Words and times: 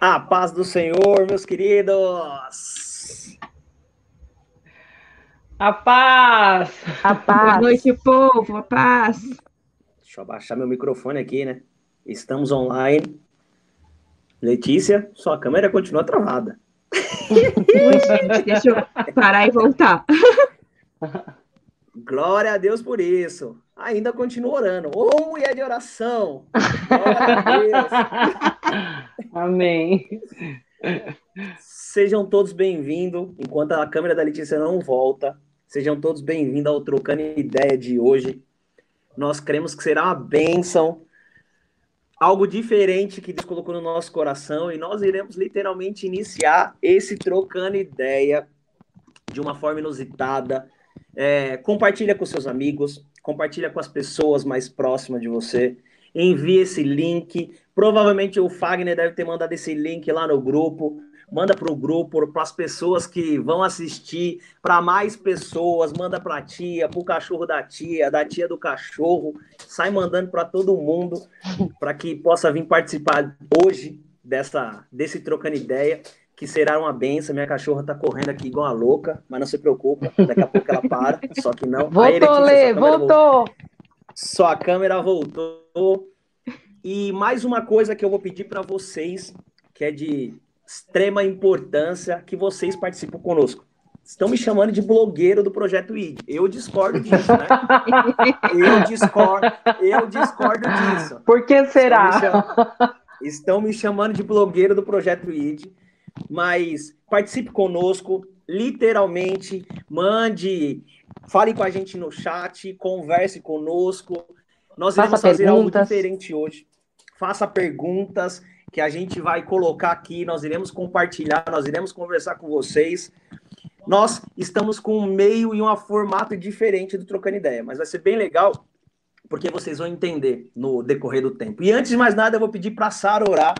A 0.00 0.18
paz 0.18 0.50
do 0.50 0.64
Senhor, 0.64 1.26
meus 1.28 1.44
queridos. 1.44 3.38
A 5.58 5.74
paz. 5.74 6.72
A 7.04 7.12
paz. 7.20 7.42
Boa 7.42 7.60
noite, 7.60 7.92
povo. 8.02 8.56
A 8.56 8.62
paz. 8.62 9.20
Deixa 10.00 10.20
eu 10.20 10.22
abaixar 10.22 10.56
meu 10.56 10.66
microfone 10.66 11.20
aqui, 11.20 11.44
né? 11.44 11.60
Estamos 12.06 12.50
online. 12.50 13.20
Letícia, 14.40 15.10
sua 15.12 15.38
câmera 15.38 15.68
continua 15.68 16.02
travada. 16.02 16.58
Deixa 18.46 18.70
eu 18.70 19.12
parar 19.12 19.48
e 19.48 19.50
voltar. 19.50 20.06
Glória 21.94 22.54
a 22.54 22.56
Deus 22.56 22.80
por 22.80 23.02
isso. 23.02 23.62
Ainda 23.80 24.12
continua 24.12 24.52
orando. 24.52 24.90
Ô, 24.94 25.30
mulher 25.30 25.54
de 25.54 25.62
oração! 25.62 26.44
Amém. 29.32 30.20
Sejam 31.58 32.26
todos 32.26 32.52
bem-vindos. 32.52 33.30
Enquanto 33.38 33.72
a 33.72 33.86
câmera 33.86 34.14
da 34.14 34.22
Letícia 34.22 34.58
não 34.58 34.80
volta, 34.80 35.40
sejam 35.66 35.98
todos 35.98 36.20
bem-vindos 36.20 36.70
ao 36.70 36.82
Trocando 36.82 37.22
Ideia 37.22 37.78
de 37.78 37.98
hoje. 37.98 38.42
Nós 39.16 39.40
cremos 39.40 39.74
que 39.74 39.82
será 39.82 40.04
uma 40.04 40.14
bênção, 40.14 41.00
algo 42.20 42.46
diferente 42.46 43.22
que 43.22 43.32
Deus 43.32 43.46
colocou 43.46 43.74
no 43.74 43.80
nosso 43.80 44.12
coração, 44.12 44.70
e 44.70 44.76
nós 44.76 45.00
iremos 45.00 45.36
literalmente 45.36 46.06
iniciar 46.06 46.76
esse 46.82 47.16
Trocando 47.16 47.78
Ideia 47.78 48.46
de 49.32 49.40
uma 49.40 49.54
forma 49.54 49.80
inusitada 49.80 50.68
é, 51.14 51.56
compartilha 51.58 52.14
com 52.14 52.24
seus 52.24 52.46
amigos, 52.46 53.04
compartilha 53.22 53.70
com 53.70 53.80
as 53.80 53.88
pessoas 53.88 54.44
mais 54.44 54.68
próximas 54.68 55.20
de 55.20 55.28
você. 55.28 55.76
Envie 56.14 56.58
esse 56.58 56.82
link. 56.82 57.52
Provavelmente 57.74 58.40
o 58.40 58.48
Fagner 58.48 58.96
deve 58.96 59.14
ter 59.14 59.24
mandado 59.24 59.52
esse 59.52 59.74
link 59.74 60.10
lá 60.10 60.26
no 60.26 60.40
grupo. 60.40 61.00
Manda 61.30 61.54
para 61.54 61.70
o 61.70 61.76
grupo, 61.76 62.26
para 62.26 62.42
as 62.42 62.50
pessoas 62.50 63.06
que 63.06 63.38
vão 63.38 63.62
assistir, 63.62 64.40
para 64.60 64.82
mais 64.82 65.14
pessoas. 65.14 65.92
Manda 65.92 66.20
para 66.20 66.38
a 66.38 66.42
tia, 66.42 66.88
para 66.88 66.98
o 66.98 67.04
cachorro 67.04 67.46
da 67.46 67.62
tia, 67.62 68.10
da 68.10 68.24
tia 68.24 68.48
do 68.48 68.58
cachorro. 68.58 69.34
Sai 69.58 69.90
mandando 69.90 70.30
para 70.30 70.44
todo 70.44 70.76
mundo, 70.76 71.22
para 71.78 71.94
que 71.94 72.16
possa 72.16 72.52
vir 72.52 72.64
participar 72.64 73.36
hoje 73.64 74.00
dessa, 74.24 74.84
desse 74.90 75.20
trocando 75.20 75.56
ideia 75.56 76.02
que 76.40 76.46
será 76.46 76.80
uma 76.80 76.90
benção. 76.90 77.34
Minha 77.34 77.46
cachorra 77.46 77.82
tá 77.82 77.94
correndo 77.94 78.30
aqui 78.30 78.46
igual 78.46 78.64
a 78.64 78.72
louca, 78.72 79.22
mas 79.28 79.40
não 79.40 79.46
se 79.46 79.58
preocupa, 79.58 80.10
daqui 80.26 80.40
a 80.40 80.46
pouco 80.46 80.70
ela 80.70 80.80
para, 80.80 81.20
só 81.38 81.50
que 81.50 81.66
não. 81.66 81.90
Voltou, 81.90 82.38
Lê, 82.40 82.72
voltou! 82.72 83.44
Sua 84.14 84.56
câmera 84.56 85.02
voltou. 85.02 86.08
E 86.82 87.12
mais 87.12 87.44
uma 87.44 87.60
coisa 87.60 87.94
que 87.94 88.02
eu 88.02 88.08
vou 88.08 88.18
pedir 88.18 88.44
para 88.44 88.62
vocês, 88.62 89.34
que 89.74 89.84
é 89.84 89.90
de 89.90 90.32
extrema 90.66 91.22
importância, 91.22 92.22
que 92.26 92.36
vocês 92.36 92.74
participem 92.74 93.20
conosco. 93.20 93.66
Estão 94.02 94.26
me 94.26 94.38
chamando 94.38 94.72
de 94.72 94.80
blogueiro 94.80 95.42
do 95.42 95.50
Projeto 95.50 95.94
ID. 95.94 96.20
Eu 96.26 96.48
discordo 96.48 97.00
disso, 97.00 97.32
né? 97.32 97.46
eu 98.54 98.84
discordo, 98.88 99.46
eu 99.82 100.06
discordo 100.06 100.66
disso. 100.70 101.20
Por 101.20 101.44
que 101.44 101.66
será? 101.66 102.96
Estão 103.20 103.60
me 103.60 103.74
chamando 103.74 104.14
de 104.14 104.22
blogueiro 104.22 104.74
do 104.74 104.82
Projeto 104.82 105.30
ID 105.30 105.66
mas 106.28 106.94
participe 107.08 107.50
conosco, 107.50 108.26
literalmente, 108.48 109.64
mande, 109.88 110.82
fale 111.28 111.54
com 111.54 111.62
a 111.62 111.70
gente 111.70 111.96
no 111.96 112.10
chat, 112.10 112.74
converse 112.74 113.40
conosco. 113.40 114.24
Nós 114.76 114.94
Faça 114.94 115.06
iremos 115.08 115.20
fazer 115.20 115.44
perguntas. 115.44 115.76
algo 115.76 115.88
diferente 115.88 116.34
hoje. 116.34 116.66
Faça 117.18 117.46
perguntas 117.46 118.42
que 118.72 118.80
a 118.80 118.88
gente 118.88 119.20
vai 119.20 119.44
colocar 119.44 119.90
aqui, 119.90 120.24
nós 120.24 120.44
iremos 120.44 120.70
compartilhar, 120.70 121.44
nós 121.50 121.66
iremos 121.66 121.92
conversar 121.92 122.36
com 122.36 122.48
vocês. 122.48 123.12
Nós 123.86 124.22
estamos 124.36 124.78
com 124.78 124.98
um 124.98 125.06
meio 125.06 125.54
e 125.54 125.60
um 125.60 125.76
formato 125.76 126.36
diferente 126.36 126.96
do 126.96 127.04
Trocando 127.04 127.36
Ideia, 127.36 127.64
mas 127.64 127.78
vai 127.78 127.86
ser 127.86 127.98
bem 127.98 128.16
legal, 128.16 128.64
porque 129.28 129.50
vocês 129.50 129.78
vão 129.78 129.86
entender 129.86 130.50
no 130.54 130.82
decorrer 130.82 131.22
do 131.22 131.30
tempo. 131.32 131.62
E 131.62 131.72
antes 131.72 131.90
de 131.90 131.96
mais 131.96 132.14
nada, 132.14 132.36
eu 132.36 132.40
vou 132.40 132.48
pedir 132.48 132.72
para 132.72 132.86
a 132.86 132.90
Sara 132.90 133.28
orar 133.28 133.54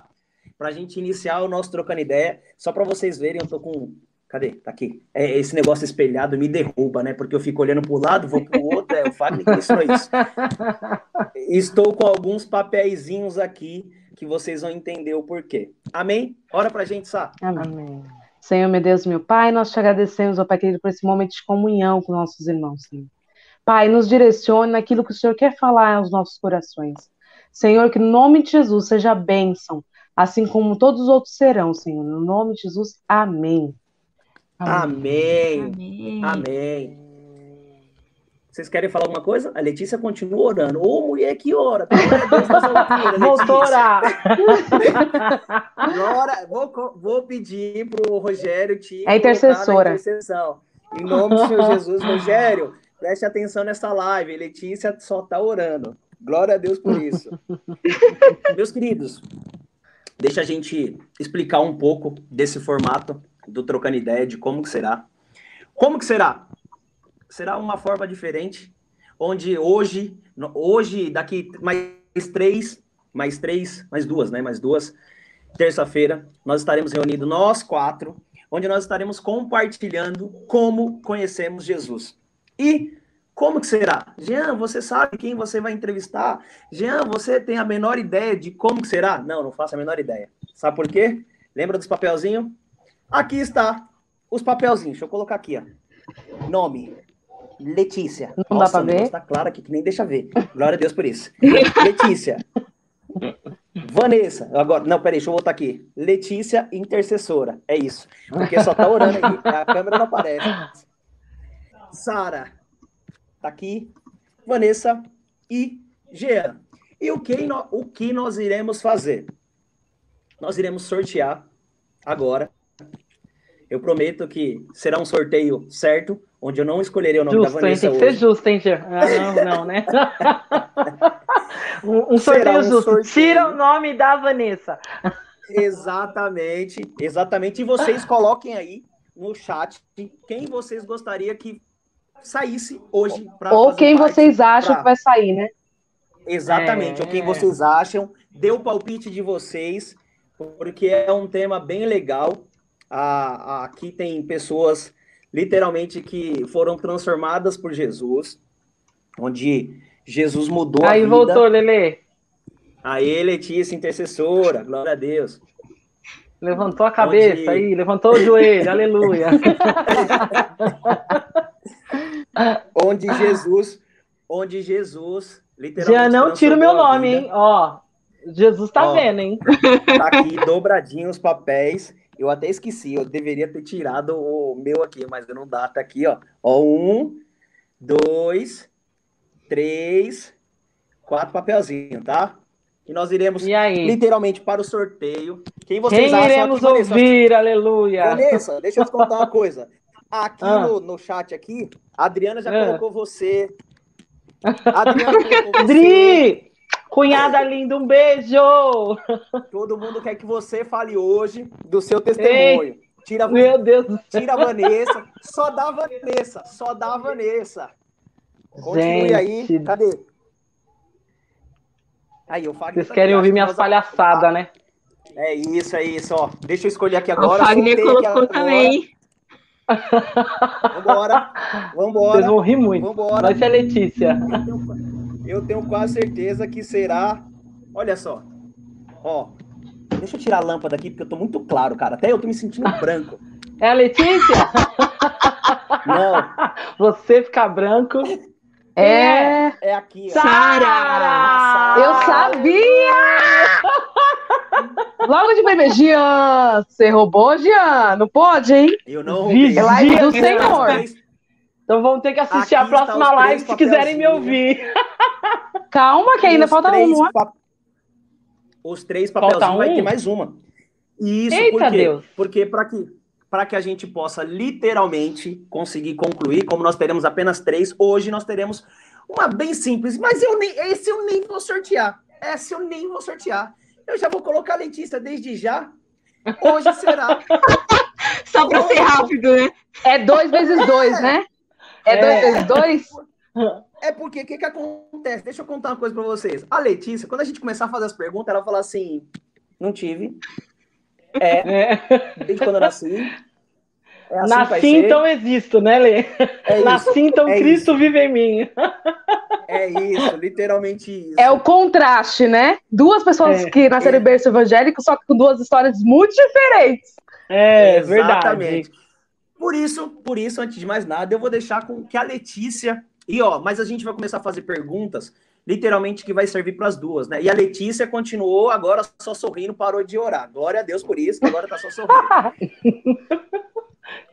para 0.60 0.68
a 0.68 0.72
gente 0.72 0.98
iniciar 0.98 1.40
o 1.40 1.48
nosso 1.48 1.70
trocando 1.70 2.02
ideia. 2.02 2.38
Só 2.58 2.70
para 2.70 2.84
vocês 2.84 3.16
verem, 3.16 3.40
eu 3.40 3.48
tô 3.48 3.58
com. 3.58 3.94
Cadê? 4.28 4.50
Tá 4.50 4.70
aqui. 4.70 5.02
É, 5.14 5.38
esse 5.38 5.54
negócio 5.54 5.86
espelhado 5.86 6.36
me 6.36 6.46
derruba, 6.46 7.02
né? 7.02 7.14
Porque 7.14 7.34
eu 7.34 7.40
fico 7.40 7.62
olhando 7.62 7.80
para 7.80 7.92
o 7.92 7.98
lado, 7.98 8.28
vou 8.28 8.44
para 8.44 8.60
o 8.60 8.66
outro, 8.66 8.94
é 8.94 9.08
o 9.08 9.12
Fagner 9.12 9.42
que 9.42 9.52
ensinou 9.52 9.82
isso. 9.82 10.10
Estou 11.48 11.94
com 11.94 12.06
alguns 12.06 12.44
papeizinhos 12.44 13.38
aqui 13.38 13.90
que 14.14 14.26
vocês 14.26 14.60
vão 14.60 14.70
entender 14.70 15.14
o 15.14 15.22
porquê. 15.22 15.72
Amém? 15.94 16.36
Ora 16.52 16.70
para 16.70 16.82
a 16.82 16.84
gente, 16.84 17.08
Sá. 17.08 17.32
Amém. 17.40 18.04
Senhor, 18.38 18.68
meu 18.68 18.82
Deus, 18.82 19.06
meu 19.06 19.18
Pai, 19.18 19.50
nós 19.50 19.72
te 19.72 19.78
agradecemos, 19.78 20.38
ó 20.38 20.44
Pai 20.44 20.58
querido, 20.58 20.78
por 20.78 20.90
esse 20.90 21.06
momento 21.06 21.30
de 21.30 21.44
comunhão 21.46 22.02
com 22.02 22.12
nossos 22.12 22.46
irmãos, 22.46 22.82
Senhor. 22.82 23.06
Pai, 23.64 23.88
nos 23.88 24.06
direcione 24.06 24.72
naquilo 24.72 25.04
que 25.04 25.12
o 25.12 25.14
Senhor 25.14 25.34
quer 25.34 25.56
falar 25.56 25.94
aos 25.94 26.10
nossos 26.10 26.38
corações. 26.38 27.08
Senhor, 27.50 27.90
que 27.90 27.98
no 27.98 28.10
nome 28.10 28.42
de 28.42 28.50
Jesus 28.50 28.88
seja 28.88 29.14
bênção 29.14 29.82
assim 30.22 30.46
como 30.46 30.76
todos 30.76 31.00
os 31.00 31.08
outros 31.08 31.34
serão, 31.34 31.72
Senhor. 31.72 32.04
No 32.04 32.20
nome 32.20 32.54
de 32.54 32.62
Jesus, 32.62 33.00
amém. 33.08 33.74
Amém. 34.58 35.62
Amém. 35.62 36.24
amém. 36.24 37.00
Vocês 38.50 38.68
querem 38.68 38.90
falar 38.90 39.06
alguma 39.06 39.22
coisa? 39.22 39.50
A 39.54 39.60
Letícia 39.60 39.96
continua 39.96 40.40
orando. 40.40 40.82
Ô, 40.82 41.06
mulher 41.06 41.34
que 41.36 41.54
ora. 41.54 41.88
Voltou 43.18 43.56
orar. 43.56 44.02
Agora, 45.74 46.46
vou, 46.46 46.92
vou 46.96 47.22
pedir 47.22 47.88
para 47.88 48.12
o 48.12 48.18
Rogério 48.18 48.78
te 48.78 49.04
é 49.08 49.16
intercessora. 49.16 49.90
intercessão. 49.90 50.60
Em 50.98 51.04
nome 51.04 51.36
do 51.36 51.46
Senhor 51.46 51.72
Jesus, 51.72 52.02
Rogério, 52.02 52.74
preste 52.98 53.24
atenção 53.24 53.64
nessa 53.64 53.90
live. 53.92 54.36
Letícia 54.36 54.94
só 54.98 55.20
está 55.20 55.40
orando. 55.40 55.96
Glória 56.20 56.56
a 56.56 56.58
Deus 56.58 56.78
por 56.78 57.00
isso. 57.00 57.30
Meus 58.54 58.70
queridos, 58.70 59.22
Deixa 60.20 60.42
a 60.42 60.44
gente 60.44 60.98
explicar 61.18 61.60
um 61.60 61.78
pouco 61.78 62.14
desse 62.30 62.60
formato 62.60 63.22
do 63.48 63.62
Trocando 63.62 63.96
Ideia, 63.96 64.26
de 64.26 64.36
como 64.36 64.62
que 64.62 64.68
será. 64.68 65.06
Como 65.74 65.98
que 65.98 66.04
será? 66.04 66.46
Será 67.30 67.56
uma 67.56 67.78
forma 67.78 68.06
diferente, 68.06 68.70
onde 69.18 69.56
hoje, 69.56 70.14
hoje, 70.52 71.08
daqui 71.08 71.48
mais 71.62 72.28
três, 72.34 72.82
mais 73.14 73.38
três, 73.38 73.86
mais 73.90 74.04
duas, 74.04 74.30
né? 74.30 74.42
Mais 74.42 74.60
duas, 74.60 74.94
terça-feira, 75.56 76.28
nós 76.44 76.60
estaremos 76.60 76.92
reunidos, 76.92 77.26
nós 77.26 77.62
quatro, 77.62 78.14
onde 78.50 78.68
nós 78.68 78.84
estaremos 78.84 79.18
compartilhando 79.18 80.28
como 80.46 81.00
conhecemos 81.00 81.64
Jesus. 81.64 82.18
E 82.58 82.99
como 83.40 83.58
que 83.58 83.66
será? 83.66 84.04
Jean, 84.18 84.54
você 84.54 84.82
sabe 84.82 85.16
quem 85.16 85.34
você 85.34 85.62
vai 85.62 85.72
entrevistar? 85.72 86.44
Jean, 86.70 87.04
você 87.06 87.40
tem 87.40 87.56
a 87.56 87.64
menor 87.64 87.98
ideia 87.98 88.36
de 88.36 88.50
como 88.50 88.82
que 88.82 88.88
será? 88.88 89.16
Não, 89.16 89.42
não 89.42 89.50
faço 89.50 89.74
a 89.74 89.78
menor 89.78 89.98
ideia. 89.98 90.28
Sabe 90.54 90.76
por 90.76 90.86
quê? 90.86 91.24
Lembra 91.56 91.78
dos 91.78 91.86
papelzinhos? 91.86 92.50
Aqui 93.10 93.36
está 93.36 93.88
os 94.30 94.42
papelzinhos. 94.42 94.92
Deixa 94.92 95.06
eu 95.06 95.08
colocar 95.08 95.36
aqui, 95.36 95.56
ó. 95.56 95.62
Nome. 96.50 96.94
Letícia. 97.58 98.34
Não 98.36 98.58
Nossa, 98.58 98.72
dá 98.78 98.84
pra 98.84 98.94
ver? 98.94 99.08
Tá 99.08 99.20
claro 99.22 99.48
aqui 99.48 99.62
que 99.62 99.72
nem 99.72 99.82
deixa 99.82 100.04
ver. 100.04 100.28
Glória 100.54 100.76
a 100.76 100.78
Deus 100.78 100.92
por 100.92 101.06
isso. 101.06 101.32
Letícia. 101.82 102.44
Vanessa. 103.90 104.50
Agora, 104.52 104.84
não, 104.84 104.98
peraí, 105.00 105.12
deixa 105.12 105.30
eu 105.30 105.32
voltar 105.32 105.52
aqui. 105.52 105.90
Letícia, 105.96 106.68
intercessora. 106.70 107.58
É 107.66 107.74
isso. 107.74 108.06
Porque 108.28 108.62
só 108.62 108.74
tá 108.74 108.86
orando 108.86 109.16
aqui. 109.16 109.48
A 109.48 109.64
câmera 109.64 109.96
não 109.96 110.04
aparece. 110.04 110.84
Sara 111.90 112.59
tá 113.40 113.48
aqui, 113.48 113.90
Vanessa 114.46 115.02
e 115.48 115.80
Jean. 116.12 116.60
E 117.00 117.10
o 117.10 117.18
que, 117.18 117.36
no, 117.46 117.66
o 117.70 117.84
que 117.84 118.12
nós 118.12 118.38
iremos 118.38 118.82
fazer? 118.82 119.26
Nós 120.40 120.58
iremos 120.58 120.82
sortear 120.82 121.46
agora. 122.04 122.50
Eu 123.68 123.80
prometo 123.80 124.26
que 124.26 124.66
será 124.74 124.98
um 124.98 125.04
sorteio 125.04 125.66
certo, 125.70 126.20
onde 126.42 126.60
eu 126.60 126.64
não 126.64 126.80
escolherei 126.80 127.20
o 127.20 127.24
nome 127.24 127.36
justo, 127.38 127.54
da 127.54 127.60
Vanessa 127.60 127.86
hein, 127.86 127.92
tem 127.92 128.00
que 128.00 128.12
ser 128.12 128.18
justo, 128.18 128.46
hein, 128.48 128.60
Jean? 128.60 128.84
Ah, 128.86 129.44
não, 129.44 129.44
não, 129.44 129.64
né? 129.64 129.86
um, 131.84 132.14
um 132.14 132.18
sorteio 132.18 132.58
um 132.58 132.62
justo. 132.62 132.82
Sorteio. 132.82 133.14
Tira 133.14 133.48
o 133.48 133.56
nome 133.56 133.94
da 133.94 134.16
Vanessa. 134.16 134.78
Exatamente, 135.48 136.82
exatamente. 137.00 137.62
E 137.62 137.64
vocês 137.64 138.04
coloquem 138.04 138.54
aí 138.54 138.84
no 139.16 139.34
chat 139.34 139.80
quem 140.26 140.46
vocês 140.46 140.84
gostariam 140.84 141.34
que 141.36 141.62
saísse 142.22 142.80
hoje. 142.90 143.26
Ou 143.50 143.74
quem 143.74 143.96
vocês 143.96 144.40
acham 144.40 144.74
pra... 144.74 144.76
que 144.76 144.84
vai 144.84 144.96
sair, 144.96 145.32
né? 145.32 145.48
Exatamente, 146.26 147.00
é... 147.00 147.04
ou 147.04 147.10
quem 147.10 147.24
vocês 147.24 147.60
acham. 147.60 148.12
Dê 148.30 148.50
o 148.50 148.60
palpite 148.60 149.10
de 149.10 149.20
vocês, 149.20 149.96
porque 150.58 150.86
é 150.86 151.12
um 151.12 151.26
tema 151.26 151.58
bem 151.58 151.84
legal. 151.86 152.44
Ah, 152.88 153.64
aqui 153.64 153.90
tem 153.90 154.22
pessoas 154.22 154.94
literalmente 155.32 156.00
que 156.00 156.46
foram 156.48 156.76
transformadas 156.76 157.56
por 157.56 157.72
Jesus, 157.72 158.40
onde 159.18 159.80
Jesus 160.04 160.48
mudou 160.48 160.84
Aí 160.84 161.02
a 161.02 161.04
vida. 161.04 161.04
Aí 161.04 161.10
voltou, 161.10 161.46
Lele. 161.46 161.98
Aí, 162.82 163.22
Letícia, 163.22 163.76
intercessora, 163.76 164.62
glória 164.64 164.92
a 164.92 164.94
Deus. 164.94 165.40
Levantou 166.40 166.86
a 166.86 166.90
cabeça 166.90 167.42
Onde- 167.42 167.48
aí, 167.48 167.74
levantou 167.74 168.14
o 168.14 168.18
joelho, 168.18 168.70
aleluia. 168.70 169.26
Onde 172.74 173.12
Jesus, 173.14 173.80
onde 174.28 174.62
Jesus, 174.62 175.42
literalmente. 175.58 176.12
Jean, 176.12 176.20
não 176.20 176.32
tira 176.32 176.54
o 176.54 176.58
meu 176.58 176.72
nome, 176.72 177.08
vida. 177.10 177.22
hein? 177.22 177.30
Ó, 177.32 177.78
Jesus 178.26 178.70
tá 178.70 178.88
Ó. 178.88 178.94
vendo, 178.94 179.20
hein? 179.20 179.38
Tá 179.86 180.06
aqui 180.06 180.36
dobradinho 180.44 181.08
os 181.10 181.18
papéis. 181.18 181.94
Eu 182.18 182.28
até 182.28 182.48
esqueci, 182.48 182.94
eu 182.94 183.04
deveria 183.04 183.48
ter 183.48 183.62
tirado 183.62 184.14
o 184.14 184.54
meu 184.54 184.82
aqui, 184.82 185.06
mas 185.10 185.26
não 185.28 185.46
dá. 185.46 185.66
Tá 185.68 185.80
aqui, 185.80 186.06
ó. 186.06 186.18
Ó, 186.42 186.62
um, 186.62 187.18
dois, 187.80 188.68
três, 189.48 190.34
quatro 191.02 191.32
papelzinhos, 191.32 192.04
tá? 192.04 192.36
E 192.86 192.92
nós 192.92 193.10
iremos 193.10 193.44
literalmente 193.44 194.40
para 194.40 194.60
o 194.60 194.64
sorteio. 194.64 195.42
Quem 195.64 195.80
vocês 195.80 196.10
Quem 196.10 196.14
acham 196.14 196.30
iremos 196.30 196.56
aqui, 196.56 196.72
Vanessa? 196.74 196.94
ouvir, 196.94 197.32
aleluia? 197.32 198.04
Vanessa, 198.04 198.60
deixa 198.60 198.80
eu 198.80 198.84
te 198.84 198.90
contar 198.90 199.16
uma 199.16 199.26
coisa. 199.26 199.68
Aqui 200.10 200.44
Ah. 200.44 200.58
no, 200.66 200.80
no 200.80 200.98
chat 200.98 201.34
aqui, 201.34 201.70
a 201.96 202.06
Adriana 202.06 202.42
já 202.42 202.50
Ah. 202.50 202.66
colocou 202.66 202.90
você. 202.90 203.48
Adriana 204.64 205.12
colocou 205.12 205.52
você. 205.52 205.64
Dri! 205.64 206.50
Cunhada 206.88 207.40
linda, 207.42 207.76
um 207.76 207.86
beijo! 207.86 208.36
Todo 209.52 209.78
mundo 209.78 210.02
quer 210.02 210.16
que 210.16 210.26
você 210.26 210.64
fale 210.64 210.96
hoje 210.96 211.48
do 211.64 211.80
seu 211.80 212.00
testemunho. 212.00 212.76
Tira, 213.04 213.28
Meu 213.28 213.58
Deus 213.62 213.86
tira 214.10 214.32
a 214.34 214.36
Vanessa. 214.36 215.04
Só 215.22 215.50
dá 215.50 215.68
a 215.68 215.70
Vanessa. 215.70 216.44
Só 216.44 216.74
dá 216.74 216.94
a 216.94 216.98
Vanessa. 216.98 217.70
Continue 218.50 219.14
aí. 219.14 219.46
Gente, 219.46 219.64
Cadê? 219.64 219.98
Aí, 222.28 222.46
o 222.48 222.52
Fagner 222.54 222.74
vocês 222.74 222.88
tá 222.88 222.94
querem 222.94 223.14
ouvir 223.16 223.32
minhas 223.32 223.48
nós- 223.48 223.56
palhaçadas, 223.56 224.32
né? 224.32 224.48
É 225.16 225.34
isso, 225.34 225.74
é 225.76 225.82
isso, 225.82 226.14
ó. 226.14 226.30
Deixa 226.46 226.66
eu 226.66 226.68
escolher 226.68 226.96
aqui 226.96 227.10
O 227.10 227.14
agora. 227.14 227.44
Fagner 227.44 227.76
soltei 227.76 227.82
aqui 227.82 227.82
colocou 228.04 228.22
agora. 228.22 228.26
também. 228.28 228.90
Vambora. 230.74 231.30
Vocês 231.74 231.74
Vambora. 231.74 232.26
vão 232.26 232.40
rir 232.40 232.56
muito. 232.56 232.86
Vambora. 232.86 233.22
Vai 233.28 233.34
ser 233.36 233.44
a 233.44 233.48
Letícia. 233.48 234.18
Eu 234.20 234.28
tenho, 234.44 235.22
eu 235.26 235.46
tenho 235.46 235.66
quase 235.66 235.94
certeza 235.94 236.46
que 236.46 236.62
será. 236.62 237.22
Olha 237.74 237.96
só. 237.96 238.22
Ó. 239.04 239.28
Deixa 239.98 240.16
eu 240.16 240.20
tirar 240.20 240.38
a 240.38 240.44
lâmpada 240.44 240.76
aqui, 240.76 240.90
porque 240.90 241.02
eu 241.02 241.08
tô 241.08 241.16
muito 241.16 241.40
claro, 241.40 241.76
cara. 241.76 241.94
Até 241.94 242.10
eu 242.10 242.18
tô 242.18 242.26
me 242.26 242.34
sentindo 242.34 242.70
branco. 242.80 243.18
É 243.60 243.70
a 243.70 243.74
Letícia? 243.74 244.48
Não, 245.86 246.24
Você 246.78 247.22
ficar 247.22 247.48
branco. 247.48 247.98
É, 248.76 249.52
é 249.60 249.74
aqui. 249.74 250.06
ó. 250.10 250.12
Sara! 250.20 251.74
eu 251.78 251.94
sabia! 252.06 252.60
Logo 255.06 255.32
de 255.34 255.42
primeiro, 255.42 255.74
Jean, 255.74 256.64
você 256.68 256.90
roubou, 256.90 257.36
Jean? 257.38 257.96
Não 257.96 258.08
pode, 258.08 258.52
hein? 258.52 258.68
Eu 258.86 259.02
não 259.02 259.22
roubei. 259.22 259.56
É 259.58 259.62
live 259.62 259.98
do 259.98 260.12
Senhor. 260.12 260.68
Então 261.64 261.82
vão 261.82 262.00
ter 262.00 262.12
que 262.12 262.20
assistir 262.20 262.54
Aqui 262.54 262.54
a 262.56 262.64
próxima 262.66 262.98
está 263.04 263.10
os 263.10 263.16
live 263.16 263.40
se 263.42 263.56
quiserem 263.56 263.96
me 263.96 264.06
ouvir. 264.06 264.60
Calma, 265.70 266.18
que 266.18 266.26
ainda 266.26 266.44
os 266.44 266.50
falta 266.50 266.70
três 266.70 266.88
um, 266.90 266.98
não 266.98 267.06
é? 267.06 267.12
pa- 267.12 267.32
Os 268.64 268.82
três 268.84 269.10
Falta 269.10 269.28
papelzinhos 269.28 269.58
vai 269.58 269.68
um? 269.70 269.74
ter 269.76 269.82
mais 269.82 270.06
uma. 270.06 270.34
Isso, 271.00 271.34
Eita, 271.36 271.50
por 271.58 271.70
quê? 271.70 271.76
Deus. 271.76 272.04
Porque 272.16 272.46
para 272.46 272.64
que 272.64 273.00
para 273.30 273.46
que 273.46 273.54
a 273.54 273.60
gente 273.60 273.86
possa 273.86 274.24
literalmente 274.24 275.46
conseguir 275.48 275.94
concluir, 275.94 276.44
como 276.44 276.64
nós 276.64 276.74
teremos 276.74 277.04
apenas 277.04 277.38
três, 277.38 277.72
hoje 277.78 278.10
nós 278.10 278.24
teremos 278.24 278.64
uma 279.08 279.28
bem 279.28 279.54
simples, 279.54 279.96
mas 279.96 280.20
eu 280.20 280.36
nem 280.36 280.50
esse 280.72 280.90
eu 280.90 281.06
nem 281.06 281.22
vou 281.22 281.40
sortear. 281.40 282.02
Esse 282.20 282.52
eu 282.52 282.58
nem 282.60 282.88
vou 282.88 283.00
sortear. 283.00 283.54
Eu 283.90 283.98
já 283.98 284.08
vou 284.08 284.22
colocar 284.22 284.54
a 284.54 284.58
Letícia 284.58 285.00
desde 285.00 285.36
já. 285.36 285.70
Hoje 286.40 286.72
será. 286.74 287.18
Só 288.24 288.46
pra 288.48 288.62
ser 288.62 288.80
rápido, 288.80 289.34
né? 289.34 289.50
É 289.84 289.98
dois 289.98 290.30
vezes 290.30 290.66
dois, 290.66 291.00
né? 291.00 291.24
É, 291.84 291.94
É. 291.94 292.00
dois 292.00 292.20
vezes 292.20 292.44
dois? 292.46 292.88
É 293.82 293.92
porque 293.92 294.20
o 294.20 294.26
que, 294.26 294.36
que 294.38 294.44
acontece? 294.44 295.24
Deixa 295.24 295.42
eu 295.42 295.46
contar 295.46 295.70
uma 295.70 295.76
coisa 295.76 295.94
pra 295.94 296.04
vocês. 296.04 296.44
A 296.50 296.58
Letícia, 296.58 297.08
quando 297.08 297.22
a 297.22 297.24
gente 297.24 297.40
começar 297.40 297.64
a 297.64 297.68
fazer 297.68 297.86
as 297.86 297.92
perguntas, 297.92 298.34
ela 298.34 298.44
fala 298.44 298.58
assim: 298.58 299.06
não 299.58 299.72
tive. 299.72 300.18
É, 301.14 301.72
É. 301.72 302.14
desde 302.18 302.44
quando 302.44 302.56
eu 302.56 302.60
nasci. 302.60 302.96
É 304.10 304.18
assim 304.18 304.28
Nasci, 304.34 304.66
então 304.76 305.06
existo, 305.06 305.60
né, 305.60 305.78
Lê? 305.78 305.98
É 306.44 306.56
isso, 306.56 306.64
Nasci, 306.64 307.00
então 307.00 307.28
é 307.28 307.38
Cristo 307.38 307.76
vive 307.76 307.98
em 308.00 308.12
mim. 308.12 308.50
É 309.50 309.68
isso, 309.68 310.16
literalmente 310.16 310.90
isso. 310.90 311.20
É 311.20 311.30
o 311.30 311.40
contraste, 311.40 312.26
né? 312.26 312.58
Duas 312.70 313.02
pessoas 313.02 313.44
É. 313.44 313.50
que 313.50 313.68
nasceram 313.68 313.98
em 313.98 314.02
berço 314.02 314.28
evangélico, 314.28 314.82
só 314.82 314.96
que 314.96 315.06
com 315.06 315.16
duas 315.16 315.40
histórias 315.40 315.78
muito 315.82 316.14
diferentes. 316.14 316.94
É, 317.28 317.80
verdade. 317.80 318.26
Exatamente. 318.26 318.70
Por 319.38 319.54
isso, 319.54 319.88
por 320.04 320.18
isso, 320.18 320.40
antes 320.40 320.56
de 320.56 320.66
mais 320.66 320.84
nada, 320.86 321.14
eu 321.14 321.18
vou 321.18 321.30
deixar 321.30 321.66
com 321.66 321.84
que 321.84 321.96
a 321.96 322.02
Letícia. 322.02 322.84
E 323.08 323.20
ó, 323.22 323.38
mas 323.40 323.58
a 323.58 323.64
gente 323.64 323.84
vai 323.84 323.94
começar 323.94 324.18
a 324.18 324.22
fazer 324.22 324.42
perguntas, 324.42 325.12
literalmente, 325.46 326.04
que 326.04 326.12
vai 326.12 326.26
servir 326.26 326.52
para 326.52 326.66
as 326.68 326.76
duas, 326.76 327.08
né? 327.08 327.22
E 327.22 327.30
a 327.30 327.32
Letícia 327.34 327.86
continuou 327.86 328.50
agora 328.50 328.82
só 329.00 329.14
sorrindo, 329.14 329.54
parou 329.54 329.82
de 329.82 329.96
orar. 329.98 330.30
Glória 330.30 330.60
a 330.60 330.62
Deus 330.62 330.82
por 330.82 330.98
isso, 330.98 331.18
que 331.20 331.26
agora 331.26 331.48
tá 331.48 331.56
só 331.58 331.70
sorrindo. 331.70 331.94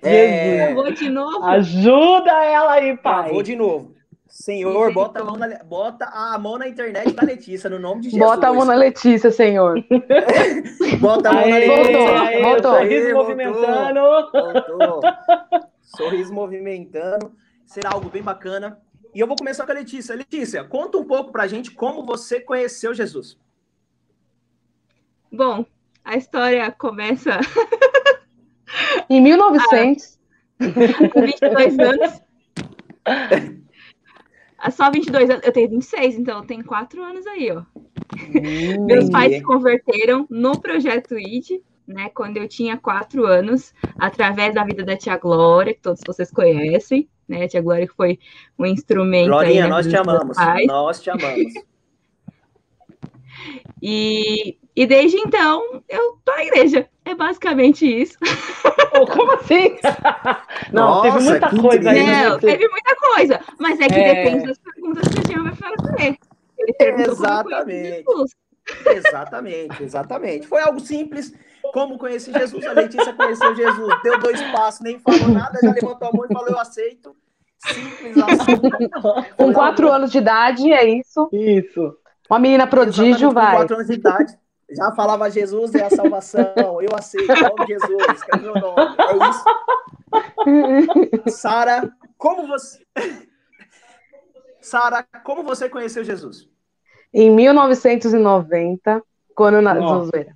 É, 0.01 0.74
Vou 0.74 0.92
de 0.92 1.10
novo. 1.10 1.44
Ajuda 1.45 2.31
ela 2.44 2.74
aí, 2.74 2.98
pai. 2.98 3.25
Travou 3.25 3.44
de 3.44 3.56
novo. 3.56 3.97
Senhor, 4.39 4.94
bota 4.94 5.19
a, 5.19 5.24
mão 5.24 5.36
na, 5.36 5.48
bota 5.63 6.06
a 6.06 6.38
mão 6.38 6.60
na 6.60 6.68
internet 6.68 7.12
da 7.12 7.24
Letícia, 7.24 7.68
no 7.72 7.80
nome 7.80 8.01
de 8.01 8.12
Jesus. 8.12 8.22
Bota 8.30 8.48
a 8.48 8.54
mão 8.54 8.66
na 8.66 8.75
Letícia, 8.75 9.31
Senhor. 9.31 9.84
Bota 11.00 11.30
a 11.30 11.34
mão 11.34 11.50
na 11.50 11.57
Letícia. 11.57 11.94
Voltou, 11.95 12.18
aê, 12.19 12.42
voltou. 12.44 12.74
sorriso 12.75 13.13
movimentando. 13.16 14.00
Voltou. 14.31 15.01
Sorriso 15.81 16.34
movimentando. 16.34 17.31
Será 17.66 17.89
algo 17.94 18.12
bem 18.12 18.22
bacana. 18.22 18.80
E 19.12 19.19
eu 19.19 19.25
vou 19.25 19.36
começar 19.36 19.66
com 19.66 19.72
a 19.72 19.75
Letícia. 19.75 20.13
Letícia, 20.13 20.63
conta 20.63 21.00
um 21.00 21.06
pouco 21.06 21.31
pra 21.31 21.48
gente 21.48 21.72
como 21.72 22.06
você 22.06 22.39
conheceu 22.39 22.94
Jesus. 22.94 23.39
Bom, 25.34 25.66
a 26.06 26.16
história 26.16 26.72
começa 26.72 27.39
Em 29.10 29.19
1900. 29.19 30.19
com 31.12 31.22
22 31.22 31.80
anos. 31.80 32.22
Ah, 34.57 34.71
Só 34.71 34.89
22 34.89 35.30
anos. 35.30 35.45
Eu 35.45 35.51
tenho 35.51 35.69
26, 35.69 36.15
então 36.15 36.45
tem 36.45 36.62
4 36.62 37.04
anos 37.04 37.25
aí, 37.27 37.51
ó. 37.51 37.63
Meus 38.86 39.06
Entendi. 39.06 39.12
pais 39.12 39.36
se 39.36 39.42
converteram 39.42 40.25
no 40.30 40.59
projeto 40.59 41.17
ID, 41.17 41.62
né? 41.88 42.10
Quando 42.10 42.38
eu 42.38 42.48
tinha 42.48 42.77
4 42.77 43.25
anos, 43.25 43.74
através 43.98 44.55
da 44.55 44.63
vida 44.63 44.84
da 44.84 44.98
tia 44.98 45.17
Glória, 45.17 45.74
que 45.74 45.82
todos 45.82 46.01
vocês 46.05 46.32
conhecem, 46.32 47.08
né? 47.27 47.43
A 47.43 47.48
tia 47.48 47.62
Glória 47.62 47.88
que 47.88 47.96
foi 47.96 48.20
um 48.58 48.65
instrumento 48.65 49.27
Glorinha, 49.27 49.63
na 49.63 49.70
nós 49.70 49.86
te 49.86 49.93
meus 49.93 50.08
amamos. 50.08 50.38
Nós 50.65 51.01
te 51.01 51.10
amamos. 51.10 51.53
E, 53.82 54.58
e 54.77 54.86
desde 54.86 55.17
então, 55.17 55.81
eu 55.89 56.19
tô 56.24 56.31
na 56.34 56.43
igreja. 56.43 56.88
É 57.03 57.15
basicamente 57.15 57.84
isso. 57.86 58.15
Ô, 58.93 59.07
Como 59.07 59.31
assim? 59.34 59.75
Não, 60.72 61.01
teve 61.01 61.15
Nossa, 61.15 61.29
muita 61.31 61.50
que 61.50 61.62
coisa 61.62 61.89
aí. 61.89 62.05
Não, 62.05 62.39
teve 62.39 62.67
muita 62.69 62.96
coisa. 62.96 63.39
Mas 63.60 63.79
é 63.79 63.88
que 63.88 63.96
É. 63.96 64.13
depende 64.13 64.46
das 64.48 64.57
perguntas 64.60 65.07
que 65.07 65.19
o 65.19 65.27
Jean 65.34 65.43
vai 65.43 65.55
fazer. 65.55 66.17
Ele 66.79 67.01
Exatamente. 67.03 68.03
Jesus. 68.07 68.31
Exatamente, 68.86 69.81
exatamente. 69.84 70.48
Foi 70.48 70.62
algo 70.62 70.79
simples. 70.79 71.34
Como 71.74 71.98
conheci 71.98 72.31
Jesus, 72.31 72.65
a 72.65 72.74
Letícia 72.74 73.13
conheceu 73.13 73.55
Jesus, 73.55 73.93
deu 74.03 74.19
dois 74.19 74.41
passos, 74.51 74.81
nem 74.81 75.00
falou 75.00 75.29
nada, 75.29 75.57
já 75.62 75.72
levantou 75.72 76.10
a 76.10 76.12
mão 76.13 76.25
e 76.25 76.34
falou: 76.34 76.50
Eu 76.50 76.60
aceito. 76.60 77.15
Simples 77.65 78.15
assim. 78.17 79.34
Com 79.38 79.53
quatro 79.53 79.91
anos 79.91 80.12
de 80.12 80.19
idade, 80.19 80.72
é 80.72 80.86
isso. 80.86 81.29
Isso. 81.31 81.96
Uma 82.29 82.39
menina 82.39 82.67
prodígio, 82.67 83.05
Exatamente, 83.05 83.25
com 83.25 83.34
vai. 83.34 83.55
quatro 83.55 83.75
anos 83.75 83.88
de 83.88 83.93
idade. 83.93 84.38
Já 84.69 84.91
falava 84.91 85.31
Jesus 85.31 85.74
é 85.75 85.86
a 85.86 85.89
salvação, 85.89 86.81
eu 86.81 86.93
aceito, 86.93 87.27
nome 87.27 87.65
de 87.65 87.74
Jesus, 87.74 88.03
escreve 88.15 88.43
meu 88.43 88.55
nome. 88.55 88.97
É 89.00 89.15
isso. 89.29 89.45
Sara, 91.38 91.89
como 92.17 92.45
você. 92.47 92.86
Sara, 94.59 95.05
como 95.24 95.43
você 95.43 95.69
conheceu 95.69 96.03
Jesus? 96.03 96.50
Em 97.13 97.31
1990, 97.31 99.01
quando 99.33 99.55
eu 99.55 99.62
nasci. 99.62 100.27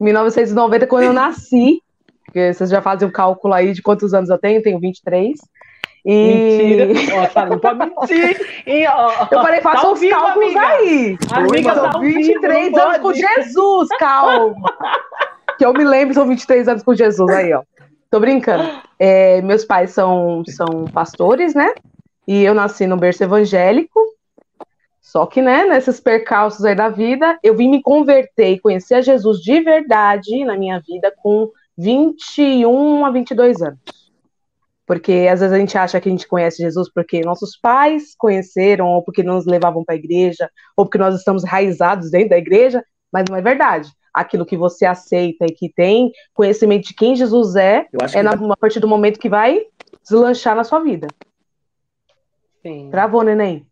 Em 0.00 0.04
1990, 0.04 0.86
quando 0.86 1.02
eu 1.04 1.12
nasci, 1.12 1.82
porque 2.24 2.54
vocês 2.54 2.70
já 2.70 2.80
fazem 2.80 3.08
um 3.08 3.12
cálculo 3.12 3.52
aí 3.52 3.72
de 3.72 3.82
quantos 3.82 4.14
anos 4.14 4.30
eu 4.30 4.38
tenho, 4.38 4.62
tenho 4.62 4.78
23. 4.78 5.40
E 6.04 6.78
Mentira. 6.84 7.16
Ó, 7.16 7.30
Sara, 7.30 7.50
não 7.50 7.58
pode 7.58 7.78
mentir. 7.78 8.64
E, 8.66 8.86
ó, 8.88 9.26
eu 9.30 9.40
falei, 9.40 9.60
tá 9.60 9.70
faça 9.72 9.86
ao 9.86 9.92
uns 9.92 10.00
vivo, 10.00 10.20
cálculos 10.20 10.56
amiga. 10.56 10.66
aí. 10.66 11.18
Amiga, 11.30 11.74
São 11.74 11.82
tá 11.84 11.92
ao 11.94 12.00
vivo, 12.00 12.18
23 12.18 12.72
não 12.72 12.82
anos 12.82 12.98
com. 12.98 13.14
Jesus, 13.14 13.88
calma. 13.98 14.54
que 15.58 15.64
eu 15.64 15.72
me 15.72 15.84
lembro, 15.84 16.14
são 16.14 16.26
23 16.26 16.68
anos 16.68 16.82
com 16.82 16.94
Jesus 16.94 17.30
aí, 17.30 17.52
ó. 17.52 17.62
Tô 18.10 18.18
brincando. 18.18 18.68
É, 18.98 19.40
meus 19.42 19.64
pais 19.64 19.92
são, 19.92 20.42
são 20.46 20.84
pastores, 20.92 21.54
né? 21.54 21.72
E 22.26 22.42
eu 22.42 22.52
nasci 22.52 22.86
no 22.86 22.96
berço 22.96 23.22
evangélico. 23.22 24.00
Só 25.00 25.26
que, 25.26 25.40
né, 25.40 25.64
nesses 25.66 26.00
percalços 26.00 26.64
aí 26.64 26.74
da 26.74 26.88
vida, 26.88 27.38
eu 27.42 27.54
vim 27.54 27.68
me 27.68 27.80
converter 27.80 28.52
e 28.52 28.60
conhecer 28.60 28.94
a 28.94 29.00
Jesus 29.00 29.40
de 29.40 29.60
verdade 29.60 30.44
na 30.44 30.56
minha 30.56 30.80
vida 30.80 31.12
com 31.22 31.50
21 31.76 33.04
a 33.04 33.10
22 33.10 33.62
anos. 33.62 34.01
Porque 34.92 35.26
às 35.26 35.40
vezes 35.40 35.54
a 35.54 35.58
gente 35.58 35.78
acha 35.78 35.98
que 35.98 36.06
a 36.06 36.12
gente 36.12 36.28
conhece 36.28 36.62
Jesus 36.62 36.86
porque 36.92 37.22
nossos 37.22 37.56
pais 37.56 38.14
conheceram, 38.14 38.88
ou 38.88 39.02
porque 39.02 39.22
nos 39.22 39.46
levavam 39.46 39.82
para 39.82 39.94
a 39.94 39.96
igreja, 39.96 40.50
ou 40.76 40.84
porque 40.84 40.98
nós 40.98 41.14
estamos 41.14 41.44
raizados 41.44 42.10
dentro 42.10 42.28
da 42.28 42.36
igreja, 42.36 42.84
mas 43.10 43.24
não 43.26 43.34
é 43.34 43.40
verdade. 43.40 43.90
Aquilo 44.12 44.44
que 44.44 44.54
você 44.54 44.84
aceita 44.84 45.46
e 45.46 45.54
que 45.54 45.72
tem 45.72 46.12
conhecimento 46.34 46.88
de 46.88 46.94
quem 46.94 47.16
Jesus 47.16 47.56
é, 47.56 47.88
é 48.12 48.22
na, 48.22 48.32
a 48.32 48.56
partir 48.58 48.80
do 48.80 48.86
momento 48.86 49.18
que 49.18 49.30
vai 49.30 49.62
deslanchar 50.02 50.54
na 50.54 50.62
sua 50.62 50.80
vida. 50.80 51.06
Sim. 52.60 52.90
Travou, 52.90 53.22
neném? 53.22 53.66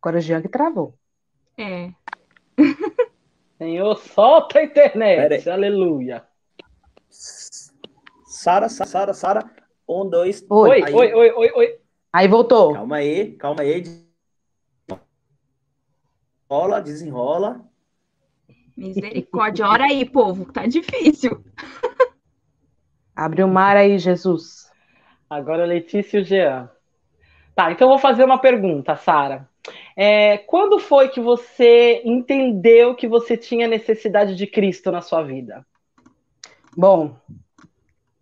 Agora 0.00 0.16
o 0.16 0.20
Jean 0.22 0.40
que 0.40 0.48
travou. 0.48 0.94
É. 1.58 1.90
Senhor, 3.58 3.94
solta 3.98 4.60
a 4.60 4.64
internet. 4.64 5.50
Aleluia. 5.50 6.31
Sara, 8.42 8.68
Sara, 8.68 9.14
Sara. 9.14 9.44
Um, 9.88 10.10
dois. 10.10 10.44
Oi, 10.50 10.82
aí. 10.82 10.92
oi, 10.92 11.14
oi, 11.14 11.30
oi, 11.30 11.52
oi. 11.54 11.78
Aí 12.12 12.26
voltou. 12.26 12.72
Calma 12.72 12.96
aí, 12.96 13.36
calma 13.36 13.62
aí. 13.62 13.84
Desenrola, 16.50 16.82
desenrola. 16.82 17.64
Misericórdia, 18.76 19.68
ora 19.68 19.84
aí, 19.84 20.04
povo, 20.04 20.52
tá 20.52 20.66
difícil. 20.66 21.44
Abre 23.14 23.44
o 23.44 23.48
mar 23.48 23.76
aí, 23.76 23.96
Jesus. 23.96 24.68
Agora 25.30 25.64
Letícia 25.64 26.18
e 26.18 26.22
o 26.22 26.24
Jean. 26.24 26.68
Tá, 27.54 27.70
então 27.70 27.86
eu 27.86 27.90
vou 27.90 27.98
fazer 28.00 28.24
uma 28.24 28.40
pergunta, 28.40 28.96
Sara. 28.96 29.48
É, 29.94 30.38
quando 30.38 30.80
foi 30.80 31.10
que 31.10 31.20
você 31.20 32.02
entendeu 32.04 32.96
que 32.96 33.06
você 33.06 33.36
tinha 33.36 33.68
necessidade 33.68 34.34
de 34.34 34.48
Cristo 34.48 34.90
na 34.90 35.00
sua 35.00 35.22
vida? 35.22 35.64
Bom, 36.76 37.16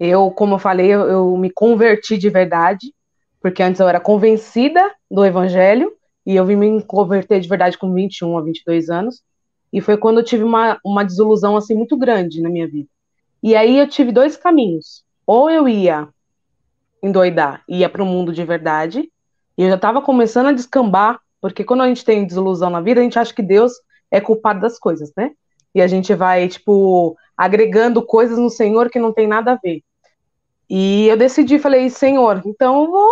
eu, 0.00 0.30
como 0.30 0.54
eu 0.54 0.59
falei, 0.59 0.88
eu, 0.88 1.00
eu 1.02 1.37
me 1.37 1.50
converti 1.50 2.16
de 2.16 2.30
verdade, 2.30 2.92
porque 3.40 3.62
antes 3.62 3.80
eu 3.80 3.88
era 3.88 4.00
convencida 4.00 4.90
do 5.11 5.25
Evangelho, 5.25 5.92
e 6.26 6.35
eu 6.35 6.45
vim 6.45 6.57
me 6.57 6.83
converter 6.83 7.40
de 7.40 7.49
verdade 7.49 7.78
com 7.78 7.92
21 7.92 8.38
a 8.38 8.42
22 8.42 8.90
anos, 8.90 9.23
e 9.73 9.80
foi 9.80 9.97
quando 9.97 10.19
eu 10.19 10.25
tive 10.25 10.42
uma, 10.42 10.78
uma 10.85 11.04
desilusão 11.04 11.57
assim 11.57 11.75
muito 11.75 11.97
grande 11.97 12.40
na 12.40 12.49
minha 12.49 12.66
vida. 12.66 12.88
E 13.42 13.54
aí 13.54 13.78
eu 13.78 13.88
tive 13.88 14.11
dois 14.11 14.37
caminhos. 14.37 15.04
Ou 15.26 15.49
eu 15.49 15.69
ia 15.69 16.09
endoidar, 17.02 17.62
ia 17.69 17.88
para 17.88 18.02
o 18.02 18.07
mundo 18.07 18.33
de 18.33 18.45
verdade, 18.45 19.09
e 19.57 19.62
eu 19.62 19.69
já 19.69 19.76
estava 19.76 20.02
começando 20.02 20.47
a 20.47 20.52
descambar 20.52 21.21
porque 21.40 21.64
quando 21.64 21.83
a 21.83 21.88
gente 21.88 22.04
tem 22.04 22.26
desilusão 22.26 22.69
na 22.71 22.80
vida, 22.80 23.00
a 23.00 23.02
gente 23.02 23.19
acha 23.19 23.35
que 23.35 23.42
Deus 23.42 23.73
é 24.11 24.21
culpado 24.21 24.61
das 24.61 24.78
coisas, 24.78 25.11
né? 25.16 25.30
E 25.75 25.80
a 25.80 25.87
gente 25.87 26.14
vai, 26.14 26.49
tipo, 26.49 27.16
agregando 27.37 28.04
coisas 28.04 28.37
no 28.37 28.50
Senhor 28.50 28.90
que 28.90 28.99
não 28.99 29.12
tem 29.12 29.26
nada 29.26 29.52
a 29.52 29.57
ver. 29.57 29.83
E 30.71 31.09
eu 31.09 31.17
decidi, 31.17 31.59
falei, 31.59 31.91
Senhor, 31.91 32.41
então 32.47 32.85
eu 32.85 32.91
vou, 32.93 33.11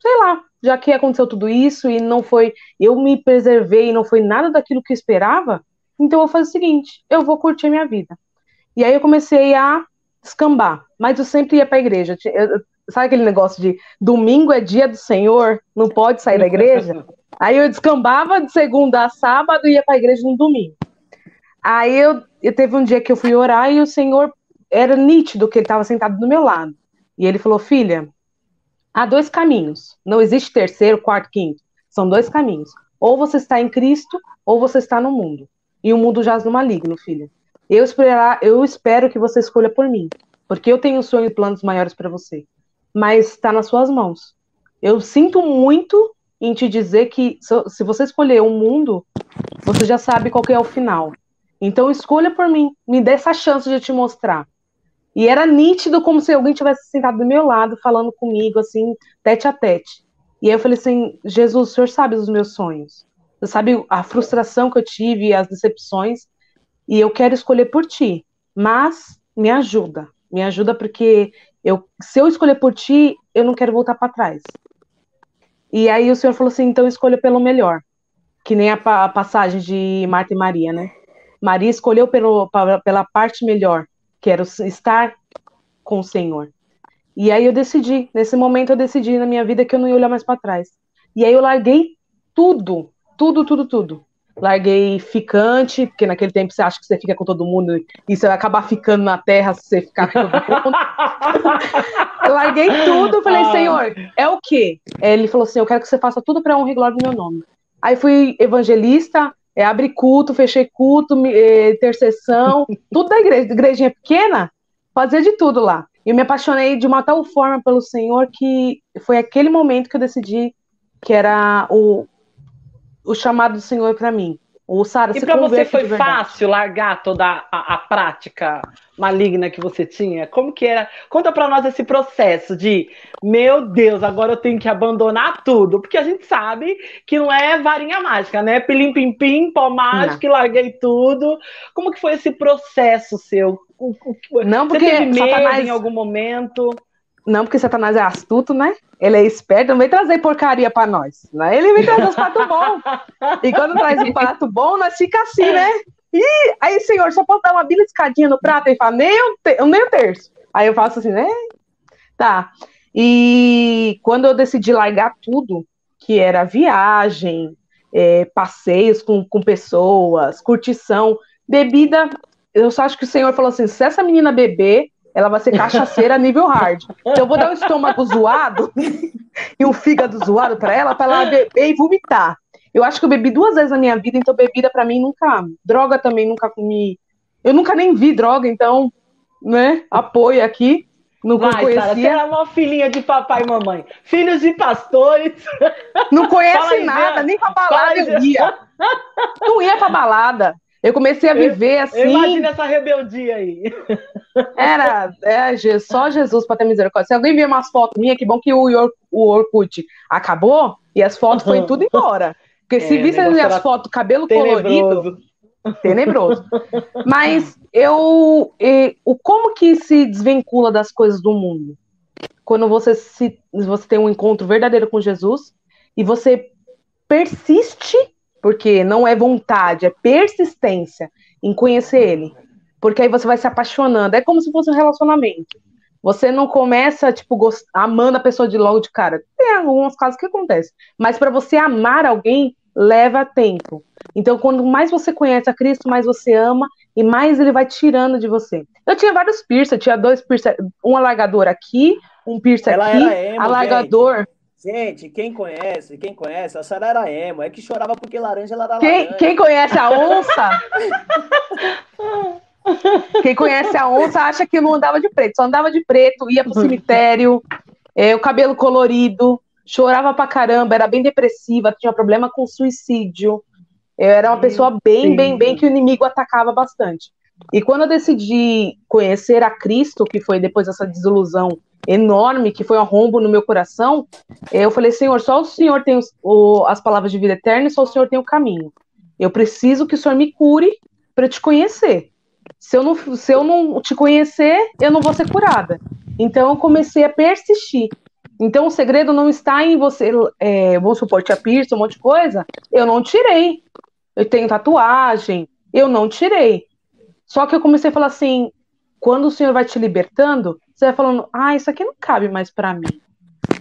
sei 0.00 0.16
lá, 0.18 0.40
já 0.62 0.78
que 0.78 0.92
aconteceu 0.92 1.26
tudo 1.26 1.48
isso 1.48 1.90
e 1.90 2.00
não 2.00 2.22
foi, 2.22 2.52
eu 2.78 2.94
me 2.94 3.20
preservei 3.20 3.88
e 3.88 3.92
não 3.92 4.04
foi 4.04 4.20
nada 4.20 4.50
daquilo 4.50 4.80
que 4.80 4.92
eu 4.92 4.94
esperava, 4.94 5.64
então 5.98 6.20
eu 6.20 6.26
vou 6.26 6.32
fazer 6.32 6.48
o 6.48 6.52
seguinte, 6.52 7.02
eu 7.10 7.22
vou 7.22 7.38
curtir 7.38 7.66
a 7.66 7.70
minha 7.70 7.86
vida. 7.86 8.16
E 8.76 8.84
aí 8.84 8.94
eu 8.94 9.00
comecei 9.00 9.52
a 9.52 9.84
escambar, 10.22 10.84
mas 10.96 11.18
eu 11.18 11.24
sempre 11.24 11.56
ia 11.56 11.66
para 11.66 11.78
a 11.78 11.80
igreja. 11.80 12.16
Eu, 12.24 12.60
sabe 12.88 13.06
aquele 13.06 13.24
negócio 13.24 13.60
de 13.60 13.76
domingo 14.00 14.52
é 14.52 14.60
dia 14.60 14.86
do 14.86 14.96
Senhor, 14.96 15.60
não 15.74 15.88
pode 15.88 16.22
sair 16.22 16.38
da 16.38 16.46
igreja? 16.46 17.04
Aí 17.40 17.56
eu 17.56 17.68
descambava 17.68 18.40
de 18.40 18.52
segunda 18.52 19.04
a 19.04 19.08
sábado 19.08 19.66
e 19.66 19.72
ia 19.72 19.82
para 19.82 19.96
a 19.96 19.98
igreja 19.98 20.22
no 20.22 20.36
domingo. 20.36 20.76
Aí 21.60 21.92
eu, 21.98 22.22
eu 22.40 22.54
teve 22.54 22.76
um 22.76 22.84
dia 22.84 23.00
que 23.00 23.10
eu 23.10 23.16
fui 23.16 23.34
orar 23.34 23.72
e 23.72 23.80
o 23.80 23.86
Senhor 23.86 24.32
era 24.70 24.94
nítido 24.94 25.48
que 25.48 25.58
ele 25.58 25.64
estava 25.64 25.82
sentado 25.82 26.20
do 26.20 26.28
meu 26.28 26.44
lado. 26.44 26.72
E 27.16 27.26
ele 27.26 27.38
falou: 27.38 27.58
Filha, 27.58 28.08
há 28.92 29.06
dois 29.06 29.28
caminhos. 29.28 29.96
Não 30.04 30.20
existe 30.20 30.52
terceiro, 30.52 31.00
quarto, 31.00 31.30
quinto. 31.30 31.62
São 31.88 32.08
dois 32.08 32.28
caminhos. 32.28 32.70
Ou 32.98 33.16
você 33.16 33.36
está 33.36 33.60
em 33.60 33.68
Cristo, 33.68 34.20
ou 34.44 34.60
você 34.60 34.78
está 34.78 35.00
no 35.00 35.10
mundo. 35.10 35.48
E 35.82 35.92
o 35.92 35.98
mundo 35.98 36.22
jaz 36.22 36.44
no 36.44 36.50
maligno, 36.50 36.96
filha. 36.96 37.28
Eu, 37.68 37.84
esperar, 37.84 38.38
eu 38.42 38.62
espero 38.62 39.10
que 39.10 39.18
você 39.18 39.40
escolha 39.40 39.70
por 39.70 39.88
mim, 39.88 40.08
porque 40.46 40.70
eu 40.70 40.78
tenho 40.78 40.98
um 40.98 41.02
sonho 41.02 41.26
e 41.26 41.34
planos 41.34 41.62
maiores 41.62 41.94
para 41.94 42.08
você. 42.08 42.44
Mas 42.94 43.28
está 43.30 43.52
nas 43.52 43.66
suas 43.66 43.90
mãos. 43.90 44.34
Eu 44.80 45.00
sinto 45.00 45.42
muito 45.42 46.14
em 46.40 46.54
te 46.54 46.68
dizer 46.68 47.06
que 47.06 47.38
se 47.68 47.84
você 47.84 48.04
escolher 48.04 48.42
um 48.42 48.58
mundo, 48.58 49.06
você 49.64 49.84
já 49.84 49.96
sabe 49.96 50.30
qual 50.30 50.42
é 50.48 50.58
o 50.58 50.64
final. 50.64 51.12
Então 51.60 51.90
escolha 51.90 52.30
por 52.34 52.48
mim, 52.48 52.72
me 52.86 53.00
dê 53.00 53.12
essa 53.12 53.32
chance 53.32 53.68
de 53.68 53.78
te 53.78 53.92
mostrar. 53.92 54.48
E 55.14 55.28
era 55.28 55.46
nítido 55.46 56.00
como 56.00 56.20
se 56.20 56.32
alguém 56.32 56.54
tivesse 56.54 56.90
sentado 56.90 57.18
do 57.18 57.26
meu 57.26 57.44
lado 57.44 57.76
falando 57.82 58.12
comigo 58.12 58.58
assim, 58.58 58.94
tete 59.22 59.46
a 59.46 59.52
tete. 59.52 60.04
E 60.40 60.48
aí 60.48 60.54
eu 60.54 60.58
falei 60.58 60.78
assim, 60.78 61.18
Jesus, 61.24 61.70
o 61.70 61.74
senhor 61.74 61.88
sabe 61.88 62.16
dos 62.16 62.28
meus 62.28 62.54
sonhos. 62.54 63.06
Você 63.38 63.52
sabe 63.52 63.84
a 63.88 64.02
frustração 64.02 64.70
que 64.70 64.78
eu 64.78 64.84
tive, 64.84 65.34
as 65.34 65.48
decepções, 65.48 66.26
e 66.88 66.98
eu 66.98 67.10
quero 67.10 67.34
escolher 67.34 67.66
por 67.66 67.84
ti. 67.84 68.24
Mas 68.54 69.18
me 69.36 69.50
ajuda, 69.50 70.08
me 70.30 70.42
ajuda 70.42 70.74
porque 70.74 71.32
eu, 71.62 71.88
se 72.00 72.18
eu 72.18 72.26
escolher 72.26 72.56
por 72.56 72.74
ti, 72.74 73.16
eu 73.34 73.44
não 73.44 73.54
quero 73.54 73.72
voltar 73.72 73.94
para 73.94 74.12
trás. 74.12 74.42
E 75.72 75.88
aí 75.88 76.10
o 76.10 76.16
Senhor 76.16 76.34
falou 76.34 76.52
assim: 76.52 76.64
então 76.64 76.86
escolha 76.86 77.18
pelo 77.18 77.40
melhor. 77.40 77.80
Que 78.44 78.54
nem 78.54 78.70
a, 78.70 78.74
a 78.74 79.08
passagem 79.08 79.60
de 79.60 80.06
Marta 80.08 80.34
e 80.34 80.36
Maria, 80.36 80.72
né? 80.72 80.90
Maria 81.40 81.70
escolheu 81.70 82.06
pelo, 82.08 82.50
pela 82.84 83.04
parte 83.04 83.44
melhor, 83.44 83.86
que 84.22 84.30
era 84.30 84.42
estar 84.42 85.14
com 85.82 85.98
o 85.98 86.04
Senhor. 86.04 86.48
E 87.14 87.30
aí 87.30 87.44
eu 87.44 87.52
decidi, 87.52 88.08
nesse 88.14 88.36
momento 88.36 88.70
eu 88.70 88.76
decidi 88.76 89.18
na 89.18 89.26
minha 89.26 89.44
vida 89.44 89.64
que 89.64 89.74
eu 89.74 89.78
não 89.78 89.88
ia 89.88 89.96
olhar 89.96 90.08
mais 90.08 90.24
para 90.24 90.40
trás. 90.40 90.70
E 91.14 91.24
aí 91.24 91.32
eu 91.32 91.42
larguei 91.42 91.96
tudo, 92.34 92.90
tudo, 93.18 93.44
tudo, 93.44 93.66
tudo. 93.66 94.04
Larguei 94.34 94.98
ficante, 94.98 95.86
porque 95.86 96.06
naquele 96.06 96.32
tempo 96.32 96.54
você 96.54 96.62
acha 96.62 96.80
que 96.80 96.86
você 96.86 96.96
fica 96.98 97.14
com 97.14 97.24
todo 97.24 97.44
mundo 97.44 97.84
e 98.08 98.16
você 98.16 98.26
vai 98.26 98.36
acabar 98.36 98.66
ficando 98.66 99.04
na 99.04 99.18
terra 99.18 99.52
se 99.52 99.68
você 99.68 99.82
ficar 99.82 100.10
com 100.10 100.22
todo 100.22 100.64
mundo. 100.64 100.76
larguei 102.32 102.68
tudo, 102.84 103.22
falei, 103.22 103.42
ah. 103.42 103.52
Senhor, 103.52 103.94
é 104.16 104.28
o 104.28 104.38
quê? 104.42 104.80
Ele 105.02 105.28
falou 105.28 105.44
assim: 105.44 105.58
eu 105.58 105.66
quero 105.66 105.82
que 105.82 105.88
você 105.88 105.98
faça 105.98 106.22
tudo 106.22 106.42
para 106.42 106.56
honra 106.56 106.70
e 106.70 106.74
glória 106.74 106.96
do 106.96 107.06
meu 107.06 107.14
nome. 107.14 107.44
Aí 107.82 107.94
fui 107.96 108.36
evangelista, 108.38 109.34
é, 109.54 109.64
abri 109.64 109.90
culto, 109.90 110.34
fechei 110.34 110.68
culto, 110.72 111.26
é, 111.26 111.70
intercessão, 111.70 112.66
tudo 112.90 113.08
da 113.08 113.18
igreja, 113.18 113.52
igrejinha 113.52 113.90
pequena, 113.90 114.50
fazia 114.94 115.22
de 115.22 115.32
tudo 115.32 115.60
lá. 115.60 115.86
E 116.04 116.12
me 116.12 116.22
apaixonei 116.22 116.76
de 116.76 116.86
uma 116.86 117.02
tal 117.02 117.24
forma 117.24 117.62
pelo 117.62 117.80
Senhor 117.80 118.28
que 118.32 118.82
foi 119.02 119.18
aquele 119.18 119.48
momento 119.48 119.88
que 119.88 119.96
eu 119.96 120.00
decidi 120.00 120.54
que 121.00 121.12
era 121.12 121.66
o, 121.70 122.06
o 123.04 123.14
chamado 123.14 123.54
do 123.54 123.60
Senhor 123.60 123.94
para 123.94 124.10
mim. 124.10 124.38
E 125.18 125.26
para 125.26 125.36
você 125.36 125.66
foi 125.66 125.86
fácil 125.86 126.48
largar 126.48 127.02
toda 127.02 127.44
a, 127.52 127.74
a, 127.74 127.76
prática 127.76 128.62
maligna 128.98 129.50
que 129.50 129.60
você 129.60 129.84
tinha? 129.84 130.26
Como 130.26 130.50
que 130.50 130.66
era? 130.66 130.88
Conta 131.10 131.30
para 131.30 131.46
nós 131.46 131.66
esse 131.66 131.84
processo 131.84 132.56
de, 132.56 132.88
meu 133.22 133.66
Deus, 133.66 134.02
agora 134.02 134.32
eu 134.32 134.36
tenho 134.38 134.58
que 134.58 134.70
abandonar 134.70 135.44
tudo, 135.44 135.78
porque 135.78 135.98
a 135.98 136.02
gente 136.02 136.24
sabe 136.24 136.74
que 137.06 137.18
não 137.18 137.30
é 137.30 137.58
varinha 137.60 138.00
mágica, 138.00 138.40
né? 138.40 138.60
Pilim 138.60 138.94
pim 138.94 139.12
pim, 139.12 139.52
pó 139.52 139.68
mágico, 139.68 140.26
larguei 140.26 140.72
tudo. 140.72 141.38
Como 141.74 141.90
que 141.90 142.00
foi 142.00 142.14
esse 142.14 142.30
processo 142.30 143.18
seu? 143.18 143.58
Não, 144.46 144.68
porque 144.68 144.86
você 144.86 144.90
teve 144.90 145.06
medo 145.06 145.28
Satanás... 145.28 145.66
em 145.66 145.70
algum 145.70 145.90
momento? 145.90 146.70
Não, 147.26 147.44
porque 147.44 147.58
Satanás 147.58 147.94
é 147.94 148.00
astuto, 148.00 148.54
né? 148.54 148.74
Ele 149.02 149.16
é 149.16 149.26
esperto, 149.26 149.70
não 149.70 149.78
vem 149.78 149.88
trazer 149.88 150.18
porcaria 150.18 150.70
para 150.70 150.86
nós. 150.86 151.28
Né? 151.32 151.58
Ele 151.58 151.72
vem 151.72 151.84
trazer 151.84 152.08
os 152.08 152.14
pratos 152.14 152.46
bons. 152.46 152.80
E 153.42 153.52
quando 153.52 153.74
traz 153.74 154.00
um 154.00 154.12
prato 154.12 154.46
bom, 154.46 154.78
nós 154.78 154.94
fica 154.94 155.20
assim, 155.22 155.50
né? 155.50 155.68
E 156.12 156.54
aí, 156.60 156.78
senhor, 156.78 157.10
só 157.10 157.24
posso 157.24 157.40
dar 157.42 157.50
uma 157.50 157.64
beliscadinha 157.64 158.28
no 158.28 158.38
prato? 158.38 158.68
Ele 158.68 158.76
fala, 158.76 158.92
nem 158.92 159.10
um, 159.10 159.66
nem 159.66 159.84
um 159.84 159.90
terço. 159.90 160.30
Aí 160.54 160.68
eu 160.68 160.74
faço 160.74 161.00
assim, 161.00 161.10
né? 161.10 161.26
Tá. 162.16 162.52
E 162.94 163.98
quando 164.04 164.26
eu 164.26 164.34
decidi 164.34 164.72
largar 164.72 165.14
tudo, 165.20 165.66
que 165.98 166.20
era 166.20 166.44
viagem, 166.44 167.56
é, 167.92 168.24
passeios 168.26 169.02
com, 169.02 169.26
com 169.28 169.42
pessoas, 169.42 170.40
curtição, 170.40 171.18
bebida, 171.48 172.08
eu 172.54 172.70
só 172.70 172.82
acho 172.82 172.96
que 172.96 173.04
o 173.04 173.08
senhor 173.08 173.32
falou 173.32 173.48
assim: 173.48 173.66
se 173.66 173.82
essa 173.82 174.04
menina 174.04 174.30
beber, 174.30 174.90
ela 175.14 175.28
vai 175.28 175.40
ser 175.40 175.56
cachaceira 175.56 176.18
nível 176.18 176.46
hard. 176.46 176.84
Então 177.00 177.24
eu 177.24 177.26
vou 177.26 177.36
dar 177.36 177.50
um 177.50 177.54
estômago 177.54 178.04
zoado 178.04 178.72
e 179.58 179.64
um 179.64 179.72
fígado 179.72 180.24
zoado 180.24 180.56
para 180.56 180.74
ela, 180.74 180.94
para 180.94 181.12
ela 181.12 181.24
beber 181.26 181.70
e 181.70 181.74
vomitar. 181.74 182.36
Eu 182.72 182.82
acho 182.82 182.98
que 182.98 183.04
eu 183.04 183.10
bebi 183.10 183.30
duas 183.30 183.54
vezes 183.54 183.70
na 183.70 183.78
minha 183.78 183.96
vida, 183.96 184.16
então 184.16 184.34
bebida 184.34 184.70
para 184.70 184.84
mim 184.84 185.00
nunca. 185.00 185.44
Droga 185.64 185.98
também 185.98 186.26
nunca 186.26 186.48
comi. 186.48 186.98
Eu 187.44 187.52
nunca 187.52 187.74
nem 187.74 187.94
vi 187.94 188.14
droga, 188.14 188.48
então, 188.48 188.90
né? 189.42 189.84
Apoio 189.90 190.42
aqui. 190.42 190.88
Não 191.22 191.38
conhecia. 191.38 191.80
Sarah, 191.80 191.94
você 191.94 192.06
era 192.06 192.24
uma 192.24 192.46
filhinha 192.46 192.90
de 192.90 193.00
papai 193.02 193.42
e 193.42 193.46
mamãe. 193.46 193.84
Filhos 194.02 194.40
de 194.40 194.54
pastores. 194.54 195.44
Não 196.10 196.26
conhece 196.28 196.80
nada, 196.80 197.22
nem 197.22 197.38
pra 197.38 197.50
balada 197.50 197.94
eu 197.96 198.18
ia. 198.18 198.58
Não 199.40 199.62
ia 199.62 199.76
pra 199.76 199.88
balada. 199.88 200.56
Eu 200.82 200.92
comecei 200.92 201.30
a 201.30 201.34
viver 201.34 201.78
assim. 201.78 202.10
Imagina 202.10 202.48
essa 202.48 202.64
rebeldia 202.64 203.36
aí. 203.36 203.62
Era 204.56 205.12
é, 205.22 205.78
só 205.78 206.10
Jesus 206.10 206.44
para 206.44 206.56
ter 206.56 206.64
misericórdia. 206.64 207.06
Se 207.06 207.14
alguém 207.14 207.36
ver 207.36 207.46
umas 207.46 207.70
fotos 207.70 208.00
minhas, 208.00 208.16
que 208.16 208.26
bom 208.26 208.40
que 208.40 208.52
o, 208.52 208.66
o 209.10 209.28
Orkut 209.28 209.86
acabou 210.10 210.76
e 210.94 211.02
as 211.02 211.16
fotos 211.16 211.44
foi 211.44 211.64
tudo 211.66 211.84
embora. 211.84 212.34
Porque 212.62 212.80
se 212.80 212.98
é, 212.98 213.02
visse 213.02 213.20
as 213.20 213.62
fotos, 213.62 213.90
cabelo 213.90 214.26
tenebroso. 214.26 214.62
colorido, 214.62 215.18
tenebroso. 215.82 216.44
Mas 217.06 217.56
eu, 217.72 218.52
eu, 218.58 218.94
o 219.04 219.16
como 219.16 219.54
que 219.54 219.76
se 219.76 220.06
desvincula 220.06 220.72
das 220.72 220.90
coisas 220.90 221.22
do 221.22 221.32
mundo? 221.32 221.76
Quando 222.44 222.68
você 222.68 222.94
se 222.94 223.38
você 223.52 223.86
tem 223.86 223.98
um 224.00 224.08
encontro 224.08 224.46
verdadeiro 224.46 224.88
com 224.88 225.00
Jesus 225.00 225.54
e 225.96 226.02
você 226.02 226.50
persiste 227.06 227.96
porque 228.42 228.82
não 228.82 229.06
é 229.06 229.14
vontade, 229.14 229.86
é 229.86 229.94
persistência 230.02 231.10
em 231.40 231.54
conhecer 231.54 232.00
ele. 232.00 232.34
Porque 232.80 233.00
aí 233.00 233.08
você 233.08 233.26
vai 233.26 233.38
se 233.38 233.46
apaixonando. 233.46 234.16
É 234.16 234.20
como 234.20 234.42
se 234.42 234.50
fosse 234.50 234.68
um 234.68 234.74
relacionamento. 234.74 235.56
Você 236.02 236.32
não 236.32 236.48
começa, 236.48 237.12
tipo, 237.12 237.36
gost... 237.36 237.64
amando 237.72 238.18
a 238.18 238.20
pessoa 238.20 238.48
de 238.48 238.58
logo 238.58 238.80
de 238.80 238.90
cara. 238.90 239.22
Tem 239.38 239.54
alguns 239.54 239.94
casos 239.94 240.18
que 240.18 240.26
acontece. 240.26 240.72
Mas 240.98 241.16
para 241.16 241.30
você 241.30 241.56
amar 241.56 242.04
alguém, 242.04 242.56
leva 242.74 243.24
tempo. 243.24 243.84
Então, 244.14 244.36
quando 244.36 244.64
mais 244.64 244.90
você 244.90 245.12
conhece 245.12 245.48
a 245.48 245.54
Cristo, 245.54 245.88
mais 245.88 246.04
você 246.04 246.34
ama 246.34 246.66
e 246.96 247.04
mais 247.04 247.38
ele 247.38 247.52
vai 247.52 247.66
tirando 247.66 248.18
de 248.18 248.26
você. 248.26 248.64
Eu 248.84 248.96
tinha 248.96 249.12
vários 249.12 249.42
piercing, 249.42 249.78
tinha 249.78 249.96
dois 249.96 250.20
piercing, 250.20 250.54
um 250.84 250.96
alargador 250.96 251.46
aqui, 251.46 251.96
um 252.26 252.40
piercing 252.40 252.70
Ela 252.70 252.88
aqui, 252.88 253.04
emo, 253.04 253.40
alargador. 253.40 254.16
Gente. 254.18 254.28
Gente, 254.64 255.08
quem 255.08 255.34
conhece, 255.34 255.98
quem 255.98 256.14
conhece, 256.14 256.56
a 256.56 256.62
Sara 256.62 256.86
era 256.86 257.10
emo, 257.10 257.42
é 257.42 257.50
que 257.50 257.60
chorava 257.60 257.96
porque 257.96 258.16
laranja 258.16 258.54
ela 258.54 258.64
era 258.64 258.78
quem, 258.78 258.98
laranja. 258.98 259.16
Quem 259.16 259.34
conhece 259.34 259.76
a 259.76 259.90
onça? 259.90 260.50
quem 263.22 263.34
conhece 263.34 263.76
a 263.76 263.88
onça 263.88 264.20
acha 264.20 264.46
que 264.46 264.60
não 264.60 264.74
andava 264.74 265.00
de 265.00 265.08
preto, 265.08 265.34
só 265.34 265.42
andava 265.42 265.68
de 265.68 265.84
preto, 265.84 266.30
ia 266.30 266.44
pro 266.44 266.54
cemitério, 266.54 267.42
é, 267.92 268.14
o 268.14 268.20
cabelo 268.20 268.54
colorido, 268.54 269.42
chorava 269.66 270.14
pra 270.14 270.28
caramba, 270.28 270.76
era 270.76 270.86
bem 270.86 271.02
depressiva, 271.02 271.74
tinha 271.76 271.92
problema 271.92 272.30
com 272.30 272.46
suicídio. 272.46 273.42
Eu 273.98 274.10
era 274.10 274.30
uma 274.30 274.40
pessoa 274.40 274.78
bem, 274.84 275.16
bem, 275.16 275.36
bem 275.36 275.56
que 275.56 275.66
o 275.66 275.68
inimigo 275.68 276.04
atacava 276.04 276.52
bastante. 276.52 277.10
E 277.52 277.60
quando 277.60 277.82
eu 277.82 277.88
decidi 277.88 278.78
conhecer 278.88 279.42
a 279.42 279.50
Cristo, 279.50 280.04
que 280.04 280.20
foi 280.20 280.38
depois 280.38 280.68
dessa 280.68 280.86
desilusão 280.86 281.58
enorme, 281.86 282.52
que 282.52 282.64
foi 282.64 282.78
um 282.78 282.84
rombo 282.84 283.20
no 283.20 283.28
meu 283.28 283.42
coração, 283.42 284.06
eu 284.52 284.70
falei, 284.70 284.92
Senhor, 284.92 285.20
só 285.20 285.40
o 285.40 285.44
Senhor 285.44 285.82
tem 285.82 285.98
o, 286.22 286.64
as 286.66 286.80
palavras 286.80 287.10
de 287.10 287.18
vida 287.18 287.34
eterna 287.34 287.66
e 287.66 287.70
só 287.70 287.82
o 287.82 287.86
Senhor 287.86 288.08
tem 288.08 288.18
o 288.18 288.24
caminho. 288.24 288.72
Eu 289.18 289.30
preciso 289.30 289.86
que 289.86 289.94
o 289.94 289.98
Senhor 289.98 290.14
me 290.14 290.32
cure 290.32 290.76
para 291.14 291.28
te 291.28 291.40
conhecer. 291.40 292.10
Se 292.58 292.76
eu, 292.76 292.82
não, 292.82 292.94
se 293.16 293.32
eu 293.32 293.44
não 293.44 293.80
te 293.80 293.94
conhecer, 293.94 294.56
eu 294.80 294.90
não 294.90 295.00
vou 295.00 295.12
ser 295.12 295.30
curada. 295.30 295.80
Então 296.18 296.48
eu 296.50 296.56
comecei 296.56 297.04
a 297.04 297.08
persistir. 297.08 297.88
Então 298.40 298.66
o 298.66 298.70
segredo 298.70 299.12
não 299.12 299.28
está 299.28 299.64
em 299.64 299.76
você, 299.76 300.10
é, 300.40 300.78
vamos 300.78 300.98
supor, 300.98 301.22
tia 301.22 301.36
piercing, 301.36 301.74
um 301.74 301.78
monte 301.78 301.92
de 301.92 301.98
coisa. 301.98 302.46
Eu 302.70 302.86
não 302.86 303.02
tirei. 303.02 303.62
Eu 304.14 304.28
tenho 304.28 304.48
tatuagem, 304.48 305.48
eu 305.72 305.88
não 305.88 306.08
tirei. 306.08 306.66
Só 307.24 307.46
que 307.46 307.54
eu 307.54 307.60
comecei 307.60 307.90
a 307.90 307.92
falar 307.92 308.06
assim: 308.06 308.50
quando 309.02 309.24
o 309.24 309.30
Senhor 309.32 309.52
vai 309.52 309.64
te 309.64 309.80
libertando, 309.80 310.60
você 310.72 310.84
vai 310.86 310.94
falando, 310.94 311.28
ah, 311.32 311.56
isso 311.56 311.68
aqui 311.68 311.84
não 311.84 311.92
cabe 312.00 312.28
mais 312.28 312.52
para 312.52 312.72
mim. 312.72 313.00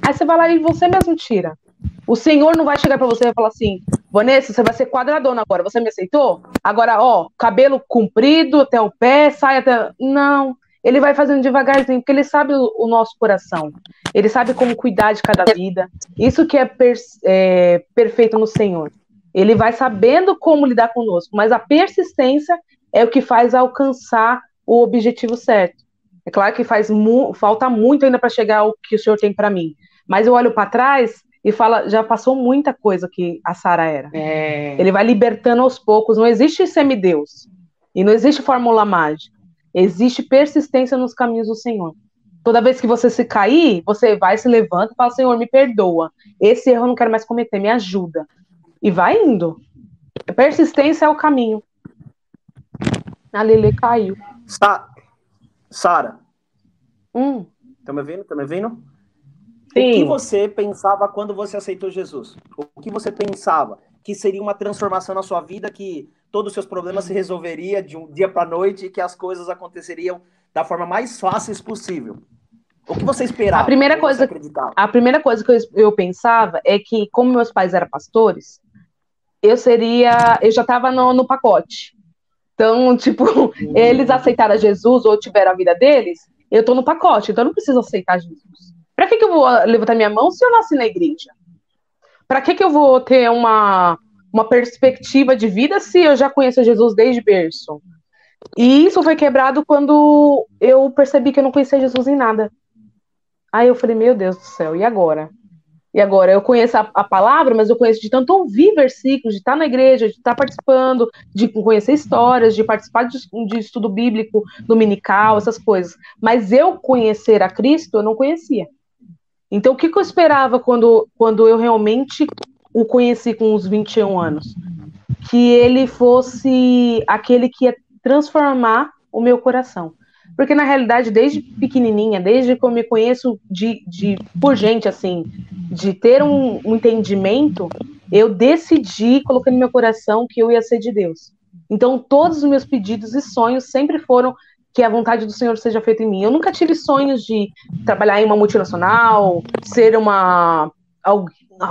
Aí 0.05 0.13
você 0.13 0.23
vai 0.23 0.37
lá 0.37 0.47
e 0.49 0.59
você 0.59 0.87
mesmo 0.87 1.15
tira. 1.15 1.57
O 2.05 2.15
Senhor 2.15 2.55
não 2.55 2.63
vai 2.63 2.77
chegar 2.77 2.95
para 2.95 3.07
você 3.07 3.27
e 3.27 3.33
falar 3.33 3.47
assim, 3.47 3.79
Vanessa, 4.11 4.53
você 4.53 4.61
vai 4.61 4.71
ser 4.71 4.85
quadradona 4.85 5.41
agora, 5.41 5.63
você 5.63 5.79
me 5.79 5.87
aceitou? 5.87 6.43
Agora, 6.63 7.01
ó, 7.01 7.27
cabelo 7.39 7.81
comprido 7.87 8.61
até 8.61 8.79
o 8.79 8.91
pé, 8.91 9.31
sai 9.31 9.57
até. 9.57 9.89
Não. 9.99 10.55
Ele 10.83 10.99
vai 10.99 11.15
fazendo 11.15 11.41
devagarzinho, 11.41 12.01
porque 12.01 12.11
ele 12.11 12.23
sabe 12.23 12.53
o, 12.53 12.75
o 12.77 12.87
nosso 12.87 13.15
coração. 13.17 13.73
Ele 14.13 14.29
sabe 14.29 14.53
como 14.53 14.75
cuidar 14.75 15.13
de 15.13 15.23
cada 15.23 15.51
vida. 15.51 15.89
Isso 16.15 16.45
que 16.45 16.55
é, 16.55 16.65
per, 16.65 16.93
é 17.23 17.83
perfeito 17.95 18.37
no 18.37 18.45
Senhor. 18.45 18.91
Ele 19.33 19.55
vai 19.55 19.73
sabendo 19.73 20.37
como 20.37 20.67
lidar 20.67 20.93
conosco, 20.93 21.35
mas 21.35 21.51
a 21.51 21.57
persistência 21.57 22.59
é 22.93 23.03
o 23.03 23.09
que 23.09 23.21
faz 23.21 23.55
alcançar 23.55 24.39
o 24.71 24.83
objetivo 24.83 25.35
certo. 25.35 25.83
É 26.25 26.31
claro 26.31 26.55
que 26.55 26.63
faz 26.63 26.89
mu 26.89 27.33
falta 27.33 27.69
muito 27.69 28.05
ainda 28.05 28.17
para 28.17 28.29
chegar 28.29 28.59
ao 28.59 28.73
que 28.81 28.95
o 28.95 28.99
senhor 28.99 29.17
tem 29.17 29.33
para 29.33 29.49
mim. 29.49 29.75
Mas 30.07 30.25
eu 30.25 30.33
olho 30.33 30.53
para 30.53 30.69
trás 30.69 31.23
e 31.43 31.51
fala, 31.51 31.89
já 31.89 32.01
passou 32.01 32.37
muita 32.37 32.73
coisa 32.73 33.09
que 33.11 33.41
a 33.43 33.53
Sara 33.53 33.83
era. 33.83 34.09
É. 34.13 34.79
Ele 34.79 34.89
vai 34.89 35.03
libertando 35.03 35.61
aos 35.61 35.77
poucos. 35.77 36.17
Não 36.17 36.25
existe 36.25 36.65
semideus 36.65 37.49
e 37.93 38.01
não 38.01 38.13
existe 38.13 38.41
fórmula 38.41 38.85
mágica. 38.85 39.35
Existe 39.73 40.23
persistência 40.23 40.97
nos 40.97 41.13
caminhos 41.13 41.47
do 41.47 41.55
Senhor. 41.55 41.93
Toda 42.41 42.61
vez 42.61 42.79
que 42.79 42.87
você 42.87 43.09
se 43.09 43.25
cair, 43.25 43.83
você 43.85 44.15
vai 44.15 44.37
se 44.37 44.47
levanta 44.47 44.93
e 44.93 44.95
fala: 44.95 45.11
Senhor, 45.11 45.37
me 45.37 45.47
perdoa. 45.47 46.13
Esse 46.39 46.69
erro 46.69 46.83
eu 46.83 46.87
não 46.87 46.95
quero 46.95 47.11
mais 47.11 47.25
cometer, 47.25 47.59
me 47.59 47.69
ajuda. 47.69 48.25
E 48.81 48.89
vai 48.89 49.21
indo. 49.21 49.59
persistência 50.33 51.05
é 51.05 51.09
o 51.09 51.15
caminho. 51.15 51.61
A 53.33 53.41
Lele 53.41 53.73
caiu. 53.73 54.15
Sa 54.51 54.89
Sara. 55.69 56.19
Hum. 57.15 57.45
Tá 57.85 57.93
me 57.93 58.03
vendo? 58.03 58.25
Tá 58.25 58.35
me 58.35 58.45
vendo? 58.45 58.83
Sim. 59.73 59.91
O 59.91 59.93
que 59.93 60.03
você 60.03 60.49
pensava 60.49 61.07
quando 61.07 61.33
você 61.33 61.55
aceitou 61.55 61.89
Jesus? 61.89 62.35
O 62.57 62.81
que 62.81 62.91
você 62.91 63.11
pensava 63.11 63.79
que 64.03 64.13
seria 64.13 64.41
uma 64.41 64.53
transformação 64.53 65.15
na 65.15 65.23
sua 65.23 65.39
vida, 65.39 65.71
que 65.71 66.11
todos 66.29 66.49
os 66.49 66.53
seus 66.53 66.65
problemas 66.65 67.05
se 67.05 67.13
resolveria 67.13 67.81
de 67.81 67.95
um 67.95 68.11
dia 68.11 68.27
para 68.27 68.49
noite 68.49 68.87
e 68.87 68.89
que 68.89 68.99
as 68.99 69.15
coisas 69.15 69.47
aconteceriam 69.47 70.21
da 70.53 70.65
forma 70.65 70.85
mais 70.85 71.17
fáceis 71.19 71.61
possível? 71.61 72.17
O 72.85 72.95
que 72.95 73.05
você 73.05 73.23
esperava? 73.23 73.63
A 73.63 73.65
primeira 73.65 73.97
coisa, 73.97 74.29
a 74.75 74.87
primeira 74.87 75.21
coisa 75.21 75.45
que 75.45 75.51
eu, 75.51 75.57
eu 75.73 75.91
pensava 75.93 76.59
é 76.65 76.77
que, 76.77 77.07
como 77.11 77.31
meus 77.31 77.53
pais 77.53 77.73
eram 77.73 77.87
pastores, 77.87 78.59
eu 79.41 79.55
seria, 79.55 80.39
eu 80.41 80.51
já 80.51 80.63
estava 80.63 80.91
no, 80.91 81.13
no 81.13 81.25
pacote. 81.25 81.95
Então, 82.61 82.95
tipo, 82.95 83.25
eles 83.75 84.11
aceitaram 84.11 84.55
Jesus 84.55 85.03
ou 85.03 85.19
tiveram 85.19 85.51
a 85.51 85.55
vida 85.55 85.73
deles, 85.73 86.19
eu 86.51 86.63
tô 86.63 86.75
no 86.75 86.83
pacote, 86.83 87.31
então 87.31 87.41
eu 87.41 87.47
não 87.47 87.53
preciso 87.53 87.79
aceitar 87.79 88.19
Jesus. 88.19 88.39
Para 88.95 89.07
que, 89.07 89.17
que 89.17 89.23
eu 89.23 89.29
vou 89.29 89.47
levantar 89.65 89.95
minha 89.95 90.11
mão 90.11 90.29
se 90.29 90.45
eu 90.45 90.51
nasci 90.51 90.75
na 90.75 90.85
igreja? 90.85 91.31
Para 92.27 92.39
que, 92.39 92.53
que 92.53 92.63
eu 92.63 92.69
vou 92.69 93.01
ter 93.01 93.31
uma, 93.31 93.97
uma 94.31 94.47
perspectiva 94.47 95.35
de 95.35 95.47
vida 95.47 95.79
se 95.79 96.01
eu 96.01 96.15
já 96.15 96.29
conheço 96.29 96.63
Jesus 96.63 96.93
desde 96.93 97.23
berço? 97.23 97.81
E 98.55 98.85
isso 98.85 99.01
foi 99.01 99.15
quebrado 99.15 99.65
quando 99.65 100.47
eu 100.59 100.87
percebi 100.91 101.31
que 101.31 101.39
eu 101.39 101.43
não 101.43 101.51
conhecia 101.51 101.79
Jesus 101.79 102.07
em 102.07 102.15
nada. 102.15 102.51
Aí 103.51 103.69
eu 103.69 103.75
falei, 103.75 103.95
meu 103.95 104.13
Deus 104.13 104.37
do 104.37 104.43
céu, 104.43 104.75
e 104.75 104.83
agora? 104.83 105.31
E 105.93 105.99
agora, 105.99 106.31
eu 106.31 106.41
conheço 106.41 106.77
a, 106.77 106.89
a, 106.93 107.03
palavra, 107.03 107.53
mas 107.53 107.69
eu 107.69 107.75
conheço 107.75 107.99
de 107.99 108.09
tanto 108.09 108.31
ouvir 108.31 108.73
versículos, 108.73 109.33
de 109.33 109.39
estar 109.39 109.57
na 109.57 109.65
igreja, 109.65 110.07
de 110.07 110.13
estar 110.13 110.35
participando, 110.35 111.09
de 111.33 111.49
conhecer 111.49 111.93
histórias, 111.93 112.55
de 112.55 112.63
participar 112.63 113.03
de, 113.03 113.17
de 113.47 113.59
estudo 113.59 113.89
bíblico 113.89 114.43
dominical, 114.61 115.37
essas 115.37 115.57
coisas. 115.57 115.97
Mas 116.21 116.53
eu 116.53 116.77
conhecer 116.77 117.43
a 117.43 117.49
Cristo, 117.49 117.97
eu 117.97 118.03
não 118.03 118.15
conhecia. 118.15 118.67
Então, 119.51 119.73
o 119.73 119.75
que, 119.75 119.89
que 119.89 119.97
eu 119.97 120.01
esperava 120.01 120.59
quando, 120.61 121.09
quando 121.17 121.45
eu 121.45 121.57
realmente 121.57 122.25
o 122.73 122.85
conheci 122.85 123.33
com 123.33 123.53
os 123.53 123.67
21 123.67 124.17
anos? 124.17 124.55
Que 125.29 125.51
ele 125.51 125.87
fosse 125.87 127.03
aquele 127.05 127.49
que 127.49 127.65
ia 127.65 127.75
transformar 128.01 128.91
o 129.11 129.19
meu 129.19 129.37
coração. 129.37 129.93
Porque, 130.41 130.55
na 130.55 130.63
realidade, 130.63 131.11
desde 131.11 131.39
pequenininha, 131.39 132.19
desde 132.19 132.55
que 132.55 132.65
eu 132.65 132.71
me 132.71 132.83
conheço 132.83 133.39
de, 133.47 133.83
de 133.85 134.17
por 134.41 134.55
gente, 134.55 134.89
assim, 134.89 135.23
de 135.69 135.93
ter 135.93 136.23
um, 136.23 136.59
um 136.65 136.77
entendimento, 136.77 137.69
eu 138.11 138.27
decidi, 138.27 139.21
coloquei 139.21 139.53
no 139.53 139.59
meu 139.59 139.69
coração 139.69 140.25
que 140.27 140.41
eu 140.41 140.51
ia 140.51 140.63
ser 140.63 140.79
de 140.79 140.91
Deus. 140.91 141.31
Então, 141.69 141.99
todos 141.99 142.37
os 142.37 142.49
meus 142.49 142.65
pedidos 142.65 143.13
e 143.13 143.21
sonhos 143.21 143.65
sempre 143.65 143.99
foram 143.99 144.33
que 144.73 144.81
a 144.81 144.89
vontade 144.89 145.27
do 145.27 145.31
Senhor 145.31 145.55
seja 145.59 145.79
feita 145.79 146.01
em 146.01 146.09
mim. 146.09 146.23
Eu 146.23 146.31
nunca 146.31 146.51
tive 146.51 146.73
sonhos 146.73 147.21
de 147.21 147.47
trabalhar 147.85 148.19
em 148.19 148.25
uma 148.25 148.35
multinacional, 148.35 149.43
ser 149.63 149.95
uma 149.95 150.71